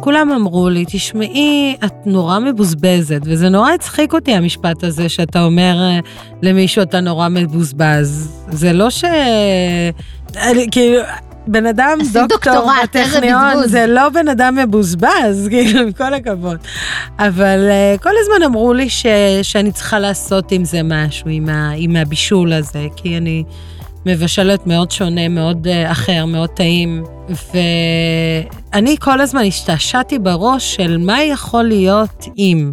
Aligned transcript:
כולם 0.00 0.30
אמרו 0.32 0.68
לי, 0.68 0.84
תשמעי, 0.86 1.76
את 1.84 1.94
נורא 2.06 2.38
מבוזבזת, 2.38 3.20
וזה 3.24 3.48
נורא 3.48 3.72
הצחיק 3.72 4.12
אותי 4.12 4.32
המשפט 4.34 4.84
הזה 4.84 5.08
שאתה 5.08 5.42
אומר 5.42 5.76
אה, 5.80 5.98
למישהו, 6.42 6.82
אתה 6.82 7.00
נורא 7.00 7.28
מבוזבז. 7.28 8.30
זה 8.50 8.72
לא 8.72 8.90
ש... 8.90 9.04
כאילו, 10.70 11.02
בן 11.46 11.66
אדם 11.66 11.98
דוקטור 12.12 12.70
בטכניון, 12.82 13.66
זה 13.66 13.86
לא 13.86 14.08
בן 14.08 14.28
אדם 14.28 14.56
מבוזבז, 14.56 15.46
כאילו, 15.50 15.80
עם 15.80 15.92
כל 15.92 16.14
הכבוד. 16.14 16.56
אבל 17.18 17.68
uh, 17.68 18.02
כל 18.02 18.12
הזמן 18.20 18.46
אמרו 18.46 18.72
לי 18.72 18.88
ש, 18.88 19.06
שאני 19.42 19.72
צריכה 19.72 19.98
לעשות 19.98 20.52
עם 20.52 20.64
זה 20.64 20.80
משהו, 20.84 21.30
עם, 21.30 21.48
ה, 21.48 21.72
עם 21.76 21.96
הבישול 21.96 22.52
הזה, 22.52 22.86
כי 22.96 23.16
אני 23.16 23.44
מבשלת 24.06 24.66
מאוד 24.66 24.90
שונה, 24.90 25.28
מאוד 25.28 25.66
uh, 25.66 25.92
אחר, 25.92 26.26
מאוד 26.26 26.48
טעים. 26.48 27.04
ואני 27.28 28.96
כל 29.00 29.20
הזמן 29.20 29.44
השתעשעתי 29.46 30.18
בראש 30.18 30.74
של 30.74 30.98
מה 30.98 31.22
יכול 31.22 31.64
להיות 31.64 32.24
אם. 32.38 32.72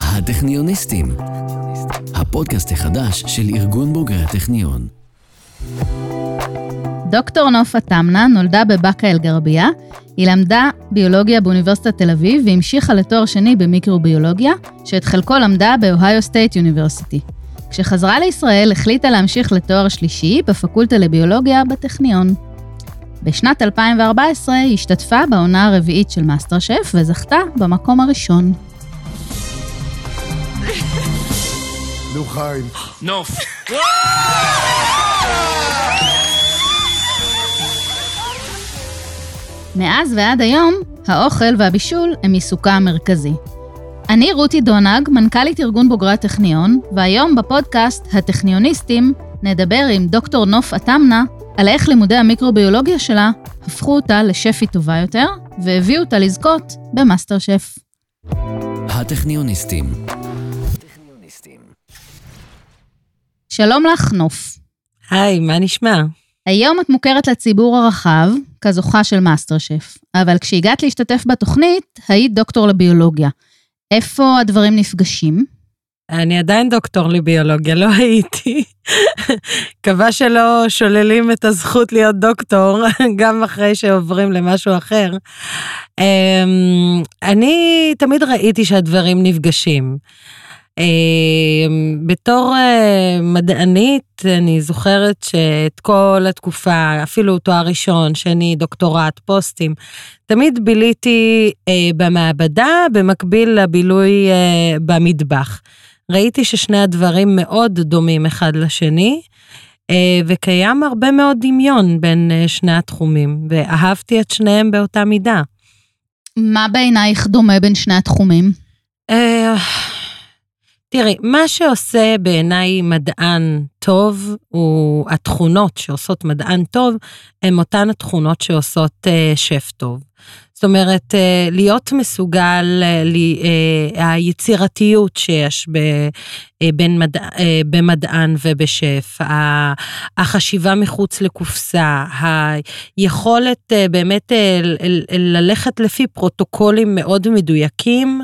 הטכניוניסטים, 0.00 1.16
הפודקאסט 2.14 2.72
החדש 2.72 3.24
של 3.26 3.42
ארגון 3.54 3.92
בוגרי 3.92 4.22
הטכניון. 4.22 4.86
דוקטור 7.10 7.50
נוף 7.50 7.80
עטמנה 7.80 8.26
נולדה 8.26 8.64
בבאקה 8.64 9.10
אל-גרבייה. 9.10 9.68
היא 10.16 10.30
למדה 10.30 10.70
ביולוגיה 10.90 11.40
באוניברסיטת 11.40 11.98
תל 11.98 12.10
אביב 12.10 12.42
והמשיכה 12.46 12.94
לתואר 12.94 13.26
שני 13.26 13.56
במיקרוביולוגיה, 13.56 14.52
שאת 14.84 15.04
חלקו 15.04 15.34
למדה 15.38 15.74
ב 15.80 16.22
Ohio 16.22 16.37
State 16.37 16.56
University. 16.56 17.20
כשחזרה 17.70 18.20
לישראל 18.20 18.72
החליטה 18.72 19.10
להמשיך 19.10 19.52
לתואר 19.52 19.88
שלישי 19.88 20.40
בפקולטה 20.46 20.98
לביולוגיה 20.98 21.62
בטכניון. 21.64 22.34
בשנת 23.22 23.62
2014 23.62 24.54
היא 24.54 24.74
השתתפה 24.74 25.20
בעונה 25.30 25.66
הרביעית 25.66 26.10
של 26.10 26.22
מאסטר 26.22 26.58
שף 26.58 26.92
וזכתה 26.94 27.38
במקום 27.56 28.00
הראשון. 28.00 28.52
נו 32.14 32.24
חיים. 32.24 32.64
נוף. 33.02 33.30
מאז 39.76 40.14
ועד 40.16 40.40
היום, 40.40 40.74
האוכל 41.06 41.54
והבישול 41.58 42.14
הם 42.22 42.32
עיסוקה 42.32 42.72
המרכזי. 42.72 43.32
אני 44.08 44.32
רותי 44.32 44.60
דונג, 44.60 45.08
מנכ"לית 45.08 45.60
ארגון 45.60 45.88
בוגרי 45.88 46.12
הטכניון, 46.12 46.80
והיום 46.92 47.34
בפודקאסט 47.34 48.14
הטכניוניסטים 48.14 49.12
נדבר 49.42 49.86
עם 49.92 50.06
דוקטור 50.06 50.44
נוף 50.44 50.74
עטמנה 50.74 51.24
על 51.56 51.68
איך 51.68 51.88
לימודי 51.88 52.16
המיקרוביולוגיה 52.16 52.98
שלה 52.98 53.30
הפכו 53.62 53.96
אותה 53.96 54.22
לשפית 54.22 54.70
טובה 54.72 54.96
יותר, 54.96 55.26
והביאו 55.64 56.00
אותה 56.00 56.18
לזכות 56.18 56.72
במאסטר 56.94 57.38
שף. 57.38 57.74
הטכניוניסטים. 58.88 59.84
שלום 63.48 63.84
לך, 63.92 64.12
נוף. 64.12 64.58
היי, 65.10 65.38
מה 65.38 65.58
נשמע? 65.58 66.02
היום 66.46 66.80
את 66.80 66.90
מוכרת 66.90 67.26
לציבור 67.26 67.76
הרחב 67.76 68.30
כזוכה 68.60 69.04
של 69.04 69.20
מאסטר 69.20 69.58
שף, 69.58 69.98
אבל 70.14 70.38
כשהגעת 70.38 70.82
להשתתף 70.82 71.24
בתוכנית, 71.26 72.00
היית 72.08 72.34
דוקטור 72.34 72.66
לביולוגיה. 72.66 73.28
איפה 73.90 74.38
הדברים 74.40 74.76
נפגשים? 74.76 75.44
אני 76.10 76.38
עדיין 76.38 76.68
דוקטור 76.68 77.08
לביולוגיה, 77.08 77.74
לא 77.74 77.88
הייתי. 77.98 78.64
מקווה 79.80 80.12
שלא 80.12 80.64
שוללים 80.68 81.30
את 81.30 81.44
הזכות 81.44 81.92
להיות 81.92 82.16
דוקטור, 82.16 82.78
גם 83.16 83.42
אחרי 83.42 83.74
שעוברים 83.74 84.32
למשהו 84.32 84.76
אחר. 84.76 85.12
אמ, 86.00 87.02
אני 87.22 87.94
תמיד 87.98 88.22
ראיתי 88.22 88.64
שהדברים 88.64 89.22
נפגשים. 89.22 89.98
אמ, 90.78 91.98
בתור 92.06 92.54
אה, 92.56 93.18
מדענית, 93.22 94.22
אני 94.24 94.60
זוכרת 94.60 95.22
שאת 95.22 95.80
כל 95.80 96.26
התקופה, 96.28 97.02
אפילו 97.02 97.38
תואר 97.38 97.66
ראשון, 97.66 98.14
שני, 98.14 98.56
דוקטורט, 98.56 99.18
פוסטים, 99.24 99.74
תמיד 100.26 100.58
ביליתי 100.64 101.52
אה, 101.68 101.90
במעבדה 101.96 102.86
במקביל 102.92 103.48
לבילוי 103.48 104.28
אה, 104.30 104.76
במטבח. 104.80 105.60
ראיתי 106.12 106.44
ששני 106.44 106.78
הדברים 106.82 107.36
מאוד 107.36 107.80
דומים 107.80 108.26
אחד 108.26 108.56
לשני, 108.56 109.20
וקיים 110.26 110.82
הרבה 110.82 111.10
מאוד 111.10 111.36
דמיון 111.40 112.00
בין 112.00 112.30
שני 112.46 112.76
התחומים, 112.76 113.46
ואהבתי 113.50 114.20
את 114.20 114.30
שניהם 114.30 114.70
באותה 114.70 115.04
מידה. 115.04 115.42
מה 116.36 116.66
בעינייך 116.72 117.26
דומה 117.26 117.60
בין 117.60 117.74
שני 117.74 117.94
התחומים? 117.94 118.52
תראי, 120.90 121.16
מה 121.22 121.48
שעושה 121.48 122.14
בעיניי 122.20 122.82
מדען 122.82 123.64
טוב, 123.78 124.36
הוא 124.48 125.10
התכונות 125.10 125.76
שעושות 125.76 126.24
מדען 126.24 126.64
טוב, 126.64 126.94
הן 127.42 127.58
אותן 127.58 127.90
התכונות 127.90 128.40
שעושות 128.40 129.06
uh, 129.06 129.36
שף 129.36 129.70
טוב. 129.76 130.02
זאת 130.54 130.64
אומרת, 130.64 131.14
uh, 131.14 131.54
להיות 131.54 131.92
מסוגל, 131.92 132.82
uh, 132.82 133.14
uh, 133.44 134.02
היצירתיות 134.04 135.16
שיש 135.16 135.66
ב, 135.72 135.78
בין 136.74 136.98
מדע, 136.98 137.28
uh, 137.28 137.40
במדען 137.66 138.36
ובשף, 138.44 139.18
החשיבה 140.18 140.74
מחוץ 140.74 141.20
לקופסה, 141.20 142.04
היכולת 142.96 143.72
uh, 143.72 143.88
באמת 143.90 144.32
ללכת 145.12 145.80
לפי 145.80 146.06
פרוטוקולים 146.06 146.94
מאוד 146.94 147.28
מדויקים, 147.28 148.20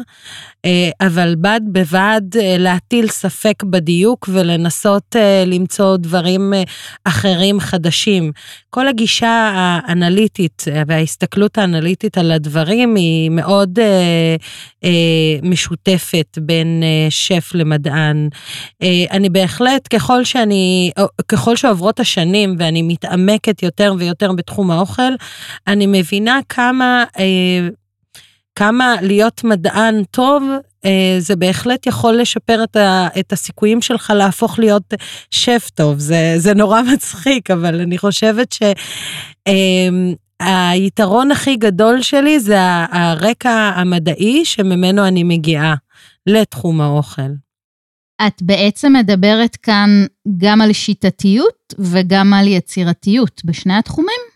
אה, 0.65 0.91
אבל 1.00 1.34
בד 1.39 1.61
בבד 1.73 2.21
אה, 2.41 2.56
להטיל 2.59 3.09
ספק 3.09 3.62
בדיוק 3.62 4.28
ולנסות 4.33 5.17
אה, 5.17 5.44
למצוא 5.47 5.97
דברים 5.97 6.53
אחרים 7.05 7.61
חדשים. 7.61 8.33
כל 8.71 8.89
הגישה 8.89 9.50
האנליטית 9.55 10.65
וההסתכלות 10.87 11.59
האנליטית 11.59 12.19
על 12.19 12.33
הדברים 12.33 12.94
היא 12.94 13.31
מאוד 13.31 13.78
משותפת 15.43 16.39
בין 16.41 16.83
שף 17.11 17.50
למדען. 17.55 18.24
אני 19.11 19.29
בהחלט, 19.29 19.89
ככל 19.95 20.25
שאני, 20.25 20.91
ככל 21.29 21.57
שעוברות 21.57 22.01
השנים 22.01 22.57
ואני 22.59 22.83
מתעמקת 22.83 23.62
יותר 23.62 23.95
ויותר 23.99 24.33
בתחום 24.33 24.71
האוכל, 24.71 25.12
אני 25.67 25.87
מבינה 25.87 26.41
כמה 26.49 27.05
כמה 28.55 28.95
להיות 29.03 29.45
מדען 29.45 30.05
טוב, 30.11 30.43
אה, 30.85 31.17
זה 31.19 31.37
בהחלט 31.37 31.87
יכול 31.87 32.17
לשפר 32.21 32.65
את, 32.65 32.77
ה, 32.77 33.09
את 33.21 33.33
הסיכויים 33.33 33.83
שלך 33.83 34.12
להפוך 34.17 34.59
להיות 34.59 34.95
שף 35.31 35.71
טוב. 35.75 35.99
זה, 35.99 36.35
זה 36.37 36.55
נורא 36.55 36.83
מצחיק, 36.93 37.51
אבל 37.51 37.81
אני 37.81 37.99
חושבת 37.99 38.56
שהיתרון 40.43 41.31
אה, 41.31 41.37
הכי 41.37 41.56
גדול 41.56 42.03
שלי 42.03 42.41
זה 42.41 42.59
הרקע 42.91 43.73
המדעי 43.75 44.45
שממנו 44.45 45.06
אני 45.09 45.23
מגיעה 45.23 45.75
לתחום 46.27 46.81
האוכל. 46.81 47.44
את 48.26 48.42
בעצם 48.42 48.92
מדברת 48.92 49.56
כאן 49.56 50.06
גם 50.36 50.60
על 50.60 50.72
שיטתיות 50.72 51.75
וגם 51.78 52.32
על 52.32 52.48
יצירתיות 52.48 53.41
בשני 53.44 53.75
התחומים? 53.75 54.34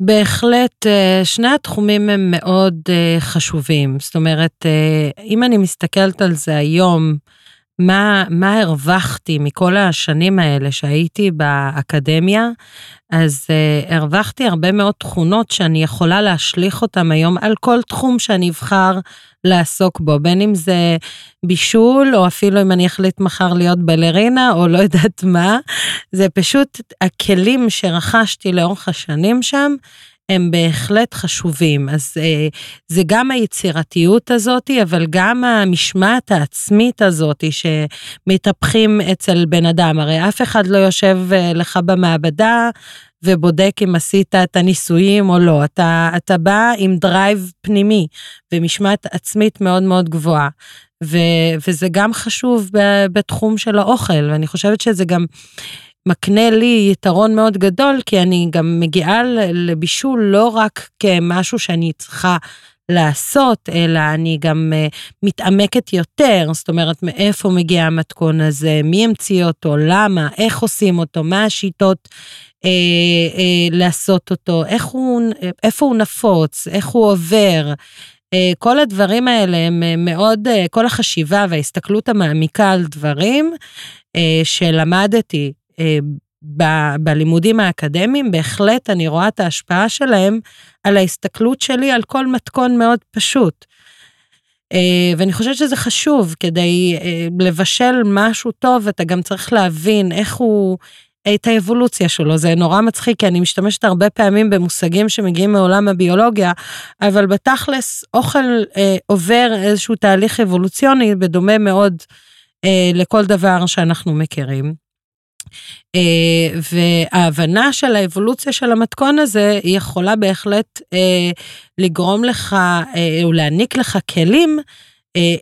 בהחלט, 0.00 0.86
אה, 0.86 1.20
שני 1.24 1.48
התחומים 1.48 2.10
הם 2.10 2.30
מאוד 2.30 2.74
אה, 2.88 3.16
חשובים. 3.20 4.00
זאת 4.00 4.16
אומרת, 4.16 4.66
אה, 4.66 5.24
אם 5.24 5.42
אני 5.42 5.56
מסתכלת 5.56 6.22
על 6.22 6.32
זה 6.32 6.56
היום, 6.56 7.16
מה, 7.78 8.24
מה 8.30 8.60
הרווחתי 8.60 9.38
מכל 9.38 9.76
השנים 9.76 10.38
האלה 10.38 10.72
שהייתי 10.72 11.30
באקדמיה, 11.30 12.48
אז 13.10 13.46
uh, 13.46 13.92
הרווחתי 13.94 14.44
הרבה 14.44 14.72
מאוד 14.72 14.94
תכונות 14.98 15.50
שאני 15.50 15.82
יכולה 15.82 16.22
להשליך 16.22 16.82
אותן 16.82 17.12
היום 17.12 17.38
על 17.40 17.54
כל 17.60 17.78
תחום 17.88 18.18
שאני 18.18 18.50
אבחר 18.50 18.98
לעסוק 19.44 20.00
בו, 20.00 20.18
בין 20.20 20.40
אם 20.40 20.54
זה 20.54 20.96
בישול, 21.46 22.16
או 22.16 22.26
אפילו 22.26 22.60
אם 22.60 22.72
אני 22.72 22.86
אחליט 22.86 23.20
מחר 23.20 23.52
להיות 23.52 23.78
בלרינה, 23.78 24.52
או 24.52 24.68
לא 24.68 24.78
יודעת 24.78 25.24
מה, 25.24 25.58
זה 26.12 26.28
פשוט 26.28 26.80
הכלים 27.00 27.70
שרכשתי 27.70 28.52
לאורך 28.52 28.88
השנים 28.88 29.42
שם, 29.42 29.74
הם 30.28 30.50
בהחלט 30.50 31.14
חשובים. 31.14 31.88
אז 31.88 32.14
אה, 32.16 32.48
זה 32.88 33.02
גם 33.06 33.30
היצירתיות 33.30 34.30
הזאת, 34.30 34.70
אבל 34.82 35.06
גם 35.10 35.44
המשמעת 35.44 36.32
העצמית 36.32 37.02
הזאת 37.02 37.44
שמתהפכים 37.50 39.00
אצל 39.00 39.44
בן 39.48 39.66
אדם. 39.66 39.98
הרי 39.98 40.28
אף 40.28 40.42
אחד 40.42 40.66
לא 40.66 40.78
יושב 40.78 41.18
אה, 41.32 41.52
לך 41.52 41.78
במעבדה 41.84 42.70
ובודק 43.24 43.72
אם 43.84 43.94
עשית 43.94 44.34
את 44.34 44.56
הניסויים 44.56 45.30
או 45.30 45.38
לא. 45.38 45.64
אתה, 45.64 46.10
אתה 46.16 46.38
בא 46.38 46.72
עם 46.78 46.96
drive 46.96 47.52
פנימי 47.60 48.06
ומשמעת 48.54 49.06
עצמית 49.10 49.60
מאוד 49.60 49.82
מאוד 49.82 50.08
גבוהה. 50.08 50.48
ו, 51.04 51.18
וזה 51.68 51.88
גם 51.90 52.12
חשוב 52.12 52.70
בתחום 53.12 53.58
של 53.58 53.78
האוכל, 53.78 54.30
ואני 54.30 54.46
חושבת 54.46 54.80
שזה 54.80 55.04
גם 55.04 55.26
מקנה 56.06 56.50
לי 56.50 56.88
יתרון 56.92 57.34
מאוד 57.34 57.58
גדול, 57.58 58.00
כי 58.06 58.20
אני 58.20 58.48
גם 58.50 58.80
מגיעה 58.80 59.22
לבישול 59.52 60.22
לא 60.24 60.48
רק 60.48 60.88
כמשהו 61.00 61.58
שאני 61.58 61.92
צריכה 61.98 62.36
לעשות, 62.88 63.68
אלא 63.72 64.00
אני 64.14 64.38
גם 64.40 64.72
uh, 64.72 64.96
מתעמקת 65.22 65.92
יותר, 65.92 66.48
זאת 66.52 66.68
אומרת, 66.68 67.02
מאיפה 67.02 67.48
מגיע 67.48 67.84
המתכון 67.84 68.40
הזה, 68.40 68.80
מי 68.84 69.04
המציא 69.04 69.44
אותו, 69.44 69.76
למה, 69.76 70.28
איך 70.38 70.58
עושים 70.58 70.98
אותו, 70.98 71.24
מה 71.24 71.44
השיטות 71.44 72.08
uh, 72.08 72.66
uh, 72.66 73.38
לעשות 73.70 74.30
אותו, 74.30 74.64
איך 74.64 74.84
הוא, 74.84 75.22
איפה 75.62 75.86
הוא 75.86 75.96
נפוץ, 75.96 76.68
איך 76.68 76.86
הוא 76.86 77.10
עובר. 77.10 77.72
Uh, 78.34 78.38
כל 78.58 78.78
הדברים 78.78 79.28
האלה 79.28 79.56
הם 79.56 80.04
מאוד, 80.04 80.48
uh, 80.48 80.50
כל 80.70 80.86
החשיבה 80.86 81.46
וההסתכלות 81.48 82.08
המעמיקה 82.08 82.70
על 82.70 82.84
דברים 82.84 83.54
uh, 84.16 84.20
שלמדתי 84.44 85.52
ב- 86.56 86.96
בלימודים 87.00 87.60
האקדמיים, 87.60 88.30
בהחלט 88.30 88.90
אני 88.90 89.08
רואה 89.08 89.28
את 89.28 89.40
ההשפעה 89.40 89.88
שלהם 89.88 90.40
על 90.84 90.96
ההסתכלות 90.96 91.60
שלי 91.60 91.90
על 91.90 92.02
כל 92.02 92.26
מתכון 92.26 92.78
מאוד 92.78 92.98
פשוט. 93.10 93.64
Uh, 94.74 94.76
ואני 95.16 95.32
חושבת 95.32 95.56
שזה 95.56 95.76
חשוב, 95.76 96.34
כדי 96.40 96.96
uh, 96.98 97.02
לבשל 97.44 98.02
משהו 98.04 98.52
טוב, 98.52 98.88
אתה 98.88 99.04
גם 99.04 99.22
צריך 99.22 99.52
להבין 99.52 100.12
איך 100.12 100.34
הוא, 100.34 100.78
את 101.34 101.46
האבולוציה 101.46 102.08
שלו. 102.08 102.38
זה 102.38 102.54
נורא 102.54 102.80
מצחיק, 102.80 103.18
כי 103.18 103.26
אני 103.26 103.40
משתמשת 103.40 103.84
הרבה 103.84 104.10
פעמים 104.10 104.50
במושגים 104.50 105.08
שמגיעים 105.08 105.52
מעולם 105.52 105.88
הביולוגיה, 105.88 106.52
אבל 107.02 107.26
בתכלס, 107.26 108.04
אוכל 108.14 108.62
uh, 108.72 108.78
עובר 109.06 109.52
איזשהו 109.62 109.94
תהליך 109.94 110.40
אבולוציוני, 110.40 111.14
בדומה 111.14 111.58
מאוד 111.58 112.02
uh, 112.66 112.68
לכל 112.94 113.24
דבר 113.24 113.66
שאנחנו 113.66 114.14
מכירים. 114.14 114.85
אה, 115.94 116.60
וההבנה 116.72 117.72
של 117.72 117.96
האבולוציה 117.96 118.52
של 118.52 118.72
המתכון 118.72 119.18
הזה, 119.18 119.60
היא 119.62 119.76
יכולה 119.76 120.16
בהחלט 120.16 120.80
אה, 120.92 121.30
לגרום 121.78 122.24
לך, 122.24 122.52
אה, 122.96 123.20
או 123.24 123.32
להעניק 123.32 123.76
לך 123.76 123.98
כלים, 124.10 124.58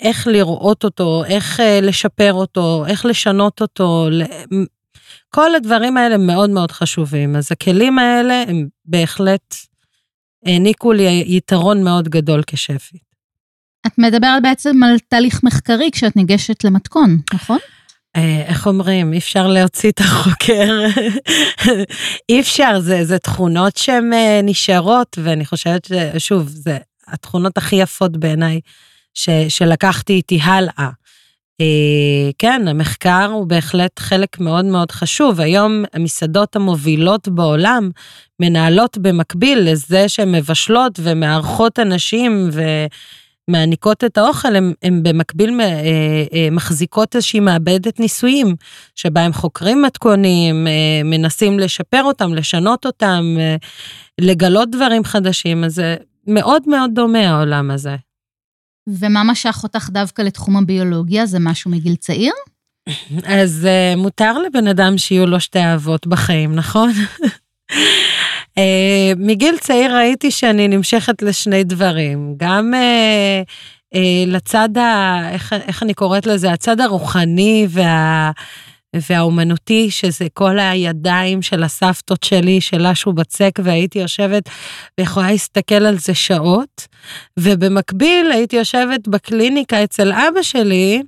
איך 0.01 0.27
לראות 0.27 0.85
אותו, 0.85 1.25
איך 1.25 1.61
לשפר 1.83 2.33
אותו, 2.33 2.85
איך 2.89 3.07
לשנות 3.07 3.61
אותו. 3.61 4.09
כל 5.29 5.55
הדברים 5.55 5.97
האלה 5.97 6.17
מאוד 6.19 6.51
מאוד 6.51 6.73
חשובים. 6.73 7.37
אז 7.37 7.53
הכלים 7.53 7.99
האלה 7.99 8.45
הם 8.49 8.67
בהחלט 8.85 9.55
העניקו 10.47 10.93
לי 10.93 11.25
יתרון 11.27 11.85
מאוד 11.85 12.09
גדול 12.09 12.43
כשפית. 12.47 13.15
את 13.87 13.99
מדברת 13.99 14.43
בעצם 14.43 14.83
על 14.83 14.99
תהליך 15.09 15.41
מחקרי 15.43 15.91
כשאת 15.93 16.17
ניגשת 16.17 16.65
למתכון, 16.65 17.19
נכון? 17.35 17.59
אה, 18.17 18.43
איך 18.47 18.67
אומרים, 18.67 19.13
אי 19.13 19.19
אפשר 19.19 19.47
להוציא 19.47 19.91
את 19.91 20.01
החוקר, 20.01 20.87
אי 22.29 22.41
אפשר, 22.41 22.81
זה, 22.81 23.05
זה 23.05 23.19
תכונות 23.19 23.77
שהן 23.77 24.13
אה, 24.13 24.41
נשארות, 24.43 25.19
ואני 25.23 25.47
חושבת 25.47 25.89
ששוב, 26.17 26.49
זה 26.49 26.79
התכונות 27.07 27.59
הכי 27.59 27.77
יפות 27.77 28.17
בעיניי 28.17 28.61
שלקחתי 29.49 30.13
איתי 30.13 30.39
הלאה. 30.43 30.89
אה, 31.61 32.31
כן, 32.39 32.69
המחקר 32.69 33.29
הוא 33.33 33.47
בהחלט 33.47 33.99
חלק 33.99 34.41
מאוד 34.41 34.65
מאוד 34.65 34.91
חשוב. 34.91 35.41
היום 35.41 35.85
המסעדות 35.93 36.57
המובילות 36.57 37.29
בעולם 37.29 37.91
מנהלות 38.41 38.99
במקביל 38.99 39.59
לזה 39.59 40.09
שהן 40.09 40.35
מבשלות 40.35 41.01
ומארחות 41.03 41.79
אנשים 41.79 42.49
ו... 42.53 42.63
מעניקות 43.49 44.05
את 44.05 44.19
האוכל, 44.19 44.57
הן 44.83 45.03
במקביל 45.03 45.61
אה, 45.61 45.67
אה, 46.33 46.49
מחזיקות 46.51 47.17
איזושהי 47.17 47.41
מעבדת 47.41 48.01
ניסויים, 48.01 48.57
שבה 48.95 49.21
הם 49.21 49.33
חוקרים 49.33 49.83
מתכונים, 49.83 50.67
אה, 50.67 50.73
מנסים 51.05 51.59
לשפר 51.59 52.03
אותם, 52.03 52.35
לשנות 52.35 52.87
אותם, 52.87 53.37
לגלות 54.21 54.71
דברים 54.71 55.05
חדשים, 55.05 55.65
אז 55.65 55.75
זה 55.75 55.97
מאוד 56.27 56.63
מאוד 56.67 56.91
דומה 56.95 57.29
העולם 57.29 57.71
הזה. 57.71 57.97
ומה 58.89 59.25
משך 59.25 59.61
אותך 59.63 59.89
דווקא 59.93 60.23
לתחום 60.23 60.57
הביולוגיה? 60.57 61.27
זה 61.27 61.39
משהו 61.41 61.71
מגיל 61.71 61.95
צעיר? 61.95 62.33
אז 63.25 63.69
מותר 63.97 64.39
לבן 64.39 64.69
אדם 64.69 64.99
שיהיו 64.99 65.27
לו 65.27 65.41
שתי 65.41 65.59
אהבות 65.59 66.07
בחיים, 66.07 66.55
נכון? 66.55 66.91
Uh, 67.73 69.17
מגיל 69.17 69.57
צעיר 69.59 69.97
ראיתי 69.97 70.31
שאני 70.31 70.69
נמשכת 70.69 71.23
לשני 71.23 71.65
דברים, 71.65 72.35
גם 72.37 72.73
uh, 72.75 73.49
uh, 73.95 73.99
לצד, 74.27 74.79
ה, 74.79 75.21
איך, 75.33 75.53
איך 75.53 75.83
אני 75.83 75.95
קוראת 75.95 76.27
לזה, 76.27 76.53
הצד 76.53 76.81
הרוחני 76.81 77.67
וה... 77.71 78.31
והאומנותי, 79.11 79.91
שזה 79.91 80.27
כל 80.35 80.59
הידיים 80.59 81.43
של 81.43 81.63
הסבתות 81.63 82.23
שלי, 82.23 82.61
של 82.61 82.87
אשו 82.87 83.13
בצק, 83.13 83.59
והייתי 83.65 83.99
יושבת 83.99 84.49
ויכולה 85.01 85.31
להסתכל 85.31 85.75
על 85.75 85.99
זה 85.99 86.15
שעות. 86.15 86.87
ובמקביל 87.39 88.33
הייתי 88.33 88.57
יושבת 88.57 89.09
בקליניקה 89.09 89.85
אצל 89.85 90.13
אבא 90.13 90.43
שלי, 90.43 91.03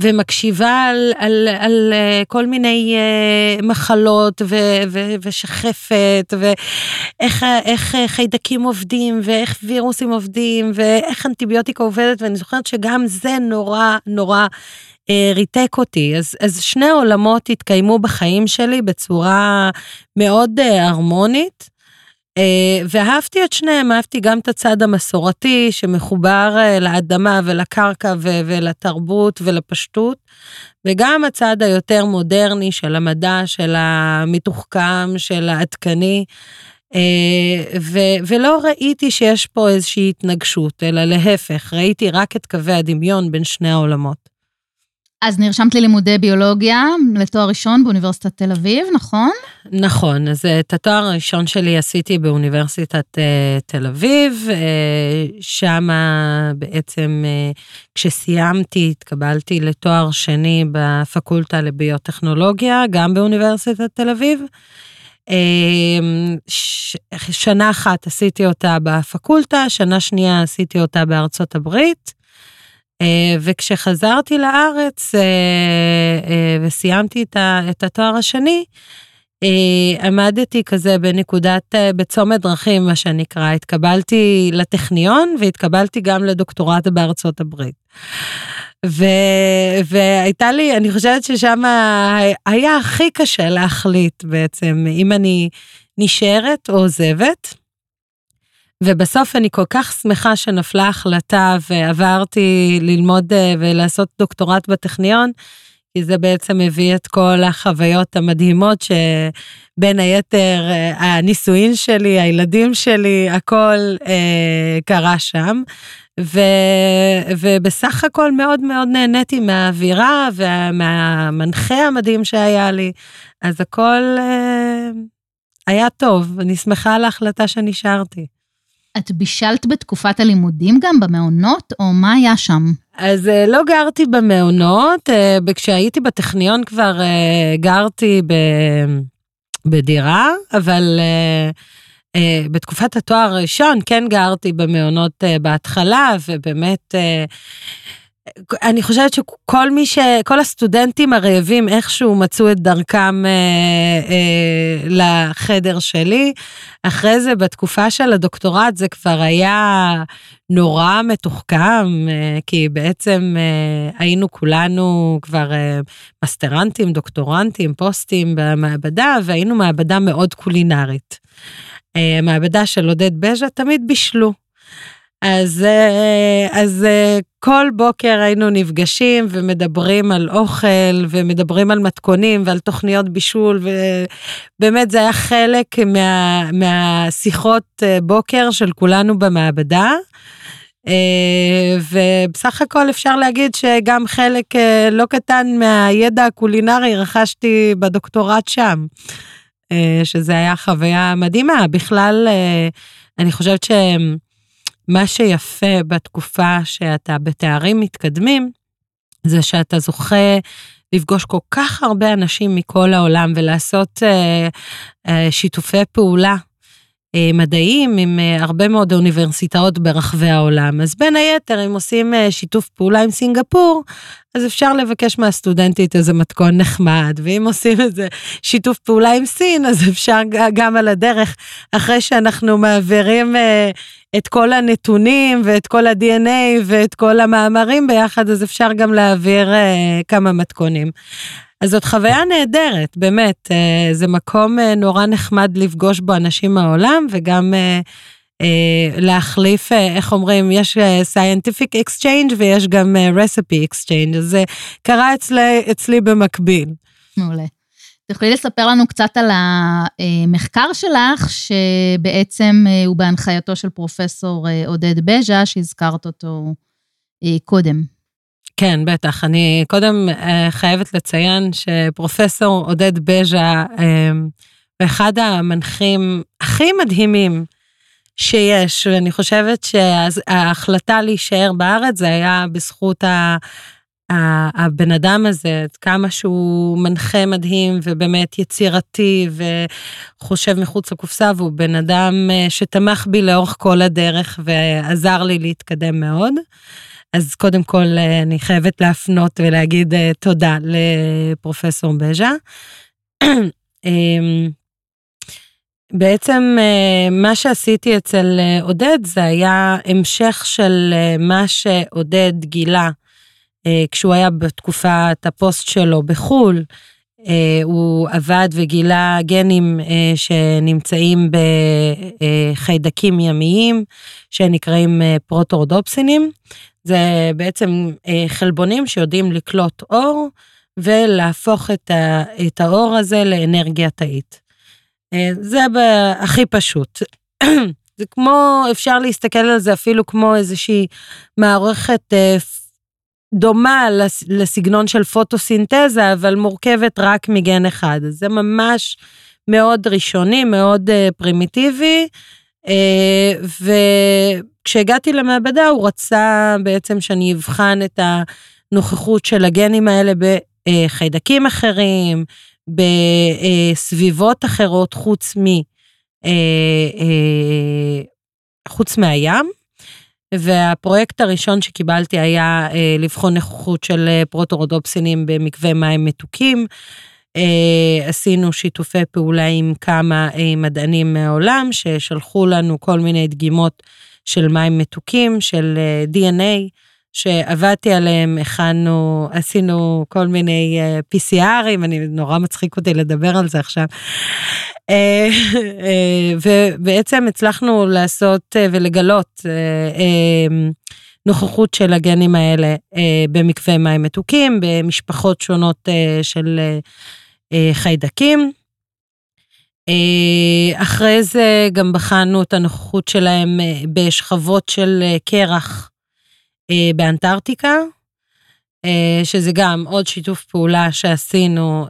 ומקשיבה 0.00 0.84
על, 0.90 1.12
על, 1.16 1.48
על 1.58 1.92
אה, 1.92 2.22
כל 2.28 2.46
מיני 2.46 2.96
uh, 2.96 3.62
מחלות 3.62 4.42
ו, 4.44 4.56
ו, 4.88 5.14
ושחפת, 5.22 6.34
ואיך 6.38 7.44
איך 7.64 7.96
חיידקים 8.06 8.62
עובדים, 8.62 9.20
ואיך 9.22 9.58
וירוסים 9.62 10.10
עובדים, 10.10 10.70
ואיך 10.74 11.26
אנטיביוטיקה 11.26 11.84
עובדת, 11.84 12.22
ואני 12.22 12.36
זוכרת 12.36 12.66
שגם 12.66 13.06
זה 13.06 13.38
נורא 13.40 13.96
נורא 14.06 14.46
uh, 14.46 15.34
ריתק 15.34 15.78
אותי. 15.78 16.16
אז, 16.16 16.34
אז 16.40 16.60
שני 16.60 16.90
עולמות 16.90 17.50
התקיימו 17.50 17.98
בחיים 17.98 18.46
שלי 18.46 18.82
בצורה 18.82 19.70
מאוד 20.16 20.60
הרמונית. 20.60 21.77
אה, 22.38 22.80
ואהבתי 22.88 23.44
את 23.44 23.52
שניהם, 23.52 23.92
אהבתי 23.92 24.20
גם 24.20 24.38
את 24.38 24.48
הצד 24.48 24.82
המסורתי 24.82 25.72
שמחובר 25.72 26.54
אה, 26.58 26.80
לאדמה 26.80 27.40
ולקרקע 27.44 28.14
ולתרבות 28.20 29.40
ולפשטות, 29.44 30.18
וגם 30.86 31.24
הצד 31.24 31.62
היותר 31.62 32.04
מודרני 32.04 32.72
של 32.72 32.96
המדע, 32.96 33.42
של 33.46 33.74
המתוחכם, 33.76 35.08
של 35.16 35.48
העדכני. 35.48 36.24
אה, 36.94 37.80
ו- 37.80 38.26
ולא 38.26 38.60
ראיתי 38.64 39.10
שיש 39.10 39.46
פה 39.46 39.68
איזושהי 39.68 40.10
התנגשות, 40.10 40.82
אלא 40.82 41.04
להפך, 41.04 41.74
ראיתי 41.74 42.10
רק 42.10 42.36
את 42.36 42.46
קווי 42.46 42.72
הדמיון 42.72 43.32
בין 43.32 43.44
שני 43.44 43.70
העולמות. 43.70 44.37
אז 45.22 45.38
נרשמת 45.38 45.74
ללימודי 45.74 46.18
ביולוגיה 46.18 46.84
לתואר 47.14 47.48
ראשון 47.48 47.84
באוניברסיטת 47.84 48.36
תל 48.36 48.52
אביב, 48.52 48.86
נכון? 48.94 49.30
נכון, 49.72 50.28
אז 50.28 50.44
את 50.60 50.74
התואר 50.74 51.04
הראשון 51.04 51.46
שלי 51.46 51.76
עשיתי 51.76 52.18
באוניברסיטת 52.18 53.04
uh, 53.16 53.60
תל 53.66 53.86
אביב, 53.86 54.48
uh, 54.48 55.36
שם 55.40 55.88
בעצם 56.56 57.24
כשסיימתי 57.94 58.88
התקבלתי 58.90 59.60
לתואר 59.60 60.10
שני 60.10 60.64
בפקולטה 60.72 61.60
לביוטכנולוגיה, 61.60 62.84
גם 62.90 63.14
באוניברסיטת 63.14 63.90
תל 63.94 64.08
אביב. 64.08 64.40
שנה 67.30 67.70
אחת 67.70 68.06
עשיתי 68.06 68.46
אותה 68.46 68.76
בפקולטה, 68.82 69.68
שנה 69.68 70.00
שנייה 70.00 70.42
עשיתי 70.42 70.80
אותה 70.80 71.04
בארצות 71.04 71.54
הברית. 71.54 72.17
אה, 73.02 73.36
וכשחזרתי 73.40 74.38
לארץ 74.38 75.14
אה, 75.14 75.20
אה, 76.30 76.58
וסיימתי 76.62 77.24
את 77.70 77.82
התואר 77.82 78.14
השני, 78.16 78.64
עמדתי 80.02 80.64
כזה 80.64 80.98
בנקודת, 80.98 81.74
בצומת 81.96 82.40
דרכים, 82.40 82.86
מה 82.86 82.96
שנקרא. 82.96 83.52
התקבלתי 83.52 84.50
לטכניון 84.52 85.36
והתקבלתי 85.40 86.00
גם 86.00 86.24
לדוקטורט 86.24 86.88
בארצות 86.88 87.40
הברית. 87.40 87.74
ו, 88.86 89.04
והייתה 89.84 90.52
לי, 90.52 90.76
אני 90.76 90.92
חושבת 90.92 91.24
ששם 91.24 91.62
היה 92.46 92.76
הכי 92.76 93.10
קשה 93.10 93.48
להחליט 93.48 94.24
בעצם 94.24 94.84
אם 94.88 95.12
אני 95.12 95.48
נשארת 95.98 96.70
או 96.70 96.74
עוזבת. 96.74 97.57
ובסוף 98.84 99.36
אני 99.36 99.48
כל 99.50 99.64
כך 99.70 99.92
שמחה 100.02 100.36
שנפלה 100.36 100.88
החלטה 100.88 101.56
ועברתי 101.70 102.78
ללמוד 102.82 103.32
אה, 103.32 103.54
ולעשות 103.58 104.08
דוקטורט 104.18 104.68
בטכניון, 104.68 105.30
כי 105.94 106.04
זה 106.04 106.18
בעצם 106.18 106.60
הביא 106.60 106.94
את 106.94 107.06
כל 107.06 107.42
החוויות 107.44 108.16
המדהימות 108.16 108.82
שבין 108.82 109.98
היתר 109.98 110.60
אה, 110.70 110.92
הנישואין 110.98 111.74
שלי, 111.74 112.20
הילדים 112.20 112.74
שלי, 112.74 113.28
הכל 113.30 113.78
אה, 114.06 114.78
קרה 114.84 115.18
שם. 115.18 115.62
ו, 116.20 116.40
ובסך 117.38 118.04
הכל 118.04 118.32
מאוד 118.32 118.60
מאוד 118.60 118.88
נהניתי 118.92 119.40
מהאווירה 119.40 120.28
ומהמנחה 120.34 121.74
המדהים 121.74 122.24
שהיה 122.24 122.70
לי, 122.70 122.92
אז 123.42 123.60
הכל 123.60 124.16
אה, 124.18 124.90
היה 125.66 125.90
טוב, 125.90 126.40
אני 126.40 126.56
שמחה 126.56 126.94
על 126.94 127.04
ההחלטה 127.04 127.48
שנשארתי. 127.48 128.37
את 128.96 129.12
בישלת 129.12 129.66
בתקופת 129.66 130.20
הלימודים 130.20 130.80
גם 130.82 131.00
במעונות, 131.00 131.72
או 131.78 131.84
מה 131.92 132.12
היה 132.12 132.36
שם? 132.36 132.72
אז 132.96 133.28
אה, 133.28 133.46
לא 133.46 133.62
גרתי 133.66 134.06
במעונות, 134.06 135.10
אה, 135.10 135.38
כשהייתי 135.54 136.00
בטכניון 136.00 136.64
כבר 136.64 137.00
אה, 137.00 137.56
גרתי 137.56 138.22
ב, 138.26 138.34
בדירה, 139.66 140.30
אבל 140.52 141.00
בתקופת 142.50 142.96
התואר 142.96 143.18
הראשון 143.18 143.78
כן 143.86 144.04
גרתי 144.10 144.52
במעונות 144.52 145.24
בהתחלה, 145.42 146.16
ובאמת 146.28 146.94
אני 148.62 148.82
חושבת 148.82 149.14
שכל 149.14 149.70
מי 149.70 149.86
ש... 149.86 149.98
כל 150.24 150.40
הסטודנטים 150.40 151.12
הרעבים 151.12 151.68
איכשהו 151.68 152.14
מצאו 152.14 152.52
את 152.52 152.60
דרכם 152.60 153.26
אה, 153.26 153.30
אה, 154.10 154.88
לחדר 154.88 155.78
שלי. 155.78 156.32
אחרי 156.82 157.20
זה, 157.20 157.34
בתקופה 157.34 157.90
של 157.90 158.12
הדוקטורט, 158.12 158.76
זה 158.76 158.88
כבר 158.88 159.20
היה 159.20 159.94
נורא 160.50 161.00
מתוחכם, 161.04 162.08
אה, 162.08 162.38
כי 162.46 162.68
בעצם 162.68 163.34
אה, 163.36 163.90
היינו 163.98 164.30
כולנו 164.30 165.18
כבר 165.22 165.52
אה, 165.52 165.80
מסטרנטים, 166.24 166.92
דוקטורנטים, 166.92 167.74
פוסטים 167.74 168.34
במעבדה, 168.36 169.16
והיינו 169.24 169.54
מעבדה 169.54 169.98
מאוד 169.98 170.34
קולינרית. 170.34 171.18
אה, 171.96 172.20
מעבדה 172.22 172.66
של 172.66 172.88
עודד 172.88 173.20
בז'ה 173.20 173.46
תמיד 173.50 173.82
בישלו. 173.86 174.47
אז, 175.22 175.64
אה, 175.66 176.46
אז 176.62 176.84
אה, 176.84 177.18
כל 177.38 177.66
בוקר 177.76 178.20
היינו 178.20 178.50
נפגשים 178.50 179.26
ומדברים 179.30 180.12
על 180.12 180.30
אוכל 180.30 181.04
ומדברים 181.08 181.70
על 181.70 181.78
מתכונים 181.78 182.42
ועל 182.46 182.58
תוכניות 182.58 183.08
בישול 183.08 183.60
ובאמת 184.58 184.90
זה 184.90 184.98
היה 184.98 185.12
חלק 185.12 185.78
מה, 185.86 186.50
מהשיחות 186.52 187.62
אה, 187.82 187.98
בוקר 188.02 188.50
של 188.50 188.72
כולנו 188.72 189.18
במעבדה. 189.18 189.92
ובסך 191.90 192.62
הכל 192.62 192.90
אפשר 192.90 193.16
להגיד 193.16 193.54
שגם 193.54 194.06
חלק 194.06 194.44
לא 194.90 195.04
קטן 195.06 195.46
מהידע 195.58 196.24
הקולינרי 196.24 196.96
רכשתי 196.96 197.74
בדוקטורט 197.78 198.48
שם, 198.48 198.86
שזה 200.04 200.32
היה 200.32 200.56
חוויה 200.56 201.14
מדהימה. 201.16 201.66
בכלל, 201.70 202.28
אני 203.18 203.32
חושבת 203.32 203.62
שהם... 203.62 204.16
מה 204.88 205.06
שיפה 205.06 205.82
בתקופה 205.86 206.64
שאתה 206.64 207.18
בתארים 207.18 207.80
מתקדמים, 207.80 208.50
זה 209.26 209.42
שאתה 209.42 209.78
זוכה 209.78 210.38
לפגוש 210.92 211.24
כל 211.24 211.38
כך 211.50 211.82
הרבה 211.82 212.12
אנשים 212.12 212.54
מכל 212.54 212.94
העולם 212.94 213.32
ולעשות 213.36 214.02
אה, 214.02 214.48
אה, 215.08 215.28
שיתופי 215.30 215.84
פעולה 215.92 216.36
אה, 217.14 217.30
מדעיים 217.34 217.98
עם 217.98 218.18
אה, 218.18 218.44
הרבה 218.44 218.68
מאוד 218.68 218.92
אוניברסיטאות 218.92 219.78
ברחבי 219.78 220.28
העולם. 220.30 220.80
אז 220.80 220.94
בין 220.94 221.16
היתר, 221.16 221.66
אם 221.66 221.72
עושים 221.72 222.14
אה, 222.14 222.30
שיתוף 222.30 222.68
פעולה 222.68 223.02
עם 223.02 223.10
סינגפור, 223.10 223.84
אז 224.34 224.46
אפשר 224.46 224.72
לבקש 224.72 225.18
מהסטודנטית 225.18 225.96
איזה 225.96 226.12
מתכון 226.12 226.56
נחמד, 226.56 227.20
ואם 227.22 227.42
עושים 227.46 227.80
איזה 227.80 228.08
שיתוף 228.42 228.78
פעולה 228.78 229.12
עם 229.12 229.26
סין, 229.26 229.66
אז 229.66 229.88
אפשר 229.88 230.20
גם 230.52 230.76
על 230.76 230.88
הדרך, 230.88 231.36
אחרי 231.72 232.00
שאנחנו 232.00 232.58
מעבירים 232.58 233.36
את 234.16 234.28
כל 234.28 234.52
הנתונים 234.52 235.42
ואת 235.44 235.66
כל 235.66 235.86
ה-DNA 235.86 236.62
ואת 236.64 236.94
כל 236.94 237.20
המאמרים 237.20 237.86
ביחד, 237.86 238.30
אז 238.30 238.44
אפשר 238.44 238.72
גם 238.72 238.94
להעביר 238.94 239.48
כמה 240.08 240.32
מתכונים. 240.32 240.90
אז 241.60 241.70
זאת 241.70 241.84
חוויה 241.84 242.24
נהדרת, 242.24 242.96
באמת, 242.96 243.48
אה, 243.50 243.88
זה 243.92 244.06
מקום 244.06 244.58
אה, 244.58 244.74
נורא 244.74 245.06
נחמד 245.06 245.56
לפגוש 245.56 246.00
בו 246.00 246.14
אנשים 246.16 246.54
מהעולם, 246.54 247.06
וגם 247.10 247.54
אה, 247.54 247.80
להחליף, 248.96 249.72
איך 249.72 250.12
אומרים, 250.12 250.50
יש 250.50 250.78
scientific 251.14 251.80
exchange 251.80 252.34
ויש 252.36 252.68
גם 252.68 252.96
recipe 253.16 253.66
exchange, 253.66 254.16
אז 254.16 254.24
זה 254.24 254.44
קרה 254.82 255.14
אצלי, 255.14 255.62
אצלי 255.70 256.00
במקביל. 256.00 256.68
מעולה. 257.16 257.44
תוכלי 258.12 258.30
לספר 258.30 258.66
לנו 258.66 258.86
קצת 258.86 259.16
על 259.16 259.30
המחקר 259.30 260.72
שלך, 260.72 261.30
שבעצם 261.30 262.64
הוא 262.86 262.96
בהנחייתו 262.96 263.56
של 263.56 263.70
פרופסור 263.70 264.46
עודד 264.66 264.94
בז'ה, 265.04 265.46
שהזכרת 265.46 266.06
אותו 266.06 266.54
קודם. 267.44 267.97
כן, 268.60 268.80
בטח. 268.84 269.24
אני 269.24 269.64
קודם 269.68 270.08
אה, 270.08 270.48
חייבת 270.50 270.94
לציין 270.94 271.50
שפרופסור 271.52 272.64
עודד 272.66 272.98
בז'ה, 272.98 273.64
אה, 273.78 274.10
אחד 274.82 275.18
המנחים 275.18 276.22
הכי 276.40 276.72
מדהימים 276.72 277.44
שיש, 278.16 278.86
ואני 278.86 279.12
חושבת 279.12 279.64
שההחלטה 279.64 281.02
להישאר 281.02 281.52
בארץ 281.56 281.98
זה 281.98 282.06
היה 282.08 282.44
בזכות 282.52 283.04
ה... 283.04 283.36
הבן 284.54 284.92
אדם 284.92 285.26
הזה, 285.26 285.66
כמה 285.80 286.10
שהוא 286.10 286.78
מנחה 286.78 287.26
מדהים 287.26 287.78
ובאמת 287.82 288.38
יצירתי 288.38 289.28
וחושב 290.20 290.60
מחוץ 290.60 290.92
לקופסה, 290.92 291.32
והוא 291.36 291.52
בן 291.52 291.74
אדם 291.74 292.14
אה, 292.30 292.46
שתמך 292.48 293.06
בי 293.10 293.22
לאורך 293.22 293.56
כל 293.58 293.82
הדרך 293.82 294.40
ועזר 294.44 295.22
לי 295.22 295.38
להתקדם 295.38 296.00
מאוד. 296.00 296.34
אז 297.12 297.34
קודם 297.34 297.62
כל 297.62 297.86
אה, 297.98 298.22
אני 298.22 298.38
חייבת 298.38 298.80
להפנות 298.80 299.40
ולהגיד 299.40 299.94
אה, 299.94 300.12
תודה 300.18 300.58
לפרופסור 300.62 301.92
בז'ה. 301.98 302.30
אמ, 303.84 304.50
בעצם 305.92 306.56
אה, 306.58 307.10
מה 307.10 307.34
שעשיתי 307.34 307.96
אצל 307.96 308.40
עודד 308.62 308.98
זה 309.04 309.24
היה 309.24 309.76
המשך 309.84 310.42
של 310.46 310.94
מה 311.18 311.48
שעודד 311.48 312.32
גילה 312.44 312.90
כשהוא 313.90 314.12
היה 314.14 314.30
בתקופת 314.30 315.26
הפוסט 315.26 315.68
שלו 315.68 316.02
בחו"ל. 316.02 316.64
הוא 317.64 318.08
עבד 318.12 318.48
וגילה 318.52 319.18
גנים 319.22 319.80
שנמצאים 320.14 321.30
בחיידקים 322.54 323.20
ימיים 323.20 323.84
שנקראים 324.30 325.02
פרוטורדופסינים. 325.26 326.30
זה 326.88 327.30
בעצם 327.36 327.90
אה, 328.06 328.24
חלבונים 328.28 328.86
שיודעים 328.86 329.32
לקלוט 329.32 329.82
אור 329.90 330.28
ולהפוך 330.76 331.70
את, 331.70 331.90
ה, 331.90 332.22
את 332.46 332.60
האור 332.60 332.96
הזה 332.96 333.24
לאנרגיה 333.24 333.90
תאית. 333.90 334.40
אה, 335.12 335.30
זה 335.40 335.60
הכי 336.18 336.46
פשוט. 336.46 337.02
זה 337.98 338.04
כמו, 338.10 338.64
אפשר 338.70 338.98
להסתכל 338.98 339.38
על 339.38 339.58
זה 339.58 339.72
אפילו 339.72 340.06
כמו 340.06 340.34
איזושהי 340.34 340.86
מערכת 341.36 342.12
אה, 342.12 342.36
דומה 343.34 343.88
לסגנון 344.28 344.86
של 344.86 345.04
פוטוסינתזה, 345.04 346.12
אבל 346.12 346.34
מורכבת 346.34 346.98
רק 346.98 347.28
מגן 347.28 347.66
אחד. 347.66 348.00
זה 348.08 348.28
ממש 348.28 348.96
מאוד 349.48 349.86
ראשוני, 349.86 350.44
מאוד 350.44 350.90
פרימיטיבי, 351.16 352.08
ו... 353.60 353.72
כשהגעתי 354.68 355.12
למעבדה 355.12 355.68
הוא 355.68 355.86
רצה 355.86 356.56
בעצם 356.62 357.00
שאני 357.00 357.32
אבחן 357.32 357.78
את 357.84 357.98
הנוכחות 358.72 359.24
של 359.24 359.44
הגנים 359.44 359.88
האלה 359.88 360.12
בחיידקים 360.68 361.46
אחרים, 361.46 362.24
בסביבות 362.68 364.44
אחרות 364.44 364.94
חוץ 364.94 365.36
מ... 365.36 365.46
אה, 366.24 366.30
אה, 366.98 368.02
חוץ 368.68 368.98
מהים. 368.98 369.50
והפרויקט 370.34 371.20
הראשון 371.20 371.62
שקיבלתי 371.62 372.18
היה 372.18 372.68
אה, 372.72 372.96
לבחון 372.98 373.34
נוכחות 373.34 373.84
של 373.84 374.08
פרוטורודופסינים 374.30 375.26
במקווה 375.26 375.74
מים 375.74 376.04
מתוקים. 376.04 376.66
עשינו 378.08 378.52
שיתופי 378.52 379.04
פעולה 379.10 379.46
עם 379.46 379.72
כמה 379.80 380.28
מדענים 380.56 381.12
מהעולם 381.12 381.68
ששלחו 381.72 382.46
לנו 382.46 382.80
כל 382.80 383.00
מיני 383.00 383.28
דגימות 383.28 383.82
של 384.28 384.48
מים 384.48 384.78
מתוקים, 384.78 385.40
של 385.40 385.78
אה, 385.78 386.04
DNA, 386.12 386.68
שעבדתי 387.12 387.92
עליהם, 387.92 388.38
הכנו, 388.40 389.28
עשינו 389.32 390.06
כל 390.08 390.26
מיני 390.26 390.78
אה, 390.80 391.00
PCRים, 391.14 391.84
אני 391.84 391.98
נורא 391.98 392.38
מצחיק 392.38 392.76
אותי 392.76 392.94
לדבר 392.94 393.36
על 393.36 393.48
זה 393.48 393.60
עכשיו. 393.60 393.84
אה, 394.90 395.28
ובעצם 396.42 397.24
הצלחנו 397.28 397.86
לעשות 397.86 398.56
ולגלות 398.70 399.40
נוכחות 401.26 401.74
של 401.74 401.92
הגנים 401.92 402.34
האלה 402.34 402.74
במקווה 403.30 403.78
מים 403.78 404.02
מתוקים, 404.02 404.60
במשפחות 404.62 405.40
שונות 405.40 405.88
של 406.22 406.60
חיידקים. 407.72 408.52
אה, 409.88 410.82
אחרי 410.82 411.22
זה 411.22 411.68
גם 411.72 411.92
בחנו 411.92 412.42
את 412.42 412.52
הנוכחות 412.52 413.08
שלהם 413.08 413.60
אה, 413.60 413.80
בשכבות 413.92 414.68
של 414.68 415.02
אה, 415.02 415.16
קרח 415.24 415.90
באנטארקטיקה, 416.96 417.74
שזה 419.24 419.50
גם 419.54 419.84
עוד 419.86 420.06
שיתוף 420.06 420.44
פעולה 420.44 420.92
שעשינו, 420.92 421.86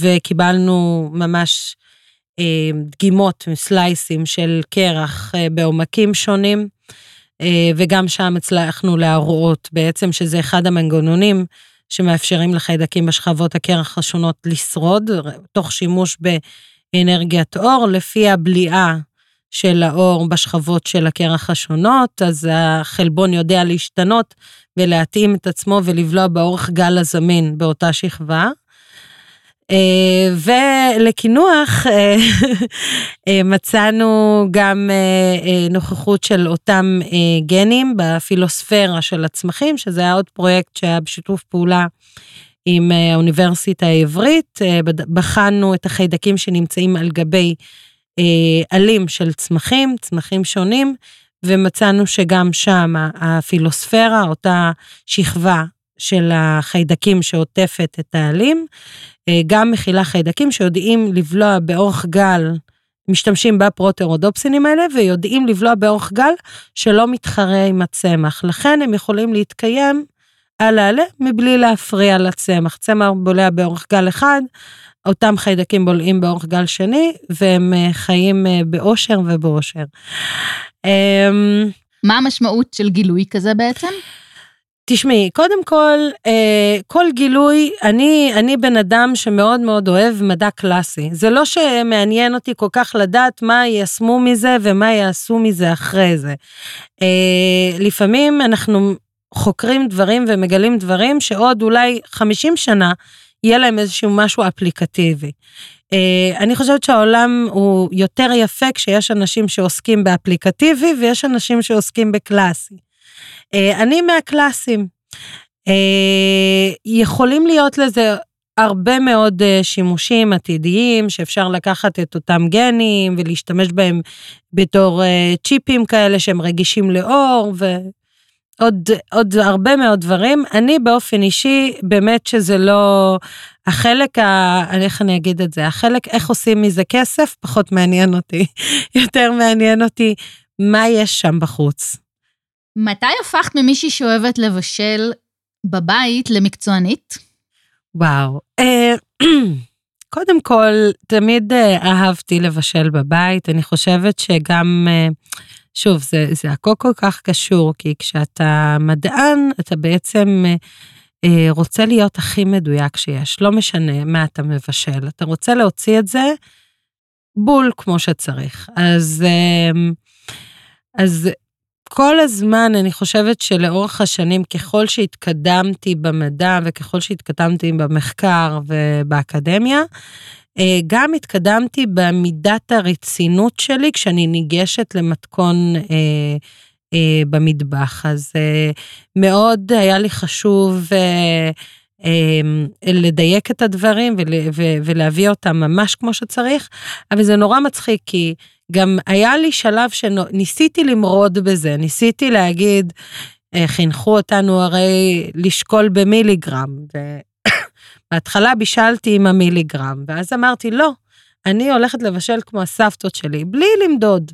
וקיבלנו 0.00 1.08
ממש 1.12 1.76
דגימות 2.90 3.44
מסלייסים 3.48 4.26
של 4.26 4.60
קרח 4.70 5.32
בעומקים 5.52 6.14
שונים. 6.14 6.68
וגם 7.76 8.08
שם 8.08 8.36
הצלחנו 8.36 8.96
להראות 8.96 9.68
בעצם 9.72 10.12
שזה 10.12 10.40
אחד 10.40 10.66
המנגנונים 10.66 11.46
שמאפשרים 11.92 12.54
לחיידקים 12.54 13.06
בשכבות 13.06 13.54
הקרח 13.54 13.98
השונות 13.98 14.36
לשרוד, 14.46 15.10
תוך 15.52 15.72
שימוש 15.72 16.18
באנרגיית 16.94 17.56
אור, 17.56 17.86
לפי 17.90 18.28
הבליעה 18.28 18.96
של 19.50 19.82
האור 19.82 20.28
בשכבות 20.28 20.86
של 20.86 21.06
הקרח 21.06 21.50
השונות, 21.50 22.22
אז 22.22 22.48
החלבון 22.52 23.32
יודע 23.34 23.64
להשתנות 23.64 24.34
ולהתאים 24.76 25.34
את 25.34 25.46
עצמו 25.46 25.80
ולבלוע 25.84 26.28
באורך 26.28 26.70
גל 26.70 26.98
הזמין 26.98 27.58
באותה 27.58 27.92
שכבה. 27.92 28.50
אה, 29.72 30.34
ולקינוח 31.00 31.86
אה, 31.86 32.16
אה, 33.28 33.42
מצאנו 33.44 34.46
גם 34.50 34.90
נוכחות 35.70 36.24
של 36.24 36.48
אותם 36.48 37.00
גנים 37.46 37.94
בפילוספירה 37.96 39.02
של 39.02 39.24
הצמחים, 39.24 39.78
שזה 39.78 40.00
היה 40.00 40.12
עוד 40.12 40.30
פרויקט 40.30 40.76
שהיה 40.76 41.00
בשיתוף 41.00 41.42
פעולה 41.42 41.86
עם 42.66 42.92
האוניברסיטה 42.92 43.86
העברית. 43.86 44.58
בחנו 45.12 45.74
את 45.74 45.86
החיידקים 45.86 46.36
שנמצאים 46.36 46.96
על 46.96 47.08
גבי 47.08 47.54
עלים 48.70 49.08
של 49.08 49.32
צמחים, 49.32 49.96
צמחים 50.00 50.44
שונים, 50.44 50.94
ומצאנו 51.44 52.06
שגם 52.06 52.52
שם 52.52 52.94
הפילוספירה, 53.14 54.22
אותה 54.22 54.72
שכבה 55.06 55.64
של 56.02 56.30
החיידקים 56.34 57.22
שעוטפת 57.22 57.96
את 58.00 58.14
העלים, 58.14 58.66
אה, 59.28 59.40
גם 59.46 59.70
מכילה 59.70 60.04
חיידקים 60.04 60.52
שיודעים 60.52 61.12
לבלוע 61.12 61.58
באורך 61.58 62.06
גל, 62.10 62.50
משתמשים 63.08 63.58
בפרוטרודופסינים 63.58 64.66
האלה, 64.66 64.82
ויודעים 64.94 65.46
לבלוע 65.46 65.74
באורך 65.74 66.12
גל 66.12 66.32
שלא 66.74 67.06
מתחרה 67.06 67.64
עם 67.64 67.82
הצמח. 67.82 68.44
לכן 68.44 68.80
הם 68.82 68.94
יכולים 68.94 69.32
להתקיים 69.32 70.04
על 70.58 70.78
העלה 70.78 71.02
מבלי 71.20 71.58
להפריע 71.58 72.18
לצמח. 72.18 72.76
צמח 72.76 73.08
בולע 73.16 73.50
באורך 73.50 73.86
גל 73.92 74.08
אחד, 74.08 74.40
אותם 75.06 75.34
חיידקים 75.36 75.84
בולעים 75.84 76.20
באורך 76.20 76.44
גל 76.44 76.66
שני, 76.66 77.12
והם 77.40 77.74
אה, 77.74 77.92
חיים 77.92 78.46
אה, 78.46 78.60
באושר 78.66 79.20
ובאושר. 79.26 79.84
אמ, 80.84 81.70
מה 82.04 82.18
המשמעות 82.18 82.74
של 82.74 82.90
גילוי 82.90 83.24
כזה 83.30 83.54
בעצם? 83.54 83.88
תשמעי, 84.94 85.30
קודם 85.34 85.64
כל, 85.64 85.98
אה, 86.26 86.76
כל 86.86 87.06
גילוי, 87.14 87.70
אני, 87.82 88.32
אני 88.34 88.56
בן 88.56 88.76
אדם 88.76 89.12
שמאוד 89.14 89.60
מאוד 89.60 89.88
אוהב 89.88 90.22
מדע 90.22 90.50
קלאסי. 90.50 91.08
זה 91.12 91.30
לא 91.30 91.44
שמעניין 91.44 92.34
אותי 92.34 92.52
כל 92.56 92.68
כך 92.72 92.96
לדעת 92.98 93.42
מה 93.42 93.66
יישמו 93.66 94.20
מזה 94.20 94.56
ומה 94.60 94.92
יעשו 94.92 95.38
מזה 95.38 95.72
אחרי 95.72 96.18
זה. 96.18 96.34
אה, 97.02 97.78
לפעמים 97.78 98.40
אנחנו 98.40 98.94
חוקרים 99.34 99.88
דברים 99.88 100.24
ומגלים 100.28 100.78
דברים 100.78 101.20
שעוד 101.20 101.62
אולי 101.62 102.00
50 102.06 102.56
שנה 102.56 102.92
יהיה 103.44 103.58
להם 103.58 103.78
איזשהו 103.78 104.10
משהו 104.10 104.42
אפליקטיבי. 104.48 105.32
Uh, 105.94 106.38
אני 106.38 106.56
חושבת 106.56 106.82
שהעולם 106.82 107.48
הוא 107.50 107.88
יותר 107.92 108.28
יפה 108.34 108.66
כשיש 108.74 109.10
אנשים 109.10 109.48
שעוסקים 109.48 110.04
באפליקטיבי 110.04 110.94
ויש 111.00 111.24
אנשים 111.24 111.62
שעוסקים 111.62 112.12
בקלאסי. 112.12 112.91
Uh, 113.56 113.82
אני 113.82 114.02
מהקלאסים. 114.02 114.86
Uh, 115.68 115.72
יכולים 116.84 117.46
להיות 117.46 117.78
לזה 117.78 118.14
הרבה 118.56 118.98
מאוד 118.98 119.42
uh, 119.42 119.64
שימושים 119.64 120.32
עתידיים, 120.32 121.10
שאפשר 121.10 121.48
לקחת 121.48 121.98
את 121.98 122.14
אותם 122.14 122.48
גנים 122.48 123.14
ולהשתמש 123.18 123.68
בהם 123.72 124.00
בתור 124.52 125.02
צ'יפים 125.46 125.86
כאלה 125.86 126.18
שהם 126.18 126.42
רגישים 126.42 126.90
לאור, 126.90 127.52
ועוד 127.54 128.90
עוד 129.12 129.36
הרבה 129.36 129.76
מאוד 129.76 130.00
דברים. 130.00 130.44
אני 130.54 130.78
באופן 130.78 131.22
אישי, 131.22 131.72
באמת 131.82 132.26
שזה 132.26 132.58
לא... 132.58 133.18
החלק, 133.66 134.18
ה... 134.18 134.64
איך 134.80 135.02
אני 135.02 135.16
אגיד 135.16 135.42
את 135.42 135.52
זה, 135.52 135.66
החלק 135.66 136.08
איך 136.08 136.28
עושים 136.28 136.62
מזה 136.62 136.82
כסף, 136.84 137.36
פחות 137.40 137.72
מעניין 137.72 138.14
אותי. 138.14 138.46
יותר 139.02 139.32
מעניין 139.32 139.82
אותי 139.82 140.14
מה 140.58 140.88
יש 140.88 141.20
שם 141.20 141.38
בחוץ. 141.38 142.01
מתי 142.76 143.06
הפכת 143.20 143.54
ממישהי 143.54 143.90
שאוהבת 143.90 144.38
לבשל 144.38 145.12
בבית 145.66 146.30
למקצוענית? 146.30 147.18
וואו. 147.94 148.40
אה, 148.58 148.94
קודם 150.14 150.40
כל, 150.40 150.72
תמיד 151.06 151.52
אה, 151.52 151.76
אהבתי 151.76 152.40
לבשל 152.40 152.90
בבית. 152.90 153.48
אני 153.48 153.62
חושבת 153.62 154.18
שגם, 154.18 154.88
אה, 154.90 155.08
שוב, 155.74 156.02
זה, 156.02 156.26
זה 156.32 156.52
הכל 156.52 156.72
כל 156.78 156.92
כך 156.96 157.20
קשור, 157.20 157.74
כי 157.78 157.94
כשאתה 157.98 158.76
מדען, 158.80 159.50
אתה 159.60 159.76
בעצם 159.76 160.44
רוצה 161.50 161.86
להיות 161.86 162.18
הכי 162.18 162.44
מדויק 162.44 162.96
שיש. 162.96 163.40
לא 163.40 163.52
משנה 163.52 164.04
מה 164.04 164.24
אתה 164.24 164.42
מבשל, 164.42 165.08
אתה 165.08 165.24
רוצה 165.24 165.54
להוציא 165.54 165.98
את 165.98 166.06
זה 166.06 166.34
בול 167.36 167.72
כמו 167.76 167.98
שצריך. 167.98 168.68
אז... 168.76 169.24
אז 170.98 171.30
כל 171.94 172.20
הזמן 172.20 172.72
אני 172.74 172.92
חושבת 172.92 173.40
שלאורך 173.40 174.00
השנים, 174.00 174.44
ככל 174.44 174.86
שהתקדמתי 174.86 175.94
במדע 175.94 176.58
וככל 176.64 177.00
שהתקדמתי 177.00 177.72
במחקר 177.72 178.60
ובאקדמיה, 178.66 179.82
אה, 180.58 180.80
גם 180.86 181.14
התקדמתי 181.14 181.86
במידת 181.94 182.72
הרצינות 182.72 183.52
שלי 183.60 183.92
כשאני 183.92 184.26
ניגשת 184.26 184.94
למתכון 184.94 185.76
אה, 185.76 186.36
אה, 186.94 187.22
במטבח. 187.30 188.06
אז 188.06 188.32
אה, 188.36 188.70
מאוד 189.16 189.72
היה 189.72 189.98
לי 189.98 190.10
חשוב 190.10 190.88
אה, 190.92 191.50
לדייק 192.84 193.50
את 193.50 193.62
הדברים 193.62 194.16
ולהביא 194.84 195.28
אותם 195.28 195.56
ממש 195.56 195.94
כמו 195.94 196.14
שצריך, 196.14 196.68
אבל 197.10 197.22
זה 197.22 197.36
נורא 197.36 197.60
מצחיק 197.60 198.00
כי 198.06 198.34
גם 198.72 198.98
היה 199.06 199.36
לי 199.36 199.52
שלב 199.52 199.90
שניסיתי 199.90 200.84
למרוד 200.84 201.38
בזה, 201.38 201.76
ניסיתי 201.76 202.30
להגיד, 202.30 202.92
אה, 203.54 203.64
חינכו 203.66 204.16
אותנו 204.16 204.62
הרי 204.62 205.30
לשקול 205.34 205.88
במיליגרם, 205.88 206.76
ובהתחלה 208.12 208.54
בישלתי 208.54 209.14
עם 209.14 209.26
המיליגרם, 209.26 210.04
ואז 210.08 210.32
אמרתי, 210.32 210.70
לא, 210.70 210.92
אני 211.46 211.70
הולכת 211.70 212.02
לבשל 212.02 212.38
כמו 212.46 212.62
הסבתות 212.62 213.14
שלי, 213.14 213.44
בלי 213.44 213.66
למדוד. 213.84 214.32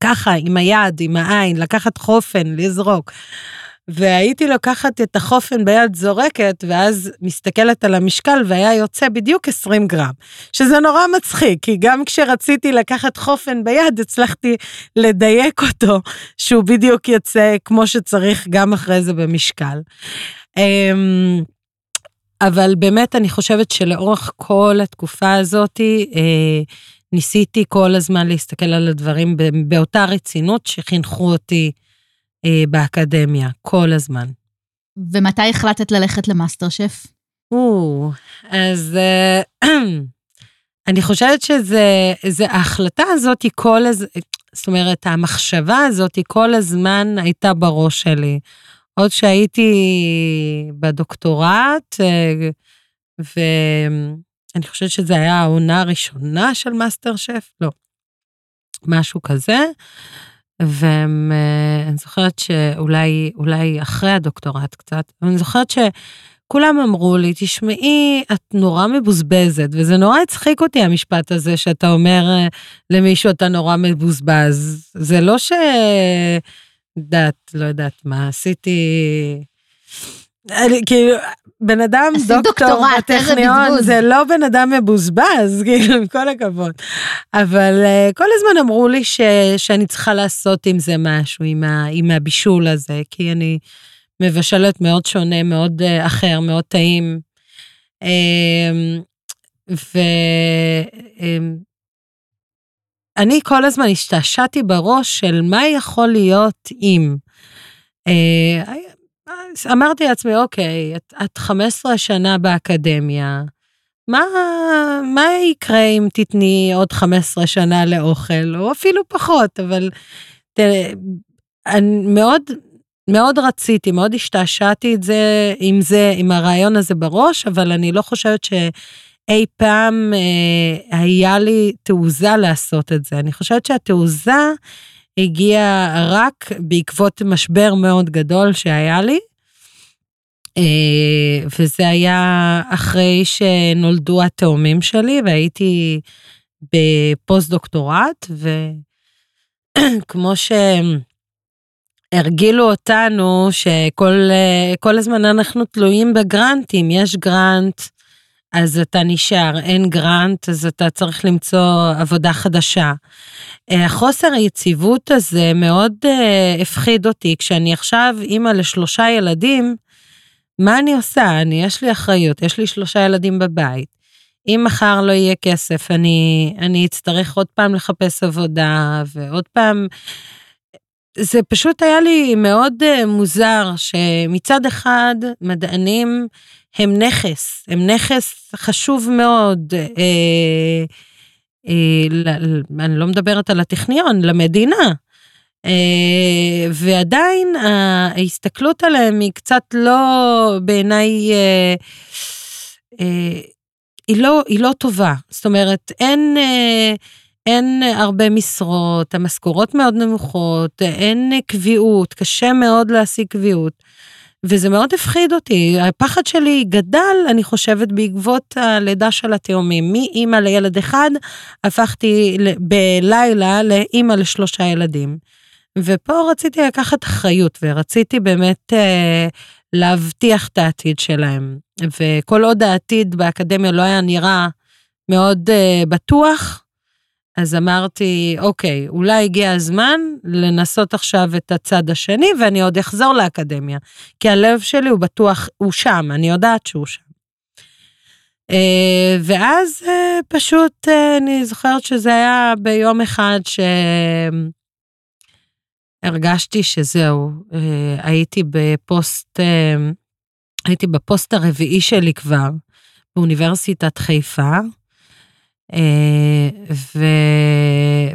ככה, 0.00 0.32
עם 0.32 0.56
היד, 0.56 1.00
עם 1.00 1.16
העין, 1.16 1.56
לקחת 1.56 1.98
חופן, 1.98 2.46
לזרוק. 2.46 3.12
והייתי 3.92 4.46
לוקחת 4.48 5.00
את 5.00 5.16
החופן 5.16 5.64
ביד 5.64 5.96
זורקת, 5.96 6.64
ואז 6.68 7.10
מסתכלת 7.22 7.84
על 7.84 7.94
המשקל, 7.94 8.42
והיה 8.46 8.74
יוצא 8.74 9.08
בדיוק 9.08 9.48
20 9.48 9.86
גרם. 9.86 10.10
שזה 10.52 10.80
נורא 10.80 11.06
מצחיק, 11.16 11.58
כי 11.62 11.76
גם 11.80 12.04
כשרציתי 12.04 12.72
לקחת 12.72 13.16
חופן 13.16 13.64
ביד, 13.64 14.00
הצלחתי 14.00 14.56
לדייק 14.96 15.62
אותו, 15.62 16.00
שהוא 16.36 16.64
בדיוק 16.64 17.08
יוצא 17.08 17.56
כמו 17.64 17.86
שצריך 17.86 18.46
גם 18.50 18.72
אחרי 18.72 19.02
זה 19.02 19.12
במשקל. 19.12 19.78
אמ, 20.56 21.42
אבל 22.40 22.74
באמת 22.78 23.16
אני 23.16 23.28
חושבת 23.28 23.70
שלאורך 23.70 24.32
כל 24.36 24.78
התקופה 24.82 25.34
הזאת, 25.34 25.80
אה, 26.16 26.62
ניסיתי 27.12 27.64
כל 27.68 27.94
הזמן 27.94 28.28
להסתכל 28.28 28.72
על 28.72 28.88
הדברים 28.88 29.36
באותה 29.68 30.04
רצינות 30.04 30.66
שחינכו 30.66 31.32
אותי 31.32 31.72
באקדמיה, 32.68 33.48
כל 33.62 33.92
הזמן. 33.92 34.26
ומתי 35.12 35.50
החלטת 35.50 35.92
ללכת 35.92 36.28
למאסטר 36.28 36.68
שף? 36.68 37.06
או, 37.52 38.10
אז 38.48 38.98
אה, 39.64 39.68
אני 40.88 41.02
חושבת 41.02 41.42
שזה, 41.42 42.12
זה, 42.28 42.46
ההחלטה 42.50 43.02
הזאת 43.10 43.42
היא 43.42 43.50
כל 43.54 43.86
הזמן, 43.86 44.08
זאת 44.52 44.66
אומרת, 44.66 45.06
המחשבה 45.06 45.78
הזאת 45.78 46.14
היא 46.14 46.24
כל 46.28 46.54
הזמן 46.54 47.18
הייתה 47.18 47.54
בראש 47.54 48.02
שלי. 48.02 48.40
עוד 48.94 49.10
שהייתי 49.10 49.72
בדוקטורט, 50.80 52.00
אה, 52.00 52.48
ואני 53.18 54.66
חושבת 54.66 54.90
שזו 54.90 55.14
הייתה 55.14 55.34
העונה 55.34 55.80
הראשונה 55.80 56.54
של 56.54 56.70
מאסטר 56.70 57.16
שף, 57.16 57.52
לא, 57.60 57.70
משהו 58.86 59.22
כזה. 59.22 59.58
ואני 60.60 61.90
אה, 61.90 61.96
זוכרת 61.96 62.38
שאולי 62.38 63.30
אולי 63.36 63.82
אחרי 63.82 64.10
הדוקטורט 64.10 64.74
קצת, 64.74 65.12
אני 65.22 65.38
זוכרת 65.38 65.70
שכולם 65.70 66.80
אמרו 66.80 67.16
לי, 67.16 67.32
תשמעי, 67.36 68.22
את 68.32 68.54
נורא 68.54 68.86
מבוזבזת, 68.86 69.68
וזה 69.72 69.96
נורא 69.96 70.18
הצחיק 70.20 70.60
אותי 70.60 70.80
המשפט 70.80 71.32
הזה 71.32 71.56
שאתה 71.56 71.90
אומר 71.90 72.24
אה, 72.28 72.48
למישהו, 72.90 73.30
אתה 73.30 73.48
נורא 73.48 73.76
מבוזבז. 73.76 74.90
זה 74.94 75.20
לא 75.20 75.38
ש... 75.38 75.52
יודעת, 76.96 77.34
לא 77.54 77.64
יודעת 77.64 77.92
מה, 78.04 78.28
עשיתי... 78.28 78.80
כאילו, 80.86 81.16
בן 81.60 81.80
אדם 81.80 82.12
דוקטור 82.42 82.86
בטכניון. 82.98 83.82
זה 83.82 84.00
לא 84.00 84.24
בן 84.24 84.42
אדם 84.42 84.70
מבוזבז, 84.70 85.60
כאילו, 85.64 85.94
עם 85.94 86.06
כל 86.06 86.28
הכבוד. 86.28 86.72
אבל 87.34 87.82
אה, 87.84 88.10
כל 88.16 88.26
הזמן 88.36 88.60
אמרו 88.60 88.88
לי 88.88 89.04
ש, 89.04 89.20
שאני 89.56 89.86
צריכה 89.86 90.14
לעשות 90.14 90.66
עם 90.66 90.78
זה 90.78 90.94
משהו, 90.98 91.44
עם, 91.44 91.64
ה, 91.64 91.86
עם 91.90 92.10
הבישול 92.10 92.66
הזה, 92.66 93.02
כי 93.10 93.32
אני 93.32 93.58
מבשלת 94.22 94.80
מאוד 94.80 95.06
שונה, 95.06 95.42
מאוד 95.42 95.82
אה, 95.82 96.06
אחר, 96.06 96.40
מאוד 96.40 96.64
טעים. 96.64 97.20
אמ, 98.02 99.02
ואני 103.18 103.40
כל 103.44 103.64
הזמן 103.64 103.86
השתעשעתי 103.90 104.62
בראש 104.62 105.20
של 105.20 105.42
מה 105.42 105.68
יכול 105.68 106.08
להיות 106.08 106.68
אם. 106.80 107.16
אה, 108.08 108.74
אמרתי 109.72 110.04
לעצמי, 110.04 110.36
אוקיי, 110.36 110.96
את, 110.96 111.14
את 111.24 111.38
15 111.38 111.98
שנה 111.98 112.38
באקדמיה, 112.38 113.42
מה, 114.08 114.20
מה 115.14 115.22
יקרה 115.50 115.82
אם 115.82 116.08
תתני 116.12 116.72
עוד 116.74 116.92
15 116.92 117.46
שנה 117.46 117.86
לאוכל, 117.86 118.56
או 118.56 118.72
אפילו 118.72 119.02
פחות, 119.08 119.60
אבל 119.60 119.90
תראה, 120.52 120.90
אני 121.66 122.06
מאוד, 122.06 122.42
מאוד 123.10 123.38
רציתי, 123.38 123.92
מאוד 123.92 124.14
השתעשעתי 124.14 124.94
את 124.94 125.02
זה, 125.02 125.54
עם 125.58 125.80
זה, 125.80 126.14
עם 126.16 126.30
הרעיון 126.30 126.76
הזה 126.76 126.94
בראש, 126.94 127.46
אבל 127.46 127.72
אני 127.72 127.92
לא 127.92 128.02
חושבת 128.02 128.44
שאי 128.44 129.46
פעם 129.56 130.12
אה, 130.14 130.98
היה 130.98 131.38
לי 131.38 131.72
תעוזה 131.82 132.36
לעשות 132.36 132.92
את 132.92 133.04
זה. 133.04 133.18
אני 133.18 133.32
חושבת 133.32 133.66
שהתעוזה 133.66 134.52
הגיעה 135.18 136.06
רק 136.10 136.52
בעקבות 136.58 137.22
משבר 137.22 137.74
מאוד 137.74 138.10
גדול 138.10 138.52
שהיה 138.52 139.02
לי. 139.02 139.18
אה, 140.58 140.62
וזה 141.58 141.88
היה 141.88 142.62
אחרי 142.70 143.24
שנולדו 143.24 144.22
התאומים 144.22 144.82
שלי 144.82 145.20
והייתי 145.24 146.00
בפוסט-דוקטורט, 146.72 148.26
וכמו 149.78 150.32
שהרגילו 152.12 152.70
אותנו 152.70 153.48
שכל 153.50 154.28
אה, 154.30 154.74
כל 154.80 154.98
הזמן 154.98 155.24
אנחנו 155.24 155.64
תלויים 155.64 156.14
בגרנטים, 156.14 156.90
יש 156.90 157.16
grant, 157.16 157.80
אז 158.52 158.78
אתה 158.78 159.02
נשאר, 159.02 159.58
אין 159.58 159.90
grant, 159.90 160.48
אז 160.48 160.66
אתה 160.66 160.90
צריך 160.90 161.24
למצוא 161.24 161.92
עבודה 161.98 162.32
חדשה. 162.32 162.92
אה, 163.70 163.84
החוסר 163.84 164.32
היציבות 164.32 165.10
הזה 165.10 165.52
מאוד 165.54 165.92
uh, 166.04 166.62
הפחיד 166.62 167.06
אותי. 167.06 167.36
כשאני 167.38 167.72
עכשיו 167.72 168.16
אימא 168.22 168.48
לשלושה 168.48 169.10
ילדים, 169.10 169.76
מה 170.60 170.78
אני 170.78 170.94
עושה? 170.94 171.40
אני, 171.40 171.64
יש 171.64 171.82
לי 171.82 171.92
אחריות, 171.92 172.42
יש 172.42 172.58
לי 172.58 172.66
שלושה 172.66 173.00
ילדים 173.00 173.38
בבית. 173.38 173.88
אם 174.48 174.62
מחר 174.66 175.00
לא 175.02 175.12
יהיה 175.12 175.34
כסף, 175.42 175.90
אני, 175.90 176.54
אני 176.58 176.86
אצטרך 176.86 177.36
עוד 177.36 177.46
פעם 177.54 177.74
לחפש 177.74 178.22
עבודה, 178.22 179.02
ועוד 179.14 179.44
פעם... 179.52 179.86
זה 181.18 181.40
פשוט 181.48 181.82
היה 181.82 182.00
לי 182.00 182.34
מאוד 182.34 182.74
uh, 182.82 183.06
מוזר 183.06 183.72
שמצד 183.76 184.66
אחד 184.66 185.14
מדענים 185.40 186.28
הם 186.78 186.98
נכס, 186.98 187.64
הם 187.68 187.86
נכס 187.86 188.52
חשוב 188.56 189.08
מאוד. 189.10 189.74
אה, 189.74 190.84
אה, 191.68 192.84
אני 192.84 192.98
לא 192.98 193.06
מדברת 193.06 193.50
על 193.50 193.60
הטכניון, 193.60 194.22
למדינה. 194.22 194.92
אה, 195.66 196.66
ועדיין 196.72 197.56
ההסתכלות 197.56 198.84
עליהם 198.84 199.20
היא 199.20 199.32
קצת 199.34 199.62
לא, 199.74 200.58
בעיניי, 200.62 201.32
אה, 201.32 201.74
אה, 203.00 203.40
היא, 204.08 204.22
לא, 204.22 204.42
היא 204.48 204.60
לא 204.60 204.70
טובה. 204.78 205.14
זאת 205.30 205.46
אומרת, 205.46 205.92
אין... 206.00 206.36
אין 207.46 207.82
הרבה 207.82 208.30
משרות, 208.30 209.14
המשכורות 209.14 209.74
מאוד 209.74 209.94
נמוכות, 209.94 210.82
אין 210.82 211.32
קביעות, 211.46 212.14
קשה 212.14 212.52
מאוד 212.52 212.90
להשיג 212.90 213.26
קביעות. 213.26 213.72
וזה 214.44 214.68
מאוד 214.68 214.94
הפחיד 214.94 215.32
אותי. 215.32 215.80
הפחד 215.80 216.26
שלי 216.26 216.64
גדל, 216.68 217.16
אני 217.28 217.44
חושבת, 217.44 217.92
בעקבות 217.92 218.56
הלידה 218.56 219.10
של 219.10 219.32
התאומים. 219.32 219.92
מאימא 219.92 220.36
לילד 220.36 220.78
אחד, 220.78 221.10
הפכתי 221.64 222.36
בלילה 222.58 223.62
לאימא 223.62 224.12
לשלושה 224.12 224.64
ילדים. 224.64 225.18
ופה 225.78 226.12
רציתי 226.30 226.60
לקחת 226.62 227.04
אחריות, 227.04 227.58
ורציתי 227.62 228.20
באמת 228.20 228.72
אה, 228.72 229.28
להבטיח 229.72 230.48
את 230.48 230.58
העתיד 230.58 230.98
שלהם. 230.98 231.58
וכל 232.00 232.44
עוד 232.44 232.62
העתיד 232.62 233.14
באקדמיה 233.14 233.72
לא 233.72 233.82
היה 233.82 234.00
נראה 234.00 234.48
מאוד 235.08 235.50
אה, 235.50 235.82
בטוח, 235.88 236.64
אז 237.36 237.54
אמרתי, 237.54 238.36
אוקיי, 238.40 238.88
אולי 238.88 239.24
הגיע 239.24 239.52
הזמן 239.52 240.00
לנסות 240.24 240.94
עכשיו 240.94 241.30
את 241.36 241.52
הצד 241.52 241.90
השני, 241.90 242.30
ואני 242.40 242.62
עוד 242.62 242.78
אחזור 242.78 243.12
לאקדמיה. 243.12 243.78
כי 244.20 244.28
הלב 244.28 244.60
שלי 244.60 244.88
הוא 244.88 244.98
בטוח, 244.98 245.48
הוא 245.56 245.72
שם, 245.72 246.08
אני 246.12 246.28
יודעת 246.28 246.66
שהוא 246.66 246.86
שם. 246.86 247.10
אה, 248.50 249.16
ואז 249.20 249.82
אה, 249.88 250.18
פשוט, 250.28 250.88
אה, 250.88 251.16
אני 251.16 251.44
זוכרת 251.44 251.84
שזה 251.84 252.14
היה 252.14 252.54
ביום 252.58 253.00
אחד 253.00 253.40
שהרגשתי 256.04 256.62
שזהו, 256.62 257.30
הייתי 258.02 258.42
בפוסט, 258.50 259.40
הייתי 260.64 260.86
בפוסט 260.86 261.34
הרביעי 261.34 261.80
שלי 261.80 262.14
כבר, 262.14 262.50
באוניברסיטת 263.16 263.98
חיפה. 263.98 264.58
אה, 265.74 266.48
ו... 266.94 267.04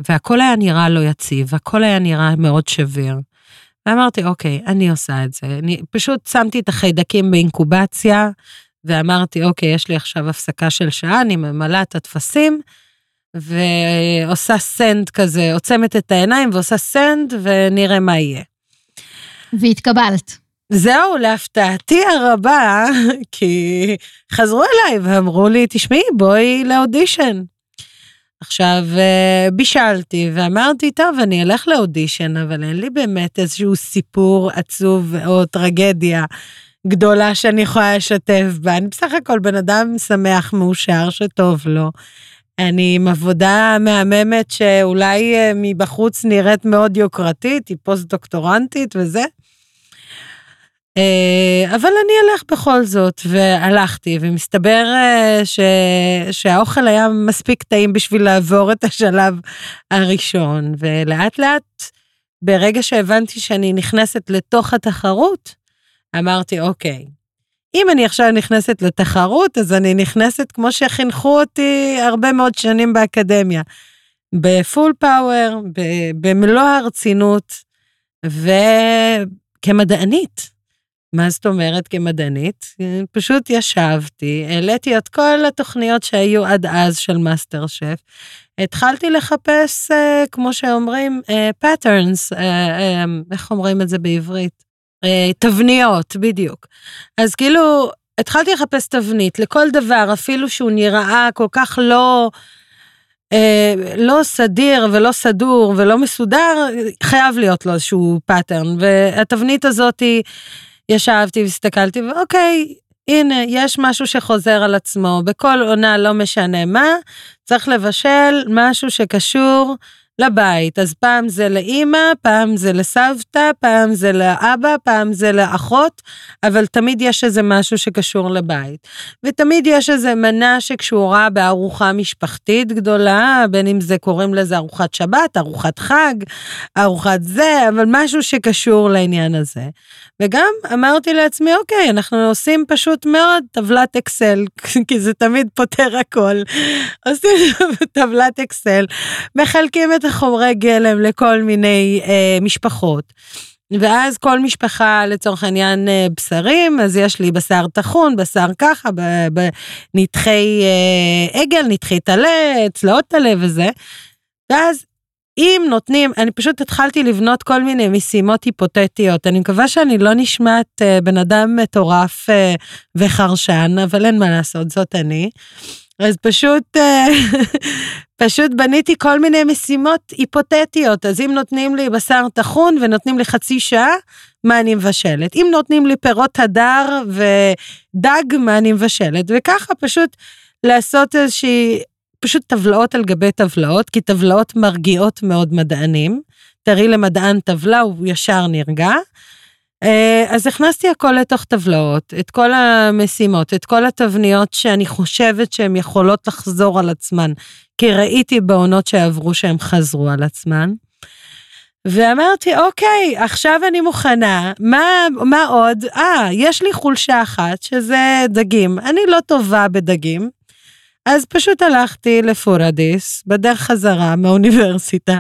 והכל 0.10 0.42
היה 0.42 0.56
נראה 0.56 0.90
לא 0.90 1.00
יציב, 1.00 1.56
הכל 1.56 1.84
היה 1.84 2.00
נראה 2.00 2.36
מאוד 2.36 2.68
שביר. 2.68 3.16
ואמרתי, 3.86 4.24
אוקיי, 4.24 4.62
אני 4.68 4.90
עושה 4.90 5.24
את 5.24 5.34
זה. 5.34 5.60
אני 5.60 5.82
פשוט 5.92 6.28
שמתי 6.28 6.60
את 6.60 6.70
החיידקים 6.70 7.32
באינקובציה, 7.32 8.30
ואמרתי, 8.86 9.44
אוקיי, 9.44 9.74
יש 9.74 9.88
לי 9.88 9.96
עכשיו 9.96 10.30
הפסקה 10.30 10.70
של 10.70 10.90
שעה, 10.90 11.22
אני 11.22 11.36
ממלאה 11.36 11.82
את 11.82 11.96
הטפסים, 11.96 12.62
ועושה 13.36 14.58
send 14.58 15.10
כזה, 15.10 15.54
עוצמת 15.54 15.96
את 15.96 16.12
העיניים 16.12 16.50
ועושה 16.54 16.78
send, 16.78 17.34
ונראה 17.42 18.00
מה 18.00 18.20
יהיה. 18.20 18.44
והתקבלת. 19.60 20.38
זהו, 20.70 21.18
להפתעתי 21.18 22.02
הרבה, 22.06 22.86
כי 23.32 23.96
חזרו 24.32 24.64
אליי 24.64 25.00
ואמרו 25.00 25.50
לי, 25.50 25.66
תשמעי, 25.70 26.02
בואי 26.18 26.64
לאודישן. 26.64 27.44
עכשיו, 28.42 28.84
אה, 28.98 29.48
בישלתי 29.54 30.32
ואמרתי, 30.34 30.92
טוב, 30.92 31.20
אני 31.24 31.44
אלך 31.44 31.68
לאודישן, 31.68 32.38
אבל 32.38 32.64
אין 32.64 32.80
לי 32.80 32.90
באמת 32.90 33.40
איזשהו 33.40 33.76
סיפור 33.76 34.52
עצוב 34.54 35.16
או 35.26 35.46
טרגדיה 35.46 36.26
גדולה 36.88 37.36
שאני 37.36 37.62
יכולה 37.62 37.98
לשתף 37.98 38.52
בה. 38.62 38.78
אני 38.78 38.88
בסך 38.88 39.12
הכל 39.18 39.40
בן 39.40 39.56
אדם 39.56 39.98
שמח, 39.98 40.54
מאושר, 40.54 41.10
שטוב 41.10 41.62
לו. 41.66 41.92
אני 42.60 42.96
עם 42.96 43.08
עבודה 43.08 43.78
מהממת 43.80 44.52
שאולי 44.52 45.36
אה, 45.36 45.52
מבחוץ 45.56 46.26
נראית 46.26 46.66
מאוד 46.66 46.98
יוקרתית, 46.98 47.68
היא 47.68 47.78
פוסט-דוקטורנטית 47.84 48.96
וזה. 48.96 49.24
אה, 50.98 51.76
אבל 51.76 51.90
אני 51.90 52.14
אלך 52.24 52.44
בכל 52.52 52.84
זאת, 52.84 53.22
והלכתי, 53.26 54.18
ומסתבר 54.22 54.86
אה, 54.96 55.42
ש... 55.44 55.60
שהאוכל 56.32 56.88
היה 56.88 57.08
מספיק 57.10 57.64
טעים 57.64 57.94
בשביל 57.94 58.24
לעבור 58.24 58.72
את 58.72 58.84
השלב 58.84 59.40
הראשון, 59.92 60.76
ולאט 60.80 61.40
לאט, 61.40 61.92
ברגע 62.42 62.84
שהבנתי 62.84 63.40
שאני 63.40 63.74
נכנסת 63.74 64.30
לתוך 64.30 64.74
התחרות, 64.74 65.56
אמרתי, 66.20 66.60
אוקיי, 66.60 67.06
אם 67.76 67.88
אני 67.92 68.06
עכשיו 68.06 68.32
נכנסת 68.32 68.82
לתחרות, 68.82 69.58
אז 69.58 69.74
אני 69.74 69.94
נכנסת 69.94 70.52
כמו 70.52 70.72
שחינכו 70.72 71.40
אותי 71.40 71.98
הרבה 72.02 72.34
מאוד 72.34 72.56
שנים 72.56 72.94
באקדמיה, 72.94 73.62
ב 74.36 74.47
full 74.47 74.94
power, 75.00 75.62
במלוא 76.16 76.62
הרצינות, 76.62 77.54
וכמדענית. 79.66 80.56
מה 81.14 81.30
זאת 81.30 81.46
אומרת 81.46 81.88
כמדענית? 81.88 82.76
פשוט 83.12 83.50
ישבתי, 83.50 84.46
העליתי 84.50 84.98
את 84.98 85.08
כל 85.08 85.46
התוכניות 85.48 86.04
שהיו 86.04 86.46
עד 86.46 86.66
אז 86.66 86.98
של 86.98 87.18
מאסטר 87.18 87.68
שף. 87.68 88.00
התחלתי 88.58 89.10
לחפש, 89.10 89.92
אה, 89.92 89.96
כמו 90.32 90.54
שאומרים, 90.54 91.22
אה, 91.26 91.32
patterns, 91.66 92.34
אמ, 92.34 92.38
איך 93.32 93.52
אומרים 93.52 93.82
את 93.82 93.90
זה 93.90 94.00
בעברית? 94.00 94.65
אה, 95.06 95.34
תבניות, 95.40 96.16
בדיוק. 96.16 96.68
אז 97.18 97.36
כאילו, 97.36 97.92
התחלתי 98.18 98.54
לחפש 98.54 98.88
תבנית 98.88 99.40
לכל 99.40 99.70
דבר, 99.70 100.10
אפילו 100.14 100.50
שהוא 100.50 100.72
נראה 100.72 101.30
כל 101.34 101.48
כך 101.52 101.80
לא... 101.82 102.30
אה, 103.34 103.98
לא 103.98 104.20
סדיר 104.24 104.88
ולא 104.92 105.12
סדור 105.12 105.74
ולא 105.78 105.98
מסודר, 105.98 106.68
חייב 107.04 107.38
להיות 107.38 107.66
לו 107.66 107.74
איזשהו 107.74 108.20
pattern. 108.26 108.78
והתבנית 108.80 109.66
הזאת 109.66 110.04
ישבתי 110.90 111.44
והסתכלתי, 111.44 112.02
ואוקיי, 112.02 112.76
הנה, 113.08 113.44
יש 113.48 113.80
משהו 113.80 114.08
שחוזר 114.08 114.64
על 114.64 114.76
עצמו, 114.76 115.22
בכל 115.26 115.62
עונה 115.62 115.98
לא 115.98 116.14
משנה 116.14 116.66
מה, 116.66 116.88
צריך 117.44 117.68
לבשל 117.68 118.44
משהו 118.50 118.92
שקשור 118.92 119.76
לבית. 120.20 120.80
אז 120.80 120.94
פעם 120.94 121.30
זה 121.30 121.50
לאימא, 121.50 121.98
פעם 122.22 122.58
זה 122.58 122.74
לסבתא, 122.74 123.52
פעם 123.60 123.94
זה 123.94 124.12
לאבא, 124.12 124.76
פעם 124.84 125.14
זה 125.14 125.32
לאחות, 125.32 126.02
אבל 126.44 126.66
תמיד 126.66 127.02
יש 127.02 127.24
איזה 127.24 127.42
משהו 127.44 127.78
שקשור 127.78 128.30
לבית. 128.30 128.88
ותמיד 129.26 129.68
יש 129.68 129.90
איזה 129.90 130.16
מנה 130.16 130.62
שקשורה 130.62 131.30
בארוחה 131.30 131.94
משפחתית 131.94 132.72
גדולה, 132.72 133.46
בין 133.50 133.68
אם 133.68 133.82
זה 133.82 133.98
קוראים 133.98 134.34
לזה 134.34 134.58
ארוחת 134.58 134.94
שבת, 134.94 135.38
ארוחת 135.38 135.80
חג, 135.80 136.16
ארוחת 136.78 137.20
זה, 137.22 137.70
אבל 137.70 137.86
משהו 137.88 138.24
שקשור 138.24 138.90
לעניין 138.90 139.36
הזה. 139.36 139.64
וגם 140.22 140.52
אמרתי 140.74 141.14
לעצמי, 141.14 141.56
אוקיי, 141.56 141.90
אנחנו 141.90 142.18
עושים 142.18 142.66
פשוט 142.68 143.06
מאוד 143.06 143.44
טבלת 143.52 143.96
אקסל, 143.96 144.46
כי 144.88 145.00
זה 145.00 145.14
תמיד 145.14 145.48
פותר 145.54 145.98
הכל. 145.98 146.36
עושים 147.06 147.54
טבלת 147.92 148.40
אקסל, 148.40 148.86
מחלקים 149.36 149.94
את 149.94 150.05
החומרי 150.06 150.54
גלם 150.54 151.02
לכל 151.02 151.44
מיני 151.44 152.02
אה, 152.04 152.38
משפחות. 152.42 153.14
ואז 153.72 154.18
כל 154.18 154.40
משפחה 154.40 155.06
לצורך 155.06 155.44
העניין 155.44 155.88
אה, 155.88 156.08
בשרים, 156.18 156.80
אז 156.80 156.98
יש 156.98 157.20
לי 157.20 157.32
בשר 157.32 157.66
טחון, 157.74 158.16
בשר 158.16 158.48
ככה, 158.58 158.90
בנתחי 159.94 160.62
אה, 160.64 161.42
עגל, 161.42 161.66
נתחי 161.68 162.00
טלה, 162.00 162.56
צלעות 162.74 163.06
טלה 163.08 163.34
וזה. 163.40 163.70
ואז 164.52 164.86
אם 165.38 165.62
נותנים, 165.70 166.12
אני 166.18 166.32
פשוט 166.32 166.62
התחלתי 166.62 167.04
לבנות 167.04 167.44
כל 167.44 167.64
מיני 167.64 167.88
משימות 167.88 168.44
היפותטיות. 168.44 169.28
אני 169.28 169.40
מקווה 169.40 169.68
שאני 169.68 169.98
לא 169.98 170.14
נשמעת 170.14 170.82
uh, 170.82 171.02
בן 171.04 171.18
אדם 171.18 171.56
מטורף 171.56 172.30
uh, 172.30 172.62
וחרשן, 172.96 173.76
אבל 173.84 174.06
אין 174.06 174.20
מה 174.20 174.30
לעשות, 174.30 174.72
זאת 174.72 174.96
אני. 174.96 175.30
אז 176.00 176.18
פשוט, 176.22 176.78
uh, 176.78 177.38
פשוט 178.22 178.52
בניתי 178.56 178.96
כל 179.00 179.20
מיני 179.20 179.44
משימות 179.44 180.02
היפותטיות. 180.18 181.06
אז 181.06 181.22
אם 181.22 181.32
נותנים 181.34 181.76
לי 181.76 181.90
בשר 181.90 182.26
טחון 182.34 182.78
ונותנים 182.82 183.18
לי 183.18 183.26
חצי 183.26 183.60
שעה, 183.60 183.94
מה 184.44 184.60
אני 184.60 184.76
מבשלת? 184.76 185.36
אם 185.36 185.48
נותנים 185.52 185.86
לי 185.86 185.96
פירות 185.96 186.40
הדר 186.40 187.02
ודג, 187.08 188.38
מה 188.40 188.58
אני 188.58 188.74
מבשלת? 188.74 189.26
וככה 189.30 189.76
פשוט 189.76 190.16
לעשות 190.64 191.16
איזושהי 191.16 191.80
פשוט 192.20 192.44
טבלאות 192.48 192.96
על 192.96 193.04
גבי 193.04 193.32
טבלאות, 193.32 193.90
כי 193.90 194.02
טבלאות 194.02 194.56
מרגיעות 194.56 195.24
מאוד 195.24 195.54
מדענים. 195.54 196.22
תראי 196.64 196.88
למדען 196.88 197.40
טבלה, 197.40 197.80
הוא 197.80 198.08
ישר 198.08 198.48
נרגע. 198.48 198.92
אה, 199.86 200.26
אז 200.30 200.48
הכנסתי 200.48 200.90
הכל 200.90 201.12
לתוך 201.12 201.44
טבלאות, 201.44 202.14
את 202.20 202.32
כל 202.32 202.54
המשימות, 202.54 203.54
את 203.54 203.66
כל 203.66 203.86
התבניות 203.86 204.54
שאני 204.54 204.86
חושבת 204.86 205.54
שהן 205.54 205.76
יכולות 205.76 206.28
לחזור 206.28 206.80
על 206.80 206.90
עצמן, 206.90 207.32
כי 207.78 207.92
ראיתי 207.92 208.42
בעונות 208.42 208.88
שעברו 208.88 209.34
שהן 209.34 209.58
חזרו 209.60 210.10
על 210.10 210.24
עצמן. 210.24 210.74
ואמרתי, 211.88 212.58
אוקיי, 212.58 213.18
עכשיו 213.18 213.62
אני 213.68 213.82
מוכנה, 213.82 214.54
מה, 214.60 215.08
מה 215.10 215.46
עוד? 215.46 215.86
אה, 215.96 216.30
יש 216.32 216.62
לי 216.62 216.74
חולשה 216.74 217.22
אחת, 217.22 217.64
שזה 217.64 218.26
דגים. 218.30 218.80
אני 218.80 219.02
לא 219.08 219.18
טובה 219.26 219.68
בדגים. 219.68 220.30
אז 221.06 221.26
פשוט 221.26 221.62
הלכתי 221.62 222.22
לפורדיס, 222.22 223.24
בדרך 223.28 223.60
חזרה 223.60 224.16
מהאוניברסיטה. 224.16 225.18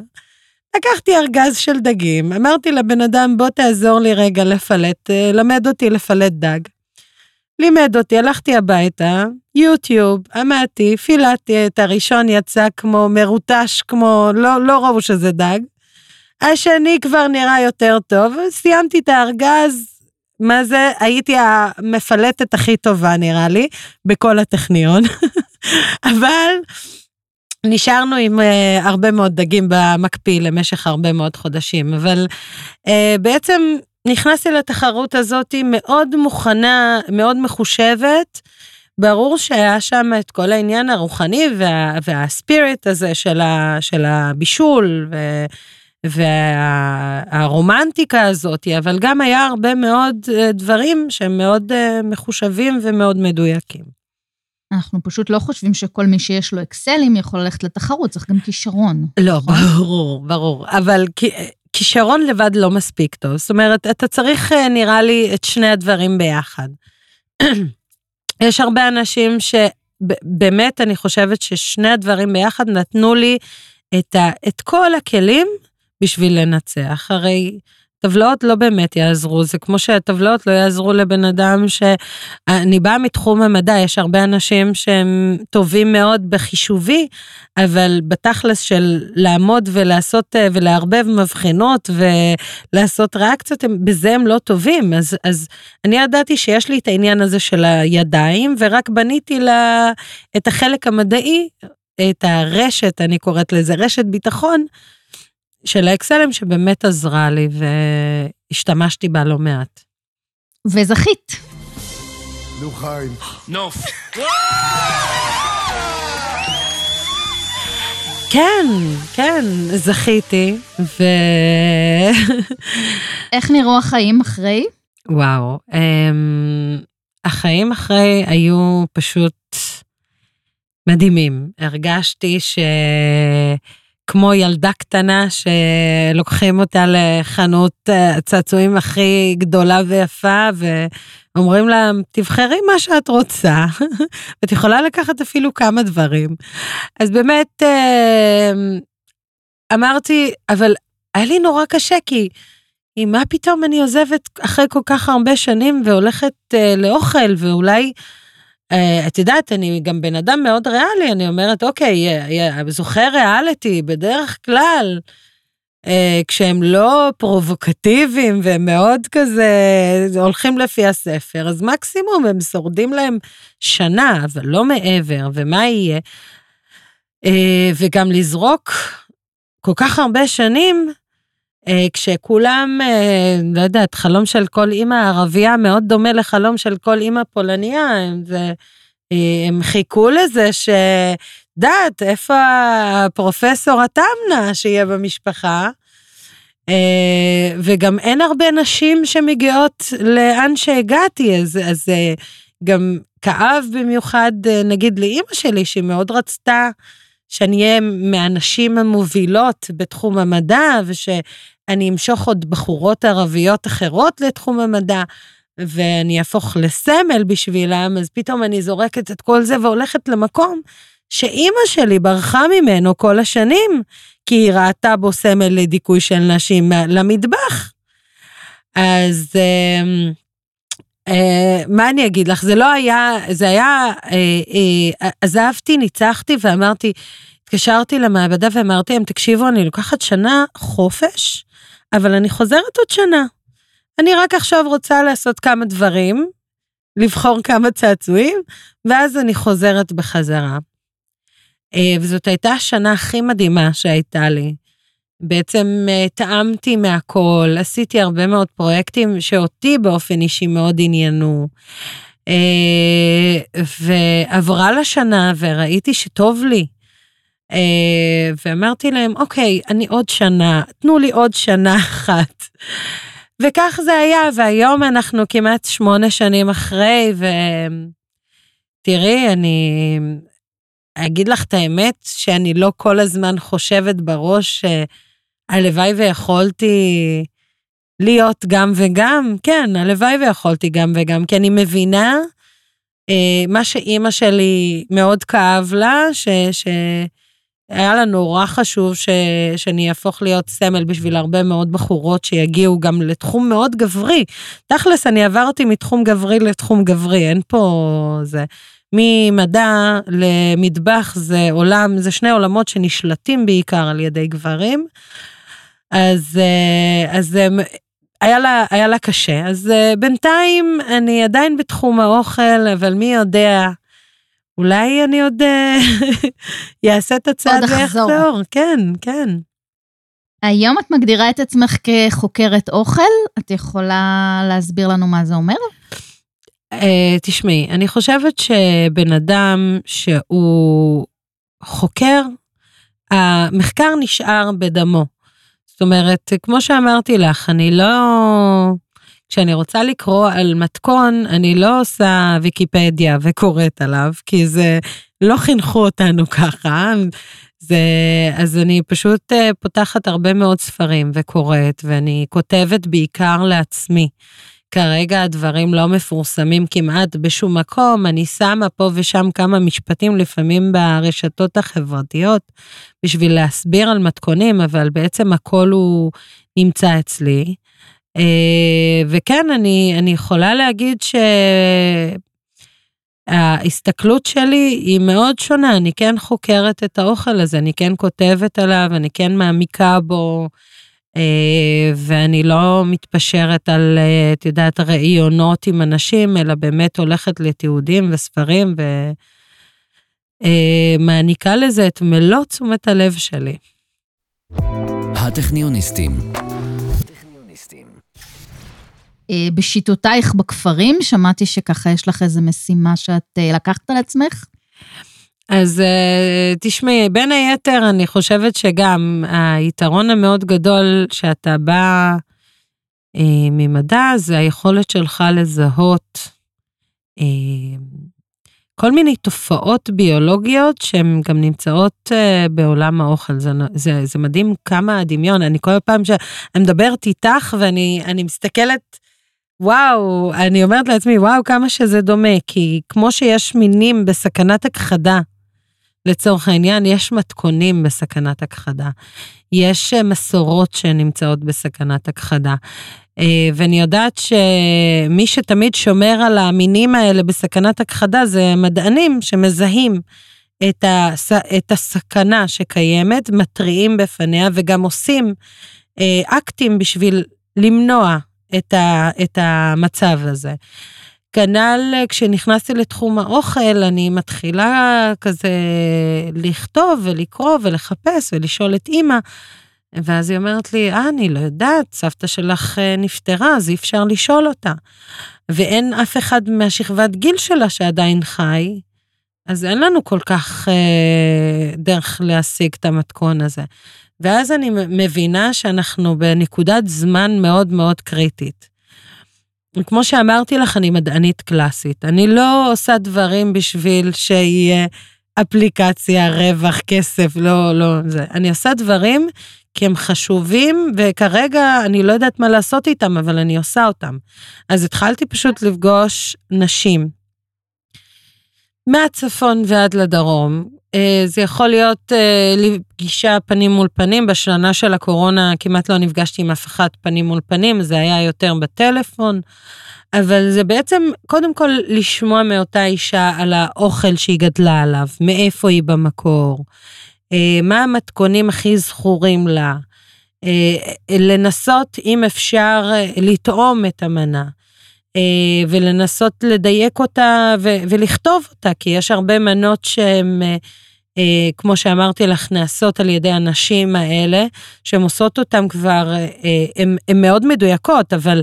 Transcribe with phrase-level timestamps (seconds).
[0.75, 5.89] לקחתי ארגז של דגים, אמרתי לבן אדם, בוא תעזור לי רגע לפלט, אה, למד אותי
[5.89, 6.59] לפלט דג.
[7.59, 14.85] לימד אותי, הלכתי הביתה, יוטיוב, עמדתי, פילטתי את הראשון, יצא כמו מרוטש, כמו, לא, לא
[14.85, 15.59] ראו שזה דג.
[16.41, 19.99] השני כבר נראה יותר טוב, סיימתי את הארגז,
[20.39, 23.67] מה זה, הייתי המפלטת הכי טובה נראה לי,
[24.05, 25.03] בכל הטכניון.
[26.11, 26.51] אבל
[27.65, 28.43] נשארנו עם uh,
[28.87, 32.27] הרבה מאוד דגים במקפיא למשך הרבה מאוד חודשים, אבל
[32.87, 33.61] uh, בעצם
[34.07, 38.41] נכנסתי לתחרות הזאת מאוד מוכנה, מאוד מחושבת.
[38.97, 45.17] ברור שהיה שם את כל העניין הרוחני וה, והספיריט הזה של, ה, של הבישול ו,
[47.31, 51.71] והרומנטיקה הזאת, אבל גם היה הרבה מאוד אה, דברים שהם מאוד
[52.03, 53.94] מחושבים ומאוד מדויקים.
[54.75, 59.07] אנחנו פשוט לא חושבים שכל מי שיש לו אקסלים יכול ללכת לתחרות, צריך גם כישרון.
[59.19, 59.55] לא, נכון?
[59.55, 60.65] ברור, ברור.
[60.69, 61.05] אבל
[61.73, 63.37] כישרון לבד לא מספיק טוב.
[63.37, 66.69] זאת אומרת, אתה צריך, אה, נראה לי, את שני הדברים ביחד.
[68.43, 73.37] יש הרבה אנשים שבאמת, אני חושבת ששני הדברים ביחד נתנו לי
[73.99, 75.47] את, ה, את כל הכלים
[76.01, 77.07] בשביל לנצח.
[77.09, 77.59] הרי
[78.05, 83.77] טבלאות לא באמת יעזרו, זה כמו שהטבלאות לא יעזרו לבן אדם שאני באה מתחום המדע,
[83.77, 87.07] יש הרבה אנשים שהם טובים מאוד בחישובי,
[87.57, 91.89] אבל בתכלס של לעמוד ולעשות ולערבב מבחינות
[92.73, 94.93] ולעשות ריאקציות, בזה הם לא טובים.
[94.93, 95.47] אז, אז
[95.85, 99.91] אני ידעתי שיש לי את העניין הזה של הידיים, ורק בניתי לה
[100.37, 101.49] את החלק המדעי,
[102.09, 104.65] את הרשת, אני קוראת לזה רשת ביטחון,
[105.65, 107.47] של האקסלם שבאמת עזרה לי
[108.51, 109.83] והשתמשתי בה לא מעט.
[110.67, 111.31] וזכית.
[112.61, 113.11] נו חיים.
[113.47, 113.75] נוף.
[118.29, 118.65] כן,
[119.13, 121.03] כן, זכיתי, ו...
[123.33, 124.65] איך נראו החיים אחרי?
[125.09, 125.75] וואו, um,
[127.25, 129.55] החיים אחרי היו פשוט
[130.87, 131.49] מדהימים.
[131.59, 132.59] הרגשתי ש...
[134.07, 140.49] כמו ילדה קטנה שלוקחים אותה לחנות הצעצועים הכי גדולה ויפה,
[141.35, 143.65] ואומרים לה, תבחרי מה שאת רוצה,
[144.41, 146.35] ואת יכולה לקחת אפילו כמה דברים.
[146.99, 148.51] אז באמת, אה,
[149.73, 150.73] אמרתי, אבל
[151.13, 152.29] היה לי נורא קשה, כי
[153.07, 157.93] מה פתאום אני עוזבת אחרי כל כך הרבה שנים והולכת אה, לאוכל, ואולי...
[158.73, 162.07] Uh, את יודעת, אני גם בן אדם מאוד ריאלי, אני אומרת, אוקיי,
[162.67, 164.99] זוכר ריאליטי, בדרך כלל,
[165.85, 165.89] uh,
[166.27, 169.51] כשהם לא פרובוקטיביים והם מאוד כזה
[170.15, 173.17] הולכים לפי הספר, אז מקסימום הם שורדים להם
[173.59, 175.99] שנה, אבל לא מעבר, ומה יהיה?
[177.25, 177.29] Uh,
[177.75, 178.71] וגם לזרוק
[179.61, 181.04] כל כך הרבה שנים, אה,
[181.93, 187.21] כשכולם, אה, לא יודעת, חלום של כל אימא ערבייה מאוד דומה לחלום של כל אימא
[187.33, 188.53] פולניה, זה,
[189.47, 190.69] הם חיכו לזה ש...
[191.57, 192.33] דעת, איפה
[192.93, 195.69] הפרופסור התמנה שיהיה במשפחה?
[197.59, 201.85] וגם אין הרבה נשים שמגיעות לאן שהגעתי, אז, אז
[202.63, 204.31] גם כאב במיוחד,
[204.65, 206.69] נגיד, לאימא שלי, שהיא מאוד רצתה
[207.29, 210.81] שאני אהיה מהנשים המובילות בתחום המדע,
[211.69, 215.03] ושאני אמשוך עוד בחורות ערביות אחרות לתחום המדע,
[215.57, 220.61] ואני אהפוך לסמל בשבילם, אז פתאום אני זורקת את כל זה והולכת למקום
[221.09, 223.81] שאימא שלי ברחה ממנו כל השנים,
[224.25, 227.71] כי היא ראתה בו סמל לדיכוי של נשים למטבח.
[228.75, 231.13] אז uh, uh,
[231.67, 234.09] מה אני אגיד לך, זה לא היה, זה היה, uh,
[235.03, 236.93] uh, עזבתי, ניצחתי ואמרתי,
[237.43, 241.44] התקשרתי למעבדה ואמרתי להם, תקשיבו, אני לוקחת שנה חופש,
[241.95, 243.25] אבל אני חוזרת עוד שנה.
[243.99, 246.29] אני רק עכשיו רוצה לעשות כמה דברים,
[246.97, 248.37] לבחור כמה צעצועים,
[248.85, 250.57] ואז אני חוזרת בחזרה.
[251.75, 254.55] אה, וזאת הייתה השנה הכי מדהימה שהייתה לי.
[255.19, 261.47] בעצם אה, טעמתי מהכל, עשיתי הרבה מאוד פרויקטים שאותי באופן אישי מאוד עניינו.
[262.27, 266.65] אה, ועברה לשנה וראיתי שטוב לי.
[268.45, 272.43] ואמרתי להם, אוקיי, אני עוד שנה, תנו לי עוד שנה אחת.
[273.41, 277.13] וכך זה היה, והיום אנחנו כמעט שמונה שנים אחרי,
[278.81, 279.99] ותראי, אני
[280.97, 284.65] אגיד לך את האמת, שאני לא כל הזמן חושבת בראש
[285.51, 287.23] שהלוואי ויכולתי
[287.99, 292.17] להיות גם וגם, כן, הלוואי ויכולתי גם וגם, כי אני מבינה
[293.09, 296.27] אה, מה שאימא שלי מאוד כאב לה, ש...
[296.51, 296.67] ש...
[297.69, 299.09] היה לה נורא חשוב ש...
[299.55, 304.25] שאני אהפוך להיות סמל בשביל הרבה מאוד בחורות שיגיעו גם לתחום מאוד גברי.
[304.67, 308.45] תכלס, אני עברתי מתחום גברי לתחום גברי, אין פה זה.
[308.93, 314.87] ממדע למטבח זה עולם, זה שני עולמות שנשלטים בעיקר על ידי גברים.
[315.91, 317.47] אז, אה, אז אה,
[318.21, 319.47] היה לה, היה לה קשה.
[319.47, 323.69] אז אה, בינתיים אני עדיין בתחום האוכל, אבל מי יודע,
[324.57, 325.41] אולי אני עוד
[326.85, 328.41] אעשה את הצעד ויחזור.
[328.51, 329.29] כן, כן.
[330.43, 333.01] היום את מגדירה את עצמך כחוקרת אוכל?
[333.39, 335.55] את יכולה להסביר לנו מה זה אומר?
[336.73, 341.05] Uh, תשמעי, אני חושבת שבן אדם שהוא
[341.63, 342.21] חוקר,
[343.11, 345.05] המחקר נשאר בדמו.
[345.65, 347.93] זאת אומרת, כמו שאמרתי לך, אני לא...
[349.29, 354.79] כשאני רוצה לקרוא על מתכון, אני לא עושה ויקיפדיה וקוראת עליו, כי זה,
[355.21, 356.93] לא חינכו אותנו ככה.
[357.59, 357.77] זה,
[358.37, 364.09] אז אני פשוט uh, פותחת הרבה מאוד ספרים וקוראת, ואני כותבת בעיקר לעצמי.
[364.71, 371.57] כרגע הדברים לא מפורסמים כמעט בשום מקום, אני שמה פה ושם כמה משפטים לפעמים ברשתות
[371.57, 372.41] החברתיות
[373.05, 376.11] בשביל להסביר על מתכונים, אבל בעצם הכל הוא
[376.57, 377.55] נמצא אצלי.
[378.17, 380.97] אה, וכן, אני, אני יכולה להגיד
[383.27, 388.89] שההסתכלות שלי היא מאוד שונה, אני כן חוקרת את האוכל הזה, אני כן כותבת עליו,
[388.91, 390.49] אני כן מעמיקה בו.
[391.17, 398.09] אה, ואני לא מתפשרת על, אה, את יודעת, ראיונות עם אנשים, אלא באמת הולכת לתיעודים
[398.13, 398.75] וספרים
[400.97, 403.57] ומעניקה לזה את מלוא תשומת הלב שלי.
[405.15, 406.11] הטכניוניסטים.
[409.53, 414.45] בשיטותייך בכפרים, שמעתי שככה יש לך איזה משימה שאת לקחת על עצמך?
[415.49, 422.15] אז uh, תשמעי, בין היתר, אני חושבת שגם היתרון המאוד גדול שאתה בא
[423.51, 426.29] ממדע, זה היכולת שלך לזהות
[428.75, 432.11] כל מיני תופעות ביולוגיות שהן גם נמצאות
[432.51, 433.39] בעולם האוכל.
[433.39, 436.17] זה, זה, זה מדהים כמה הדמיון, אני כל פעם שאני
[436.63, 438.99] מדברת איתך ואני מסתכלת,
[439.59, 445.19] וואו, אני אומרת לעצמי, וואו, כמה שזה דומה, כי כמו שיש מינים בסכנת הכחדה,
[446.05, 448.89] לצורך העניין, יש מתכונים בסכנת הכחדה.
[449.51, 452.55] יש אה, מסורות שנמצאות בסכנת הכחדה.
[453.19, 460.01] אה, ואני יודעת שמי שתמיד שומר על המינים האלה בסכנת הכחדה זה מדענים שמזהים
[460.69, 461.31] את, הס...
[461.31, 465.33] את הסכנה שקיימת, מתריעים בפניה וגם עושים
[465.99, 467.23] אה, אקטים בשביל
[467.57, 468.17] למנוע
[468.57, 469.09] את, ה...
[469.23, 470.55] את המצב הזה.
[471.33, 475.49] כנ"ל כשנכנסתי לתחום האוכל, אני מתחילה כזה
[476.33, 479.19] לכתוב ולקרוא ולחפש ולשאול את אימא,
[480.03, 484.03] ואז היא אומרת לי, אה, אני לא יודעת, סבתא שלך אה, נפטרה, אז אי אפשר
[484.03, 484.73] לשאול אותה.
[485.51, 488.79] ואין אף אחד מהשכבת גיל שלה שעדיין חי,
[489.47, 493.63] אז אין לנו כל כך אה, דרך להשיג את המתכון הזה.
[494.19, 498.69] ואז אני מבינה שאנחנו בנקודת זמן מאוד מאוד קריטית.
[499.85, 502.05] כמו שאמרתי לך, אני מדענית קלאסית.
[502.05, 504.87] אני לא עושה דברים בשביל שיהיה
[505.41, 508.25] אפליקציה, רווח, כסף, לא, לא, זה.
[508.31, 509.27] אני עושה דברים
[509.73, 514.17] כי הם חשובים, וכרגע אני לא יודעת מה לעשות איתם, אבל אני עושה אותם.
[514.69, 517.09] אז התחלתי פשוט לפגוש נשים.
[518.87, 520.69] מהצפון ועד לדרום.
[520.95, 522.55] אה, זה יכול להיות אה,
[522.87, 527.39] פגישה פנים מול פנים, בשנה של הקורונה כמעט לא נפגשתי עם אף אחד פנים מול
[527.47, 529.41] פנים, זה היה יותר בטלפון.
[530.13, 535.83] אבל זה בעצם, קודם כל, לשמוע מאותה אישה על האוכל שהיא גדלה עליו, מאיפה היא
[535.83, 536.65] במקור,
[537.33, 539.75] אה, מה המתכונים הכי זכורים לה,
[541.11, 544.43] לנסות, אם אפשר, לטעום את המנה.
[545.67, 550.41] ולנסות לדייק אותה ולכתוב אותה, כי יש הרבה מנות שהן
[551.17, 554.45] אה, כמו שאמרתי לך, נעשות על ידי הנשים האלה,
[554.83, 556.13] שהן עושות אותן כבר,
[556.75, 558.41] הן אה, מאוד מדויקות, אבל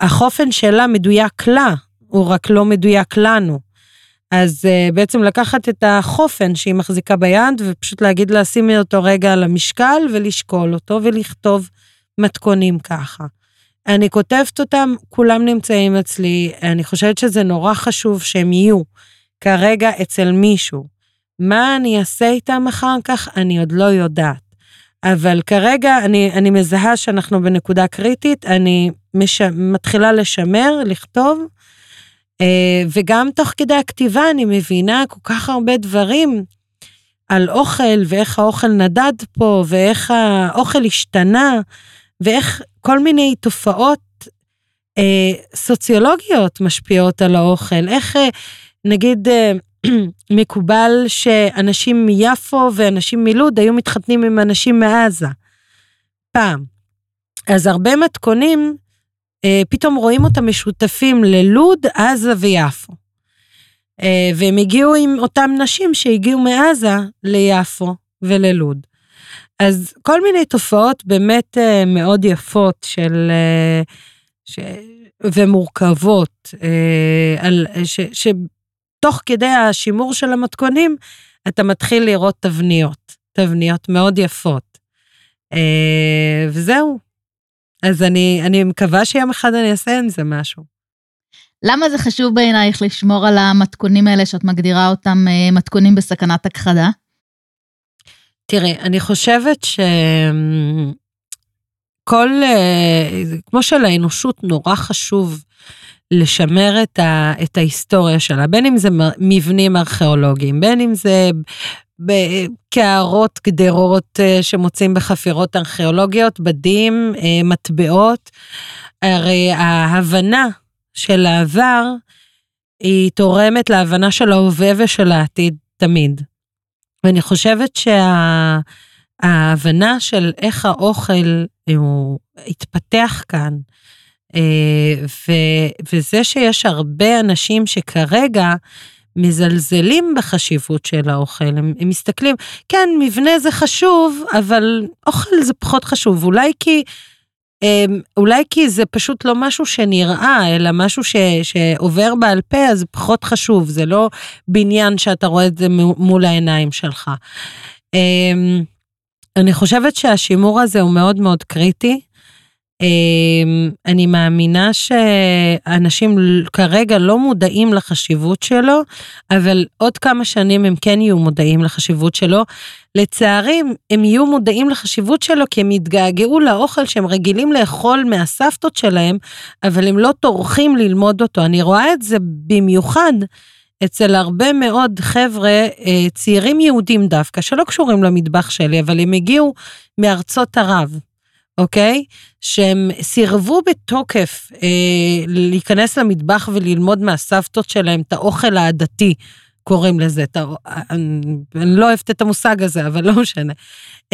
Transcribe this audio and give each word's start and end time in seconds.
החופן 0.00 0.52
שלה 0.52 0.86
מדויק 0.86 1.46
לה, 1.46 1.74
הוא 2.06 2.26
רק 2.26 2.50
לא 2.50 2.64
מדויק 2.64 3.16
לנו. 3.16 3.58
אז 4.30 4.64
uh, 4.64 4.94
בעצם 4.94 5.22
לקחת 5.22 5.68
את 5.68 5.84
החופן 5.86 6.54
שהיא 6.54 6.74
מחזיקה 6.74 7.16
ביד 7.16 7.62
ופשוט 7.64 8.02
להגיד 8.02 8.30
לה, 8.30 8.44
שימי 8.44 8.78
אותו 8.78 9.02
רגע 9.02 9.32
על 9.32 9.42
המשקל 9.42 10.02
ולשקול 10.14 10.74
אותו 10.74 11.00
ולכתוב 11.02 11.68
מתכונים 12.18 12.78
ככה. 12.78 13.24
אני 13.88 14.10
כותבת 14.10 14.60
אותם, 14.60 14.94
כולם 15.08 15.44
נמצאים 15.44 15.96
אצלי, 15.96 16.52
אני 16.62 16.84
חושבת 16.84 17.18
שזה 17.18 17.42
נורא 17.42 17.74
חשוב 17.74 18.22
שהם 18.22 18.52
יהיו 18.52 18.82
כרגע 19.40 19.90
אצל 20.02 20.32
מישהו. 20.32 20.86
מה 21.38 21.76
אני 21.76 21.98
אעשה 21.98 22.30
איתם 22.30 22.64
אחר 22.68 22.96
כך, 23.04 23.28
אני 23.36 23.58
עוד 23.58 23.72
לא 23.72 23.84
יודעת. 23.84 24.48
אבל 25.04 25.42
כרגע 25.46 25.98
אני, 26.04 26.30
אני 26.32 26.50
מזהה 26.50 26.96
שאנחנו 26.96 27.42
בנקודה 27.42 27.86
קריטית, 27.86 28.46
אני 28.46 28.90
מש, 29.14 29.42
מתחילה 29.42 30.12
לשמר, 30.12 30.82
לכתוב, 30.84 31.46
אה, 32.40 32.82
וגם 32.92 33.28
תוך 33.34 33.52
כדי 33.56 33.74
הכתיבה 33.74 34.30
אני 34.30 34.44
מבינה 34.44 35.04
כל 35.08 35.20
כך 35.24 35.48
הרבה 35.48 35.76
דברים 35.76 36.44
על 37.28 37.50
אוכל, 37.50 38.02
ואיך 38.06 38.38
האוכל 38.38 38.68
נדד 38.68 39.12
פה, 39.32 39.64
ואיך 39.68 40.10
האוכל 40.10 40.84
השתנה, 40.84 41.60
ואיך 42.20 42.62
כל 42.88 42.98
מיני 42.98 43.34
תופעות 43.40 44.28
אה, 44.98 45.32
סוציולוגיות 45.54 46.60
משפיעות 46.60 47.22
על 47.22 47.36
האוכל. 47.36 47.88
איך, 47.88 48.16
אה, 48.16 48.28
נגיד, 48.84 49.28
אה, 49.28 49.52
מקובל 50.40 50.90
שאנשים 51.06 52.06
מיפו 52.06 52.70
ואנשים 52.74 53.24
מלוד 53.24 53.58
היו 53.58 53.72
מתחתנים 53.72 54.22
עם 54.22 54.38
אנשים 54.38 54.80
מעזה. 54.80 55.26
פעם. 56.32 56.64
אז 57.48 57.66
הרבה 57.66 57.96
מתכונים, 57.96 58.76
אה, 59.44 59.62
פתאום 59.68 59.94
רואים 59.94 60.24
אותם 60.24 60.46
משותפים 60.46 61.24
ללוד, 61.24 61.86
עזה 61.94 62.32
ויפו. 62.38 62.92
אה, 64.02 64.30
והם 64.36 64.56
הגיעו 64.56 64.94
עם 64.94 65.18
אותם 65.18 65.50
נשים 65.58 65.94
שהגיעו 65.94 66.40
מעזה 66.40 66.96
ליפו 67.24 67.94
וללוד. 68.22 68.87
אז 69.58 69.94
כל 70.02 70.20
מיני 70.22 70.44
תופעות 70.44 71.04
באמת 71.04 71.58
אה, 71.58 71.84
מאוד 71.84 72.24
יפות 72.24 72.76
של... 72.84 73.30
אה, 73.30 73.82
ש... 74.44 74.58
ומורכבות, 75.24 76.54
אה, 76.62 77.36
על, 77.38 77.66
ש, 77.84 78.00
ש, 78.12 78.28
תוך 79.00 79.22
כדי 79.26 79.46
השימור 79.46 80.14
של 80.14 80.32
המתכונים, 80.32 80.96
אתה 81.48 81.62
מתחיל 81.62 82.04
לראות 82.04 82.34
תבניות, 82.40 83.12
תבניות 83.32 83.88
מאוד 83.88 84.18
יפות. 84.18 84.78
וזהו. 86.48 86.98
אז 87.82 88.02
אני, 88.02 88.42
אני 88.46 88.64
מקווה 88.64 89.04
שיום 89.04 89.30
אחד 89.30 89.54
אני 89.54 89.70
אעשה 89.70 89.98
עם 89.98 90.08
זה 90.08 90.24
משהו. 90.24 90.64
למה 91.64 91.90
זה 91.90 91.98
חשוב 91.98 92.34
בעינייך 92.34 92.82
לשמור 92.82 93.26
על 93.26 93.38
המתכונים 93.38 94.06
האלה 94.06 94.26
שאת 94.26 94.44
מגדירה 94.44 94.88
אותם 94.88 95.26
מתכונים 95.52 95.94
בסכנת 95.94 96.46
הכחדה? 96.46 96.88
תראי, 98.50 98.76
אני 98.80 99.00
חושבת 99.00 99.64
שכל, 99.64 99.88
אה, 102.42 103.22
כמו 103.46 103.62
שלאנושות 103.62 104.44
נורא 104.44 104.74
חשוב 104.74 105.44
לשמר 106.10 106.82
את, 106.82 106.98
ה, 106.98 107.32
את 107.42 107.56
ההיסטוריה 107.56 108.20
שלה, 108.20 108.46
בין 108.46 108.66
אם 108.66 108.76
זה 108.76 108.88
מבנים 109.18 109.76
ארכיאולוגיים, 109.76 110.60
בין 110.60 110.80
אם 110.80 110.94
זה 110.94 111.30
קערות, 112.70 113.40
גדרות 113.46 114.20
אה, 114.20 114.38
שמוצאים 114.42 114.94
בחפירות 114.94 115.56
ארכיאולוגיות, 115.56 116.40
בדים, 116.40 117.12
אה, 117.16 117.42
מטבעות. 117.44 118.30
הרי 119.02 119.52
ההבנה 119.52 120.48
של 120.94 121.26
העבר 121.26 121.84
היא 122.80 123.10
תורמת 123.14 123.70
להבנה 123.70 124.10
של 124.10 124.32
ההווה 124.32 124.72
ושל 124.76 125.12
העתיד 125.12 125.56
תמיד. 125.76 126.20
ואני 127.04 127.22
חושבת 127.22 127.78
שההבנה 129.22 130.00
של 130.00 130.32
איך 130.38 130.64
האוכל 130.64 131.44
הוא 131.76 132.18
התפתח 132.46 133.24
כאן, 133.28 133.56
אה, 134.34 134.94
ו, 135.02 135.32
וזה 135.92 136.24
שיש 136.24 136.66
הרבה 136.66 137.20
אנשים 137.20 137.66
שכרגע 137.66 138.54
מזלזלים 139.16 140.14
בחשיבות 140.16 140.84
של 140.84 141.10
האוכל, 141.10 141.44
הם, 141.44 141.74
הם 141.80 141.88
מסתכלים, 141.88 142.36
כן, 142.68 142.88
מבנה 142.98 143.38
זה 143.38 143.50
חשוב, 143.50 144.24
אבל 144.38 144.86
אוכל 145.06 145.42
זה 145.42 145.54
פחות 145.54 145.84
חשוב, 145.84 146.24
אולי 146.24 146.52
כי... 146.60 146.82
אמ, 147.62 148.00
אולי 148.16 148.42
כי 148.50 148.68
זה 148.68 148.86
פשוט 148.86 149.24
לא 149.24 149.34
משהו 149.34 149.66
שנראה, 149.66 150.56
אלא 150.56 150.70
משהו 150.72 151.04
ש, 151.04 151.16
שעובר 151.42 152.14
בעל 152.20 152.40
פה, 152.48 152.66
אז 152.66 152.84
פחות 152.90 153.24
חשוב, 153.24 153.68
זה 153.68 153.86
לא 153.86 154.08
בניין 154.48 154.98
שאתה 154.98 155.26
רואה 155.26 155.46
את 155.46 155.58
זה 155.58 155.66
מול 155.98 156.24
העיניים 156.24 156.72
שלך. 156.72 157.10
אמ, 157.94 158.62
אני 159.36 159.52
חושבת 159.52 159.96
שהשימור 159.96 160.60
הזה 160.60 160.80
הוא 160.80 160.90
מאוד 160.90 161.20
מאוד 161.20 161.42
קריטי. 161.42 162.00
אמ, 162.82 163.70
אני 163.86 164.06
מאמינה 164.06 164.72
שאנשים 164.72 166.18
כרגע 166.52 166.98
לא 166.98 167.18
מודעים 167.18 167.74
לחשיבות 167.74 168.42
שלו, 168.42 168.82
אבל 169.30 169.64
עוד 169.76 169.98
כמה 169.98 170.24
שנים 170.24 170.64
הם 170.64 170.74
כן 170.80 171.00
יהיו 171.00 171.18
מודעים 171.18 171.64
לחשיבות 171.64 172.14
שלו. 172.14 172.42
לצערי, 172.94 173.62
הם 173.90 174.04
יהיו 174.04 174.26
מודעים 174.26 174.70
לחשיבות 174.70 175.22
שלו 175.22 175.44
כי 175.50 175.60
הם 175.60 175.70
יתגעגעו 175.70 176.40
לאוכל 176.40 176.86
שהם 176.86 177.06
רגילים 177.06 177.52
לאכול 177.52 178.04
מהסבתות 178.04 178.76
שלהם, 178.76 179.18
אבל 179.62 179.88
הם 179.88 179.98
לא 179.98 180.10
טורחים 180.20 180.76
ללמוד 180.76 181.22
אותו. 181.22 181.44
אני 181.44 181.62
רואה 181.62 181.92
את 181.92 182.02
זה 182.02 182.16
במיוחד. 182.20 183.12
אצל 183.84 184.14
הרבה 184.14 184.52
מאוד 184.52 185.00
חבר'ה, 185.00 185.50
אה, 185.50 186.06
צעירים 186.14 186.60
יהודים 186.60 187.06
דווקא, 187.06 187.40
שלא 187.40 187.64
קשורים 187.64 188.02
למטבח 188.02 188.50
שלי, 188.50 188.80
אבל 188.80 189.00
הם 189.00 189.12
הגיעו 189.12 189.54
מארצות 189.98 190.58
ערב. 190.58 190.98
אוקיי? 191.58 192.04
שהם 192.40 192.90
סירבו 193.02 193.60
בתוקף 193.66 194.48
אה, 194.62 194.68
להיכנס 195.26 195.98
למטבח 195.98 196.48
וללמוד 196.52 197.02
מהסבתות 197.02 197.68
שלהם 197.70 198.00
את 198.00 198.12
האוכל 198.12 198.56
העדתי, 198.56 199.14
קוראים 199.62 200.00
לזה. 200.00 200.22
את 200.22 200.36
ה... 200.36 200.44
אני, 200.90 201.36
אני 201.54 201.76
לא 201.76 201.86
אוהבת 201.86 202.10
את 202.10 202.20
המושג 202.20 202.62
הזה, 202.62 202.86
אבל 202.86 203.04
לא 203.04 203.12
משנה. 203.12 203.52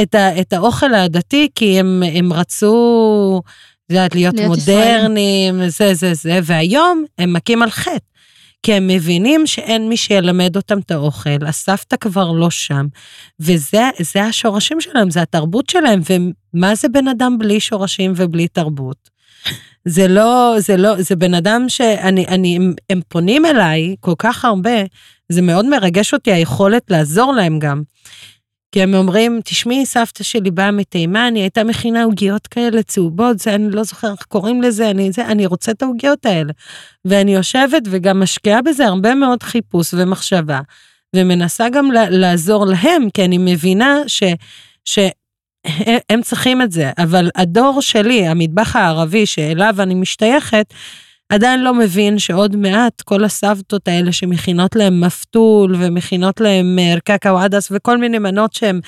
את, 0.02 0.14
ה, 0.14 0.40
את 0.40 0.52
האוכל 0.52 0.94
העדתי, 0.94 1.48
כי 1.54 1.80
הם, 1.80 2.02
הם 2.14 2.32
רצו, 2.32 3.42
את 3.86 3.90
יודעת, 3.90 4.14
להיות, 4.14 4.34
להיות 4.34 4.48
מודרניים, 4.48 5.68
זה, 5.68 5.94
זה, 5.94 6.14
זה, 6.14 6.40
והיום 6.42 7.04
הם 7.18 7.32
מכים 7.32 7.62
על 7.62 7.70
חטא. 7.70 8.13
כי 8.64 8.74
הם 8.74 8.86
מבינים 8.86 9.46
שאין 9.46 9.88
מי 9.88 9.96
שילמד 9.96 10.56
אותם 10.56 10.78
את 10.78 10.90
האוכל, 10.90 11.46
הסבתא 11.46 11.96
כבר 11.96 12.32
לא 12.32 12.50
שם, 12.50 12.86
וזה 13.40 14.22
השורשים 14.22 14.80
שלהם, 14.80 15.10
זה 15.10 15.22
התרבות 15.22 15.70
שלהם, 15.70 16.00
ומה 16.54 16.74
זה 16.74 16.88
בן 16.88 17.08
אדם 17.08 17.38
בלי 17.38 17.60
שורשים 17.60 18.12
ובלי 18.16 18.48
תרבות? 18.48 19.10
זה 19.84 20.08
לא, 20.08 20.54
זה 20.58 20.76
לא, 20.76 21.02
זה 21.02 21.16
בן 21.16 21.34
אדם 21.34 21.64
שאני, 21.68 22.26
אני, 22.26 22.56
הם, 22.56 22.72
הם 22.90 23.00
פונים 23.08 23.46
אליי 23.46 23.96
כל 24.00 24.14
כך 24.18 24.44
הרבה, 24.44 24.82
זה 25.28 25.42
מאוד 25.42 25.66
מרגש 25.66 26.14
אותי 26.14 26.32
היכולת 26.32 26.90
לעזור 26.90 27.32
להם 27.32 27.58
גם. 27.58 27.82
כי 28.74 28.82
הם 28.82 28.94
אומרים, 28.94 29.40
תשמעי, 29.44 29.86
סבתא 29.86 30.24
שלי 30.24 30.50
באה 30.50 30.70
מתימן, 30.70 31.32
היא 31.34 31.42
הייתה 31.42 31.64
מכינה 31.64 32.04
עוגיות 32.04 32.46
כאלה 32.46 32.82
צהובות, 32.82 33.38
זה, 33.38 33.54
אני 33.54 33.70
לא 33.70 33.82
זוכר 33.82 34.12
איך 34.12 34.22
קוראים 34.22 34.62
לזה, 34.62 34.90
אני, 34.90 35.12
זה, 35.12 35.26
אני 35.26 35.46
רוצה 35.46 35.72
את 35.72 35.82
העוגיות 35.82 36.26
האלה. 36.26 36.52
ואני 37.04 37.34
יושבת 37.34 37.82
וגם 37.90 38.20
משקיעה 38.20 38.62
בזה 38.62 38.86
הרבה 38.86 39.14
מאוד 39.14 39.42
חיפוש 39.42 39.94
ומחשבה, 39.94 40.60
ומנסה 41.16 41.68
גם 41.68 41.90
לעזור 42.10 42.66
להם, 42.66 43.10
כי 43.14 43.24
אני 43.24 43.38
מבינה 43.38 43.98
ש... 44.06 44.22
ש 44.84 44.98
הם 46.10 46.22
צריכים 46.22 46.62
את 46.62 46.72
זה, 46.72 46.90
אבל 46.98 47.30
הדור 47.34 47.82
שלי, 47.82 48.26
המטבח 48.26 48.76
הערבי 48.76 49.26
שאליו 49.26 49.74
אני 49.78 49.94
משתייכת, 49.94 50.74
עדיין 51.28 51.62
לא 51.62 51.74
מבין 51.74 52.18
שעוד 52.18 52.56
מעט 52.56 53.02
כל 53.02 53.24
הסבתות 53.24 53.88
האלה 53.88 54.12
שמכינות 54.12 54.76
להם 54.76 55.00
מפתול 55.00 55.74
ומכינות 55.78 56.40
להם 56.40 56.78
קקאו 57.04 57.38
עדס 57.38 57.68
וכל 57.70 57.98
מיני 57.98 58.18
מנות 58.18 58.52
שהן 58.52 58.80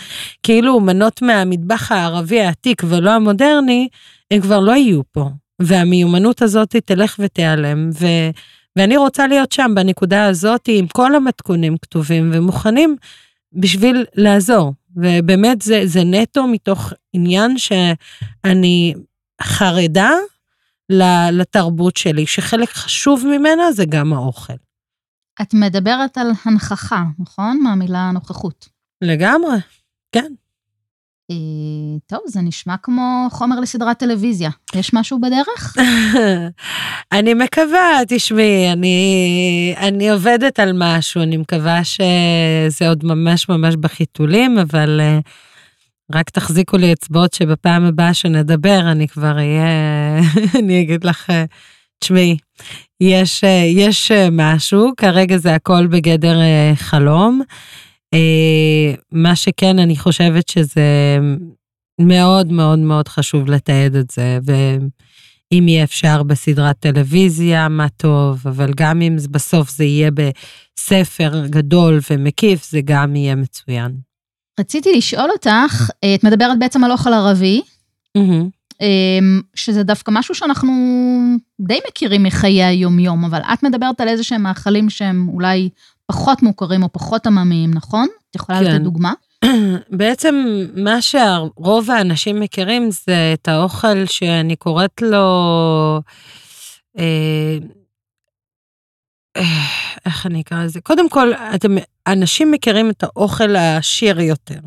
כאילו 0.42 0.80
מנות 0.80 1.22
מהמטבח 1.22 1.92
הערבי 1.92 2.40
העתיק 2.40 2.82
ולא 2.88 3.10
המודרני, 3.10 3.88
הם 4.30 4.40
כבר 4.40 4.60
לא 4.60 4.72
יהיו 4.72 5.00
פה. 5.12 5.28
והמיומנות 5.62 6.42
הזאת 6.42 6.76
תלך 6.76 7.16
ותיעלם, 7.18 7.90
ו... 8.00 8.06
ואני 8.76 8.96
רוצה 8.96 9.26
להיות 9.26 9.52
שם 9.52 9.72
בנקודה 9.74 10.26
הזאת 10.26 10.68
עם 10.68 10.86
כל 10.86 11.14
המתכונים 11.14 11.76
כתובים 11.82 12.30
ומוכנים 12.34 12.96
בשביל 13.52 14.04
לעזור. 14.14 14.72
ובאמת 14.96 15.62
זה, 15.62 15.82
זה 15.84 16.04
נטו 16.04 16.46
מתוך 16.46 16.92
עניין 17.12 17.58
שאני 17.58 18.94
חרדה 19.42 20.10
לתרבות 21.32 21.96
שלי, 21.96 22.26
שחלק 22.26 22.68
חשוב 22.68 23.24
ממנה 23.26 23.72
זה 23.72 23.84
גם 23.84 24.12
האוכל. 24.12 24.52
את 25.42 25.54
מדברת 25.54 26.18
על 26.18 26.30
הנכחה, 26.44 27.02
נכון? 27.18 27.60
מהמילה 27.62 28.10
נוכחות. 28.14 28.68
לגמרי, 29.02 29.56
כן. 30.12 30.32
אה, 31.30 31.98
טוב, 32.06 32.20
זה 32.26 32.40
נשמע 32.40 32.76
כמו 32.82 33.28
חומר 33.30 33.60
לסדרת 33.60 33.98
טלוויזיה. 33.98 34.50
יש 34.74 34.94
משהו 34.94 35.20
בדרך? 35.20 35.76
אני 37.18 37.34
מקווה, 37.34 38.00
תשמעי, 38.08 38.72
אני, 38.72 39.74
אני 39.78 40.10
עובדת 40.10 40.60
על 40.60 40.72
משהו, 40.74 41.22
אני 41.22 41.36
מקווה 41.36 41.84
שזה 41.84 42.88
עוד 42.88 43.04
ממש 43.04 43.48
ממש 43.48 43.76
בחיתולים, 43.76 44.58
אבל 44.58 45.00
uh, 45.00 45.28
רק 46.14 46.30
תחזיקו 46.30 46.76
לי 46.76 46.92
אצבעות 46.92 47.32
שבפעם 47.32 47.84
הבאה 47.84 48.14
שנדבר, 48.14 48.80
אני 48.92 49.08
כבר 49.08 49.36
אהיה, 49.36 49.66
אני 50.58 50.80
אגיד 50.80 51.04
לך, 51.04 51.30
אה, 51.30 51.44
תשמעי, 51.98 52.36
יש, 53.00 53.44
יש 53.74 54.12
משהו, 54.32 54.92
כרגע 54.96 55.36
זה 55.36 55.54
הכל 55.54 55.86
בגדר 55.86 56.38
חלום. 56.74 57.42
אה, 58.14 58.94
מה 59.12 59.36
שכן, 59.36 59.78
אני 59.78 59.96
חושבת 59.96 60.48
שזה 60.48 61.18
מאוד 62.00 62.52
מאוד 62.52 62.78
מאוד 62.78 63.08
חשוב 63.08 63.50
לתעד 63.50 63.94
את 63.94 64.10
זה, 64.10 64.38
ואם 64.44 65.68
יהיה 65.68 65.84
אפשר 65.84 66.22
בסדרת 66.22 66.76
טלוויזיה, 66.78 67.68
מה 67.68 67.88
טוב, 67.88 68.42
אבל 68.46 68.72
גם 68.76 69.02
אם 69.02 69.16
בסוף 69.30 69.70
זה 69.70 69.84
יהיה 69.84 70.10
בספר 70.10 71.46
גדול 71.46 72.00
ומקיף, 72.10 72.70
זה 72.70 72.80
גם 72.84 73.16
יהיה 73.16 73.34
מצוין. 73.34 73.96
רציתי 74.60 74.92
לשאול 74.96 75.30
אותך, 75.30 75.90
אה, 76.04 76.14
את 76.14 76.24
מדברת 76.24 76.58
בעצם 76.58 76.84
על 76.84 76.92
אוכל 76.92 77.12
ערבי, 77.12 77.62
שזה 79.54 79.82
דווקא 79.82 80.10
משהו 80.14 80.34
שאנחנו 80.34 80.72
די 81.60 81.78
מכירים 81.88 82.22
מחיי 82.22 82.64
היומיום, 82.64 83.24
אבל 83.24 83.40
את 83.52 83.62
מדברת 83.62 84.00
על 84.00 84.08
איזה 84.08 84.22
שהם 84.22 84.42
מאכלים 84.42 84.90
שהם 84.90 85.28
אולי 85.28 85.68
פחות 86.06 86.42
מוכרים 86.42 86.82
או 86.82 86.92
פחות 86.92 87.26
עממיים, 87.26 87.74
נכון? 87.74 88.08
את 88.30 88.36
יכולה 88.36 88.58
כן. 88.58 88.64
לתת 88.64 88.80
דוגמה? 88.80 89.12
בעצם 89.98 90.34
מה 90.76 91.02
שרוב 91.02 91.90
האנשים 91.90 92.40
מכירים 92.40 92.90
זה 92.90 93.34
את 93.34 93.48
האוכל 93.48 94.06
שאני 94.06 94.56
קוראת 94.56 95.02
לו, 95.02 96.00
אה, 96.98 97.58
איך 100.06 100.26
אני 100.26 100.40
אקרא 100.40 100.64
לזה? 100.64 100.80
קודם 100.80 101.08
כל, 101.08 101.32
אתם, 101.54 101.76
אנשים 102.06 102.50
מכירים 102.50 102.90
את 102.90 103.02
האוכל 103.02 103.56
העשיר 103.56 104.20
יותר. 104.20 104.60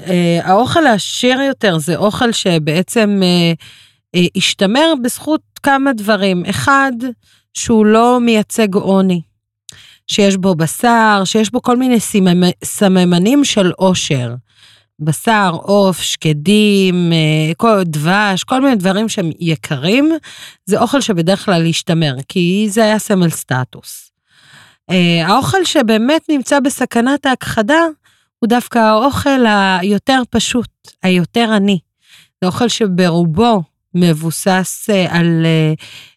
אה, 0.00 0.40
האוכל 0.42 0.86
העשיר 0.86 1.40
יותר 1.40 1.78
זה 1.78 1.96
אוכל 1.96 2.32
שבעצם 2.32 3.20
אה, 3.22 3.52
אה, 4.14 4.26
השתמר 4.36 4.92
בזכות 5.02 5.40
כמה 5.62 5.92
דברים. 5.92 6.44
אחד, 6.50 6.92
שהוא 7.54 7.86
לא 7.86 8.18
מייצג 8.20 8.74
עוני, 8.74 9.20
שיש 10.06 10.36
בו 10.36 10.54
בשר, 10.54 11.22
שיש 11.24 11.50
בו 11.50 11.62
כל 11.62 11.76
מיני 11.76 11.98
סממנים 12.64 13.44
של 13.44 13.72
עושר. 13.76 14.34
בשר, 14.98 15.50
עוף, 15.62 16.00
שקדים, 16.00 17.12
אה, 17.12 17.84
דבש, 17.84 18.44
כל 18.44 18.60
מיני 18.60 18.76
דברים 18.76 19.08
שהם 19.08 19.30
יקרים, 19.40 20.12
זה 20.66 20.80
אוכל 20.80 21.00
שבדרך 21.00 21.44
כלל 21.44 21.66
ישתמר, 21.66 22.14
כי 22.28 22.66
זה 22.70 22.84
היה 22.84 22.98
סמל 22.98 23.30
סטטוס. 23.30 24.13
אה, 24.90 25.26
האוכל 25.26 25.64
שבאמת 25.64 26.22
נמצא 26.28 26.60
בסכנת 26.60 27.26
ההכחדה, 27.26 27.82
הוא 28.38 28.48
דווקא 28.48 28.78
האוכל 28.78 29.44
היותר 29.80 30.22
פשוט, 30.30 30.68
היותר 31.02 31.52
עני. 31.52 31.78
זה 32.40 32.46
אוכל 32.48 32.68
שברובו 32.68 33.62
מבוסס 33.94 34.90
אה, 34.90 35.18
על 35.18 35.46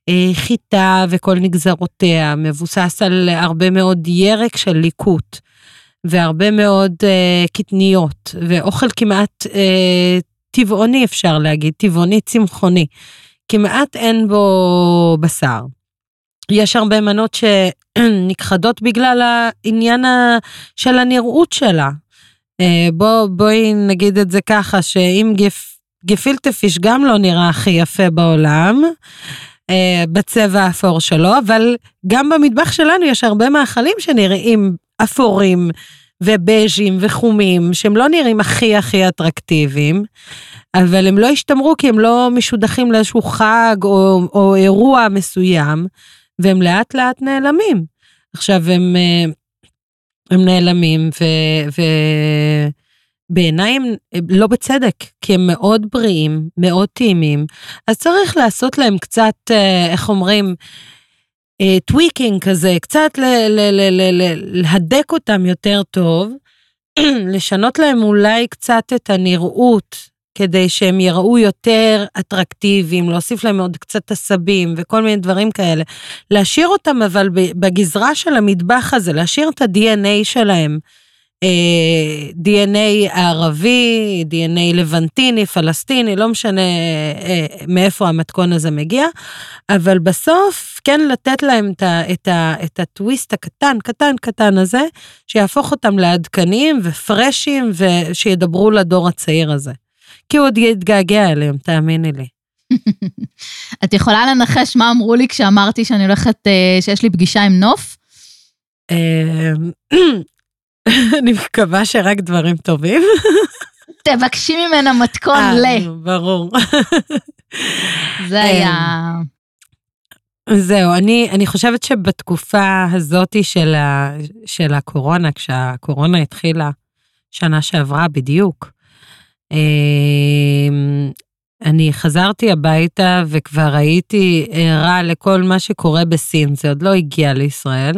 אה, 0.10 0.34
חיטה 0.34 1.06
וכל 1.10 1.36
נגזרותיה, 1.36 2.36
מבוסס 2.36 3.02
על 3.02 3.30
הרבה 3.30 3.70
מאוד 3.70 4.08
ירק 4.08 4.58
של 4.58 4.78
ליקוט, 4.78 5.40
והרבה 6.04 6.52
מאוד 6.52 6.94
קטניות, 7.54 8.36
ואוכל 8.48 8.88
כמעט 8.96 9.48
טבעוני 10.52 11.06
אפשר 11.06 11.38
להגיד, 11.38 11.74
טבעוני 11.78 12.22
צמחוני. 12.22 12.86
כמעט 13.48 13.96
אין 13.96 14.28
בו 14.28 15.18
בשר. 15.20 15.62
יש 16.52 16.76
הרבה 16.76 17.02
מנות 17.02 17.38
שנכחדות 17.98 18.82
בגלל 18.82 19.22
העניין 19.22 20.06
של 20.76 20.98
הנראות 20.98 21.54
שלה. 21.54 21.90
בוא, 22.94 23.28
בואי 23.28 23.74
נגיד 23.74 24.18
את 24.18 24.32
זה 24.32 24.42
ככה, 24.42 24.82
שאם 24.82 25.34
גף, 25.36 25.78
גפילטה 26.06 26.52
פיש 26.52 26.80
גם 26.80 27.06
לא 27.06 27.18
נראה 27.18 27.50
הכי 27.50 27.70
יפה 27.70 28.10
בעולם, 28.10 28.82
אה, 29.70 30.04
בצבע 30.12 30.62
האפור 30.62 31.00
שלו, 31.00 31.38
אבל 31.46 31.76
גם 32.08 32.30
במטבח 32.30 32.72
שלנו 32.72 33.06
יש 33.06 33.24
הרבה 33.24 33.50
מאכלים 33.50 33.94
שנראים 34.00 34.76
אפורים 35.04 35.70
ובז'ים 36.24 36.98
וחומים, 37.00 37.74
שהם 37.74 37.98
לא 37.98 38.10
נראים 38.10 38.40
הכי 38.40 38.76
הכי 38.76 39.08
אטרקטיביים, 39.08 40.04
אבל 40.76 41.08
הם 41.08 41.18
לא 41.18 41.28
השתמרו 41.28 41.74
כי 41.78 41.90
הם 41.90 42.00
לא 42.00 42.30
משודכים 42.32 42.92
לאיזשהו 42.92 43.22
חג 43.22 43.76
או, 43.84 44.28
או 44.34 44.56
אירוע 44.56 45.08
מסוים, 45.10 45.88
והם 46.40 46.62
לאט 46.62 46.94
לאט 46.94 47.22
נעלמים. 47.22 47.86
עכשיו 48.34 48.70
הם, 48.70 48.96
אה, 48.96 49.26
הם 50.32 50.46
נעלמים 50.46 51.10
ו... 51.22 51.24
ו 51.78 51.82
בעיניי 53.30 53.72
הם 53.72 53.84
לא 54.30 54.48
בצדק, 54.48 54.96
כי 55.22 55.34
הם 55.34 55.48
מאוד 55.48 55.86
בריאים, 55.92 56.50
מאוד 56.58 56.90
טעימים, 56.94 57.46
אז 57.88 57.98
צריך 57.98 58.38
לעשות 58.38 58.78
להם 58.78 58.98
קצת, 58.98 59.36
אה, 59.52 59.92
איך 59.92 60.10
אומרים, 60.10 60.56
tweaking 61.86 62.44
אה, 62.44 62.50
כזה, 62.50 62.78
קצת 62.82 63.12
להדק 64.38 65.12
אותם 65.12 65.46
יותר 65.46 65.82
טוב, 65.92 66.34
לשנות 67.34 67.80
להם 67.80 68.04
אולי 68.04 68.48
קצת 68.48 68.84
את 68.96 69.10
הנראות, 69.10 69.96
כדי 70.38 70.70
שהם 70.70 71.00
יראו 71.00 71.38
יותר 71.38 72.06
אטרקטיביים, 72.20 73.10
להוסיף 73.10 73.44
להם 73.44 73.60
עוד 73.60 73.78
קצת 73.78 74.12
עשבים 74.12 74.74
וכל 74.78 75.02
מיני 75.02 75.16
דברים 75.16 75.52
כאלה. 75.52 75.84
להשאיר 76.32 76.68
אותם 76.68 77.02
אבל 77.02 77.30
בגזרה 77.34 78.16
של 78.16 78.34
המטבח 78.34 78.94
הזה, 78.94 79.14
להשאיר 79.14 79.50
את 79.50 79.62
ה-DNA 79.62 80.24
שלהם. 80.24 80.80
אה, 81.44 82.30
DNA 82.44 83.12
ערבי, 83.20 84.24
DNA 84.30 84.76
לבנטיני, 84.76 85.46
פלסטיני, 85.46 86.16
לא 86.16 86.30
משנה 86.30 86.62
אה, 86.62 87.46
מאיפה 87.68 88.08
המתכון 88.10 88.54
הזה 88.54 88.72
מגיע, 88.72 89.06
אבל 89.70 90.00
בסוף 90.00 90.80
כן 90.84 91.02
לתת 91.12 91.44
להם 91.44 91.72
את, 91.76 91.84
ה, 91.84 92.12
את, 92.14 92.28
ה, 92.28 92.54
את 92.64 92.80
הטוויסט 92.80 93.34
הקטן, 93.34 93.78
קטן, 93.84 94.16
קטן 94.22 94.58
הזה, 94.58 94.82
שיהפוך 95.28 95.72
אותם 95.72 96.00
לעדכניים 96.00 96.80
ופרשים 96.84 97.72
ושידברו 97.74 98.72
לדור 98.72 99.08
הצעיר 99.08 99.52
הזה. 99.52 99.72
כי 100.30 100.38
הוא 100.38 100.48
עוד 100.48 100.58
יתגעגע 100.58 101.32
אליהם, 101.32 101.58
תאמיני 101.58 102.12
לי. 102.12 102.28
את 103.84 103.94
יכולה 103.94 104.26
לנחש 104.26 104.76
מה 104.76 104.92
אמרו 104.92 105.16
לי 105.16 105.28
כשאמרתי 105.28 105.86
שאני 105.86 106.06
הולכת, 106.06 106.48
אה, 106.48 106.78
שיש 106.82 107.04
לי 107.04 107.10
פגישה 107.10 107.44
עם 107.44 107.60
נוף? 107.60 107.98
אמ, 108.92 109.72
אני 111.20 111.34
מקווה 111.34 111.86
שרק 111.86 112.18
דברים 112.18 112.58
טובים. 112.58 113.02
תבקשי 114.06 114.68
ממנה 114.68 114.94
מתכון 114.94 115.36
אה, 115.36 115.54
ל... 115.54 115.90
ברור. 116.04 116.52
זה 118.30 118.44
היה... 118.44 119.12
זהו, 120.50 120.94
אני, 120.94 121.30
אני 121.32 121.48
חושבת 121.48 121.84
שבתקופה 121.84 122.86
הזאת 122.92 123.36
של, 123.42 123.76
ה, 123.76 124.18
של 124.46 124.74
הקורונה, 124.74 125.32
כשהקורונה 125.32 126.18
התחילה, 126.18 126.70
שנה 127.32 127.62
שעברה 127.62 128.08
בדיוק, 128.08 128.66
אמ, 128.66 128.77
אני 131.66 131.94
חזרתי 131.94 132.52
הביתה 132.52 133.24
וכבר 133.28 133.76
הייתי 133.76 134.48
ערה 134.52 135.04
לכל 135.04 135.42
מה 135.44 135.60
שקורה 135.60 136.06
בסין, 136.06 136.56
זה 136.56 136.70
עוד 136.70 136.82
לא 136.82 136.94
הגיע 136.94 137.34
לישראל. 137.34 137.96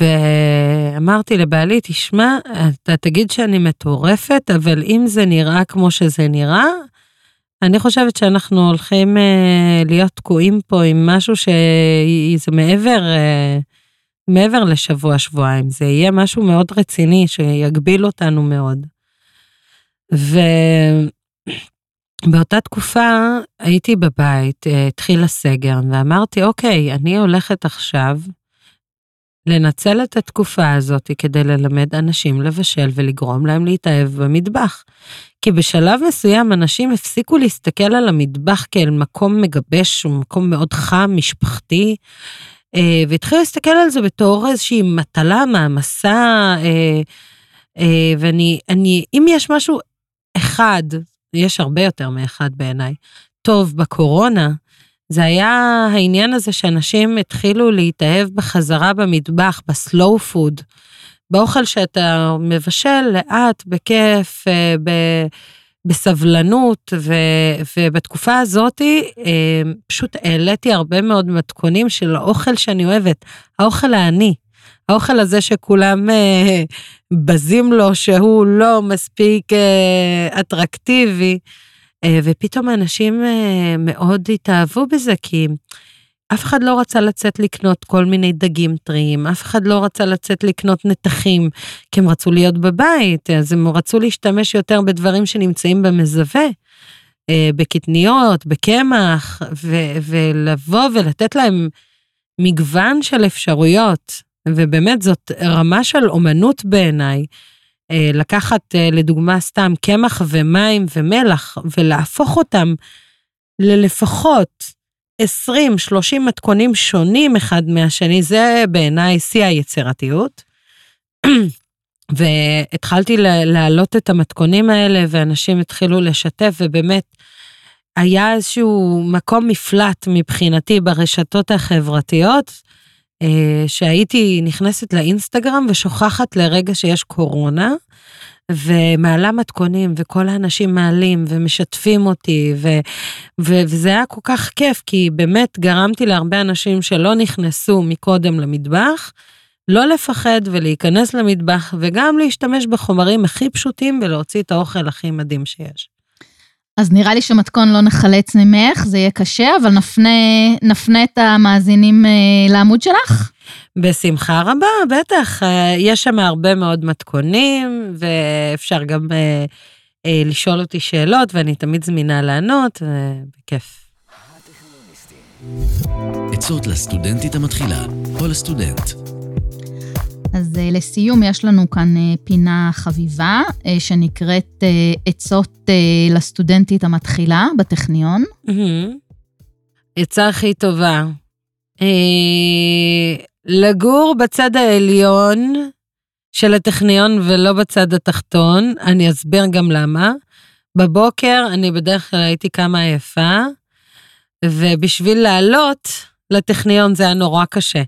ואמרתי 0.00 1.36
לבעלי, 1.36 1.80
תשמע, 1.82 2.38
אתה 2.82 2.96
תגיד 2.96 3.30
שאני 3.30 3.58
מטורפת, 3.58 4.50
אבל 4.54 4.82
אם 4.82 5.04
זה 5.06 5.26
נראה 5.26 5.64
כמו 5.64 5.90
שזה 5.90 6.28
נראה, 6.28 6.66
אני 7.62 7.78
חושבת 7.78 8.16
שאנחנו 8.16 8.66
הולכים 8.68 9.16
אה, 9.16 9.82
להיות 9.88 10.12
תקועים 10.14 10.60
פה 10.66 10.82
עם 10.82 11.06
משהו 11.06 11.36
שזה 11.36 12.50
מעבר, 12.52 13.02
אה, 13.02 13.58
מעבר 14.28 14.64
לשבוע-שבועיים. 14.64 15.70
זה 15.70 15.84
יהיה 15.84 16.10
משהו 16.10 16.42
מאוד 16.42 16.66
רציני 16.76 17.28
שיגביל 17.28 18.06
אותנו 18.06 18.42
מאוד. 18.42 18.86
ובאותה 22.26 22.60
תקופה 22.60 23.38
הייתי 23.60 23.96
בבית, 23.96 24.66
אה, 24.66 24.86
התחיל 24.86 25.24
הסגר, 25.24 25.76
ואמרתי, 25.90 26.42
אוקיי, 26.42 26.92
אני 26.92 27.18
הולכת 27.18 27.64
עכשיו 27.64 28.18
לנצל 29.48 30.02
את 30.02 30.16
התקופה 30.16 30.72
הזאת 30.72 31.10
כדי 31.18 31.44
ללמד 31.44 31.94
אנשים 31.94 32.42
לבשל 32.42 32.88
ולגרום 32.94 33.46
להם 33.46 33.64
להתאהב 33.64 34.08
במטבח. 34.08 34.84
כי 35.42 35.52
בשלב 35.52 36.00
מסוים 36.08 36.52
אנשים 36.52 36.92
הפסיקו 36.92 37.38
להסתכל 37.38 37.94
על 37.94 38.08
המטבח 38.08 38.66
כאל 38.70 38.90
מקום 38.90 39.40
מגבש, 39.40 40.02
הוא 40.02 40.20
מקום 40.20 40.50
מאוד 40.50 40.72
חם, 40.72 41.10
משפחתי, 41.14 41.96
אה, 42.74 43.02
והתחילו 43.08 43.38
להסתכל 43.38 43.70
על 43.70 43.90
זה 43.90 44.02
בתור 44.02 44.48
איזושהי 44.48 44.82
מטלה, 44.82 45.46
מעמסה, 45.46 46.56
אה, 46.58 47.00
אה, 47.78 48.12
ואני, 48.18 48.58
אני, 48.68 49.04
אם 49.14 49.26
יש 49.28 49.50
משהו 49.50 49.78
אחד, 50.54 50.82
יש 51.34 51.60
הרבה 51.60 51.82
יותר 51.82 52.10
מאחד 52.10 52.50
בעיניי, 52.56 52.94
טוב 53.42 53.76
בקורונה, 53.76 54.50
זה 55.08 55.24
היה 55.24 55.86
העניין 55.92 56.32
הזה 56.32 56.52
שאנשים 56.52 57.18
התחילו 57.18 57.70
להתאהב 57.70 58.28
בחזרה 58.28 58.92
במטבח, 58.92 59.60
בסלואו 59.68 60.18
פוד, 60.18 60.60
באוכל 61.30 61.64
שאתה 61.64 62.36
מבשל 62.40 63.02
לאט, 63.12 63.62
בכיף, 63.66 64.48
אה, 64.48 64.74
ב... 64.84 64.90
בסבלנות, 65.86 66.92
ו, 66.96 67.14
ובתקופה 67.76 68.38
הזאת 68.38 68.82
אה, 69.18 69.62
פשוט 69.86 70.16
העליתי 70.22 70.72
הרבה 70.72 71.02
מאוד 71.02 71.26
מתכונים 71.26 71.88
של 71.88 72.16
האוכל 72.16 72.56
שאני 72.56 72.86
אוהבת, 72.86 73.24
האוכל 73.58 73.94
העני, 73.94 74.34
האוכל 74.88 75.20
הזה 75.20 75.40
שכולם 75.40 76.10
אה, 76.10 76.62
בזים 77.24 77.72
לו 77.72 77.94
שהוא 77.94 78.46
לא 78.46 78.82
מספיק 78.82 79.44
אטרקטיבי. 80.40 81.38
אה, 82.04 82.18
ופתאום 82.22 82.68
האנשים 82.68 83.24
אה, 83.24 83.76
מאוד 83.78 84.28
התאהבו 84.34 84.86
בזה, 84.86 85.14
כי 85.22 85.48
אף 86.34 86.44
אחד 86.44 86.62
לא 86.62 86.80
רצה 86.80 87.00
לצאת 87.00 87.38
לקנות 87.38 87.84
כל 87.84 88.04
מיני 88.04 88.32
דגים 88.32 88.76
טריים, 88.84 89.26
אף 89.26 89.42
אחד 89.42 89.66
לא 89.66 89.84
רצה 89.84 90.04
לצאת 90.04 90.44
לקנות 90.44 90.84
נתחים, 90.84 91.50
כי 91.92 92.00
הם 92.00 92.08
רצו 92.08 92.30
להיות 92.30 92.58
בבית, 92.58 93.30
אז 93.30 93.52
הם 93.52 93.68
רצו 93.68 94.00
להשתמש 94.00 94.54
יותר 94.54 94.80
בדברים 94.82 95.26
שנמצאים 95.26 95.82
במזווה, 95.82 96.46
אה, 97.30 97.50
בקטניות, 97.56 98.46
בקמח, 98.46 99.42
ולבוא 100.02 100.88
ולתת 100.94 101.34
להם 101.34 101.68
מגוון 102.40 103.02
של 103.02 103.26
אפשרויות. 103.26 104.33
ובאמת 104.48 105.02
זאת 105.02 105.30
רמה 105.42 105.84
של 105.84 106.10
אומנות 106.10 106.64
בעיניי, 106.64 107.26
אה, 107.90 108.10
לקחת 108.14 108.74
אה, 108.74 108.88
לדוגמה 108.92 109.40
סתם 109.40 109.72
קמח 109.80 110.22
ומים 110.28 110.86
ומלח 110.96 111.58
ולהפוך 111.78 112.36
אותם 112.36 112.74
ללפחות 113.58 114.64
20-30 115.22 115.26
מתכונים 116.26 116.74
שונים 116.74 117.36
אחד 117.36 117.62
מהשני, 117.68 118.22
זה 118.22 118.64
בעיניי 118.68 119.20
שיא 119.20 119.44
היצירתיות. 119.44 120.42
והתחלתי 122.16 123.16
להעלות 123.16 123.96
את 123.96 124.10
המתכונים 124.10 124.70
האלה 124.70 125.04
ואנשים 125.08 125.60
התחילו 125.60 126.00
לשתף 126.00 126.54
ובאמת 126.60 127.04
היה 127.96 128.32
איזשהו 128.32 129.02
מקום 129.06 129.48
מפלט 129.48 130.04
מבחינתי 130.08 130.80
ברשתות 130.80 131.50
החברתיות. 131.50 132.52
אה, 133.22 133.64
שהייתי 133.66 134.40
נכנסת 134.44 134.92
לאינסטגרם 134.92 135.66
ושוכחת 135.70 136.36
לרגע 136.36 136.74
שיש 136.74 137.02
קורונה, 137.02 137.72
ומעלה 138.52 139.32
מתכונים, 139.32 139.94
וכל 139.96 140.28
האנשים 140.28 140.74
מעלים 140.74 141.24
ומשתפים 141.28 142.06
אותי, 142.06 142.52
ו, 142.56 142.68
ו, 143.40 143.54
וזה 143.64 143.88
היה 143.88 144.06
כל 144.06 144.20
כך 144.24 144.50
כיף, 144.56 144.82
כי 144.86 145.10
באמת 145.12 145.58
גרמתי 145.58 146.06
להרבה 146.06 146.40
אנשים 146.40 146.82
שלא 146.82 147.14
נכנסו 147.14 147.82
מקודם 147.82 148.40
למטבח, 148.40 149.12
לא 149.68 149.86
לפחד 149.86 150.40
ולהיכנס 150.44 151.14
למטבח, 151.14 151.74
וגם 151.80 152.18
להשתמש 152.18 152.66
בחומרים 152.66 153.24
הכי 153.24 153.50
פשוטים 153.50 154.00
ולהוציא 154.02 154.42
את 154.42 154.52
האוכל 154.52 154.88
הכי 154.88 155.10
מדהים 155.10 155.46
שיש. 155.46 155.93
אז 156.76 156.92
נראה 156.92 157.14
לי 157.14 157.22
שמתכון 157.22 157.72
לא 157.72 157.80
נחלץ 157.80 158.34
ממך, 158.36 158.84
זה 158.86 158.98
יהיה 158.98 159.10
קשה, 159.10 159.48
אבל 159.62 159.70
נפנה, 159.70 160.08
נפנה 160.62 161.04
את 161.04 161.18
המאזינים 161.18 162.06
אה, 162.06 162.52
לעמוד 162.52 162.82
שלך. 162.82 163.30
בשמחה 163.76 164.42
רבה, 164.42 164.66
בטח. 165.00 165.42
אה, 165.42 165.74
יש 165.78 166.02
שם 166.02 166.18
הרבה 166.18 166.54
מאוד 166.54 166.84
מתכונים, 166.84 167.94
ואפשר 167.98 168.84
גם 168.84 169.08
אה, 169.12 169.44
אה, 170.06 170.22
לשאול 170.24 170.60
אותי 170.60 170.80
שאלות, 170.80 171.34
ואני 171.34 171.54
תמיד 171.54 171.84
זמינה 171.84 172.22
לענות, 172.22 172.82
בכיף. 173.38 173.80
עצות 176.32 176.66
לסטודנטית 176.66 177.34
המתחילה, 177.34 177.84
כל 178.18 178.34
סטודנט. 178.34 178.80
אז 180.34 180.58
אה, 180.58 180.68
לסיום, 180.72 181.22
יש 181.22 181.44
לנו 181.44 181.70
כאן 181.70 181.96
אה, 181.96 182.14
פינה 182.24 182.70
חביבה 182.72 183.42
שנקראת 183.78 184.64
עצות 185.06 185.70
לסטודנטית 186.10 186.84
המתחילה 186.84 187.46
בטכניון. 187.58 188.24
עצה 189.96 190.28
הכי 190.28 190.54
טובה. 190.54 191.04
לגור 193.46 194.14
בצד 194.18 194.56
העליון 194.56 195.70
של 196.32 196.54
הטכניון 196.54 197.18
ולא 197.18 197.52
בצד 197.52 197.94
התחתון, 197.94 198.74
אני 198.80 199.10
אסביר 199.10 199.46
גם 199.50 199.70
למה. 199.70 200.12
בבוקר 200.78 201.46
אני 201.52 201.70
בדרך 201.70 202.10
כלל 202.10 202.20
הייתי 202.20 202.48
קמה 202.48 202.80
עייפה, 202.80 203.40
ובשביל 204.44 205.18
לעלות 205.18 205.88
לטכניון 206.30 206.94
זה 206.94 207.04
היה 207.04 207.14
נורא 207.14 207.44
קשה. 207.44 207.82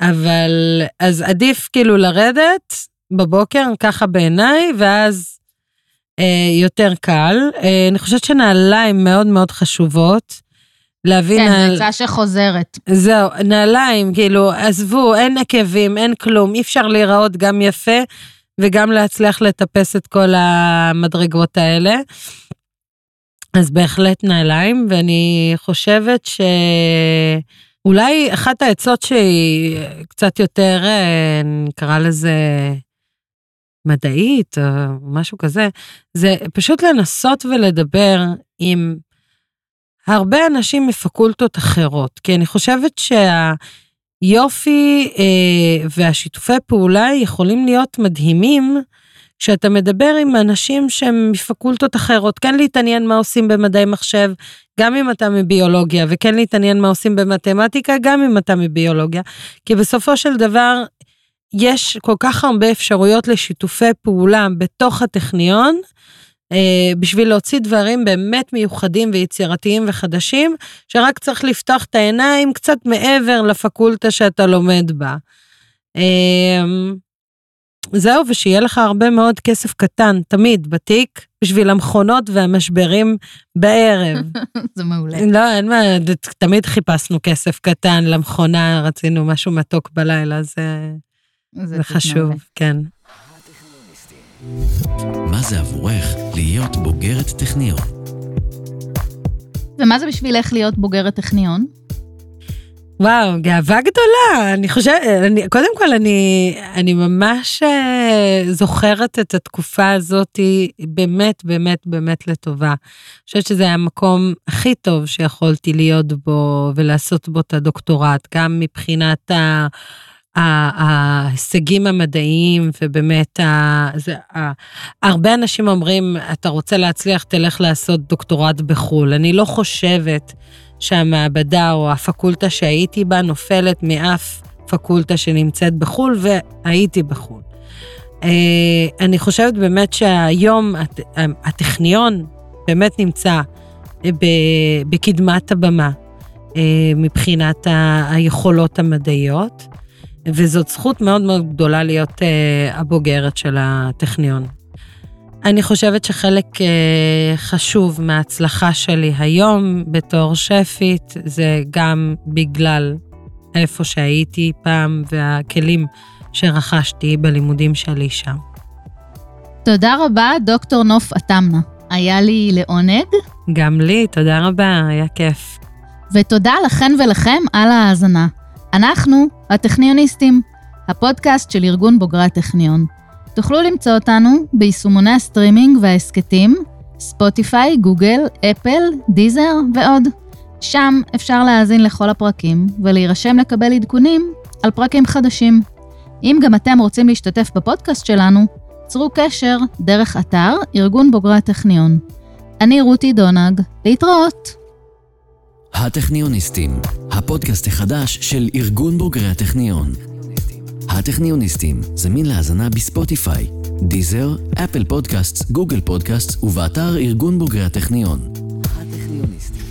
אבל, 0.00 0.82
אז 1.00 1.22
עדיף 1.22 1.68
כאילו 1.72 1.96
לרדת 1.96 2.74
בבוקר, 3.12 3.66
ככה 3.80 4.06
בעיניי, 4.06 4.72
ואז 4.78 5.38
אה, 6.18 6.48
יותר 6.62 6.92
קל. 7.00 7.36
אה, 7.62 7.88
אני 7.90 7.98
חושבת 7.98 8.24
שנעליים 8.24 9.04
מאוד 9.04 9.26
מאוד 9.26 9.50
חשובות. 9.50 10.44
להביא 11.04 11.38
כן, 11.38 11.44
נעל... 11.44 11.70
כן, 11.70 11.76
זו 11.76 11.84
הצעה 11.84 11.92
שחוזרת. 11.92 12.78
זהו, 12.88 13.28
נעליים, 13.44 14.14
כאילו, 14.14 14.50
עזבו, 14.50 15.14
אין 15.14 15.38
עקבים, 15.38 15.98
אין 15.98 16.14
כלום, 16.14 16.54
אי 16.54 16.60
אפשר 16.60 16.86
להיראות 16.86 17.36
גם 17.36 17.62
יפה 17.62 18.00
וגם 18.60 18.92
להצליח 18.92 19.42
לטפס 19.42 19.96
את 19.96 20.06
כל 20.06 20.34
המדרגות 20.36 21.56
האלה. 21.56 21.96
אז 23.54 23.70
בהחלט 23.70 24.24
נעליים, 24.24 24.86
ואני 24.90 25.52
חושבת 25.56 26.28
שאולי 27.86 28.34
אחת 28.34 28.62
העצות 28.62 29.02
שהיא 29.02 29.78
קצת 30.08 30.38
יותר, 30.38 30.80
אה, 30.84 31.42
נקרא 31.44 31.98
לזה, 31.98 32.32
מדעית 33.86 34.58
או 34.58 34.62
משהו 35.02 35.38
כזה, 35.38 35.68
זה 36.14 36.36
פשוט 36.52 36.82
לנסות 36.82 37.44
ולדבר 37.44 38.24
עם 38.58 38.96
הרבה 40.06 40.46
אנשים 40.46 40.86
מפקולטות 40.86 41.58
אחרות, 41.58 42.18
כי 42.18 42.34
אני 42.34 42.46
חושבת 42.46 43.00
שהיופי 44.22 45.12
אה, 45.18 45.86
והשיתופי 45.96 46.52
פעולה 46.66 47.08
יכולים 47.14 47.66
להיות 47.66 47.98
מדהימים 47.98 48.82
כשאתה 49.38 49.68
מדבר 49.68 50.14
עם 50.20 50.36
אנשים 50.36 50.90
שהם 50.90 51.30
מפקולטות 51.32 51.96
אחרות, 51.96 52.38
כן 52.38 52.56
להתעניין 52.56 53.06
מה 53.06 53.16
עושים 53.16 53.48
במדעי 53.48 53.84
מחשב, 53.84 54.32
גם 54.80 54.94
אם 54.94 55.10
אתה 55.10 55.30
מביולוגיה, 55.30 56.06
וכן 56.08 56.34
להתעניין 56.34 56.80
מה 56.80 56.88
עושים 56.88 57.16
במתמטיקה, 57.16 57.94
גם 58.02 58.22
אם 58.22 58.38
אתה 58.38 58.56
מביולוגיה. 58.56 59.22
כי 59.64 59.74
בסופו 59.74 60.16
של 60.16 60.36
דבר, 60.36 60.82
יש 61.54 61.98
כל 62.02 62.14
כך 62.20 62.44
הרבה 62.44 62.70
אפשרויות 62.70 63.28
לשיתופי 63.28 63.90
פעולה 64.02 64.48
בתוך 64.58 65.02
הטכניון, 65.02 65.80
אה, 66.52 66.92
בשביל 66.98 67.28
להוציא 67.28 67.58
דברים 67.58 68.04
באמת 68.04 68.52
מיוחדים 68.52 69.10
ויצירתיים 69.12 69.84
וחדשים, 69.88 70.56
שרק 70.88 71.18
צריך 71.18 71.44
לפתוח 71.44 71.84
את 71.84 71.94
העיניים 71.94 72.52
קצת 72.52 72.78
מעבר 72.84 73.42
לפקולטה 73.42 74.10
שאתה 74.10 74.46
לומד 74.46 74.92
בה. 74.94 75.16
אה, 75.96 76.64
זהו, 77.92 78.22
ושיהיה 78.28 78.60
לך 78.60 78.78
הרבה 78.78 79.10
מאוד 79.10 79.40
כסף 79.40 79.72
קטן, 79.72 80.20
תמיד, 80.28 80.70
בתיק, 80.70 81.26
בשביל 81.44 81.70
המכונות 81.70 82.30
והמשברים 82.32 83.16
בערב. 83.56 84.18
זה 84.76 84.84
מעולה. 84.84 85.26
לא, 85.26 85.52
אין 85.52 85.68
מה, 85.68 85.80
תמיד 86.38 86.66
חיפשנו 86.66 87.18
כסף 87.22 87.58
קטן 87.60 88.04
למכונה, 88.04 88.82
רצינו 88.84 89.24
משהו 89.24 89.52
מתוק 89.52 89.90
בלילה, 89.92 90.42
זה, 90.42 90.92
זה, 91.52 91.66
זה 91.66 91.82
חשוב, 91.82 92.16
מעולה. 92.16 92.34
כן. 92.54 92.76
מה 95.30 95.42
זה 95.42 95.60
עבורך 95.60 96.04
להיות 96.34 96.76
בוגרת 96.76 97.26
טכניון? 97.38 97.78
ומה 99.78 99.98
זה 99.98 100.06
בשבילך 100.06 100.52
להיות 100.52 100.78
בוגרת 100.78 101.14
טכניון? 101.14 101.66
וואו, 103.04 103.40
גאווה 103.40 103.80
גדולה. 103.80 104.54
אני 104.54 104.68
חושבת, 104.68 105.02
אני, 105.26 105.48
קודם 105.48 105.68
כל, 105.78 105.92
אני, 105.92 106.54
אני 106.74 106.94
ממש 106.94 107.62
uh, 107.62 108.50
זוכרת 108.50 109.18
את 109.18 109.34
התקופה 109.34 109.90
הזאת 109.90 110.38
באמת, 110.88 111.44
באמת, 111.44 111.78
באמת 111.86 112.26
לטובה. 112.26 112.68
אני 112.68 112.76
חושבת 113.26 113.46
שזה 113.46 113.62
היה 113.62 113.74
המקום 113.74 114.32
הכי 114.48 114.74
טוב 114.74 115.06
שיכולתי 115.06 115.72
להיות 115.72 116.12
בו 116.12 116.72
ולעשות 116.74 117.28
בו 117.28 117.40
את 117.40 117.54
הדוקטורט, 117.54 118.28
גם 118.34 118.60
מבחינת 118.60 119.30
ה... 119.30 119.66
ההישגים 120.36 121.86
המדעיים 121.86 122.70
ובאמת, 122.82 123.40
ה, 123.40 123.88
זה, 123.94 124.14
ה, 124.36 124.52
הרבה 125.02 125.34
אנשים 125.34 125.68
אומרים, 125.68 126.16
אתה 126.32 126.48
רוצה 126.48 126.76
להצליח, 126.76 127.22
תלך 127.22 127.60
לעשות 127.60 128.00
דוקטורט 128.08 128.60
בחו"ל. 128.60 129.12
אני 129.12 129.32
לא 129.32 129.44
חושבת 129.44 130.32
שהמעבדה 130.84 131.72
או 131.72 131.90
הפקולטה 131.90 132.50
שהייתי 132.50 133.04
בה 133.04 133.22
נופלת 133.22 133.82
מאף 133.82 134.42
פקולטה 134.66 135.16
שנמצאת 135.16 135.74
בחו"ל, 135.74 136.18
והייתי 136.20 137.02
בחו"ל. 137.02 137.40
אה, 138.22 138.28
אני 139.00 139.18
חושבת 139.18 139.54
באמת 139.54 139.92
שהיום 139.92 140.74
הטכניון 141.16 142.26
באמת 142.66 142.98
נמצא 142.98 143.40
בקדמת 144.88 145.52
הבמה 145.52 145.90
אה, 146.56 146.92
מבחינת 146.96 147.66
היכולות 148.10 148.78
המדעיות. 148.78 149.66
וזאת 150.28 150.68
זכות 150.68 151.00
מאוד 151.00 151.22
מאוד 151.22 151.52
גדולה 151.52 151.82
להיות 151.82 152.22
הבוגרת 152.72 153.36
של 153.36 153.56
הטכניון. 153.58 154.46
אני 155.44 155.62
חושבת 155.62 156.04
שחלק 156.04 156.46
uh, 156.56 156.60
חשוב 157.36 158.00
מההצלחה 158.00 158.72
שלי 158.72 159.14
היום 159.18 159.84
בתור 159.86 160.34
שפית 160.34 161.14
זה 161.24 161.62
גם 161.70 162.14
בגלל 162.26 162.94
איפה 163.54 163.84
שהייתי 163.84 164.52
פעם 164.62 165.02
והכלים 165.12 165.86
שרכשתי 166.32 167.16
בלימודים 167.16 167.74
שלי 167.74 168.10
שם. 168.10 168.36
תודה 169.64 169.96
רבה, 170.06 170.30
דוקטור 170.46 170.82
נוף 170.82 171.12
עתאמנה. 171.12 171.60
היה 171.90 172.20
לי 172.20 172.50
לעונג. 172.52 173.04
גם 173.52 173.80
לי, 173.80 174.06
תודה 174.06 174.40
רבה, 174.40 174.86
היה 174.88 175.08
כיף. 175.08 175.58
ותודה 176.14 176.52
לכן 176.66 176.92
ולכם 177.04 177.42
על 177.52 177.68
ההאזנה. 177.70 178.26
אנחנו 178.72 179.26
הטכניוניסטים, 179.50 180.42
הפודקאסט 180.88 181.50
של 181.50 181.64
ארגון 181.64 181.98
בוגרי 181.98 182.24
הטכניון. 182.24 182.86
תוכלו 183.34 183.62
למצוא 183.62 183.92
אותנו 183.92 184.30
ביישומוני 184.52 185.10
הסטרימינג 185.10 185.78
וההסכתים, 185.80 186.56
ספוטיפיי, 186.98 187.76
גוגל, 187.76 188.20
אפל, 188.50 188.82
דיזר 189.08 189.54
ועוד. 189.74 190.02
שם 190.60 191.00
אפשר 191.14 191.44
להאזין 191.44 191.82
לכל 191.82 192.10
הפרקים 192.10 192.66
ולהירשם 192.82 193.36
לקבל 193.36 193.72
עדכונים 193.72 194.32
על 194.62 194.70
פרקים 194.70 195.06
חדשים. 195.06 195.62
אם 196.22 196.38
גם 196.42 196.54
אתם 196.54 196.78
רוצים 196.80 197.08
להשתתף 197.08 197.50
בפודקאסט 197.54 198.06
שלנו, 198.06 198.46
צרו 198.86 199.10
קשר 199.14 199.58
דרך 199.80 200.16
אתר 200.16 200.54
ארגון 200.76 201.10
בוגרי 201.10 201.36
הטכניון. 201.36 201.98
אני 202.60 202.80
רותי 202.80 203.12
דונג, 203.12 203.60
להתראות. 203.84 204.54
הטכניוניסטים, 205.74 206.80
הפודקאסט 207.10 207.66
החדש 207.66 208.18
של 208.20 208.48
ארגון 208.54 208.98
בוגרי 208.98 209.28
הטכניון. 209.28 210.13
הטכניוניסטים, 210.94 211.80
זמין 211.94 212.26
להאזנה 212.26 212.70
בספוטיפיי, 212.70 213.46
דיזר, 213.82 214.36
אפל 214.64 214.84
פודקאסט, 214.84 215.50
גוגל 215.50 215.80
פודקאסט 215.80 216.44
ובאתר 216.44 216.96
ארגון 216.96 217.38
בוגרי 217.38 217.64
הטכניון. 217.64 218.32
הטכניוניסטים 218.64 219.63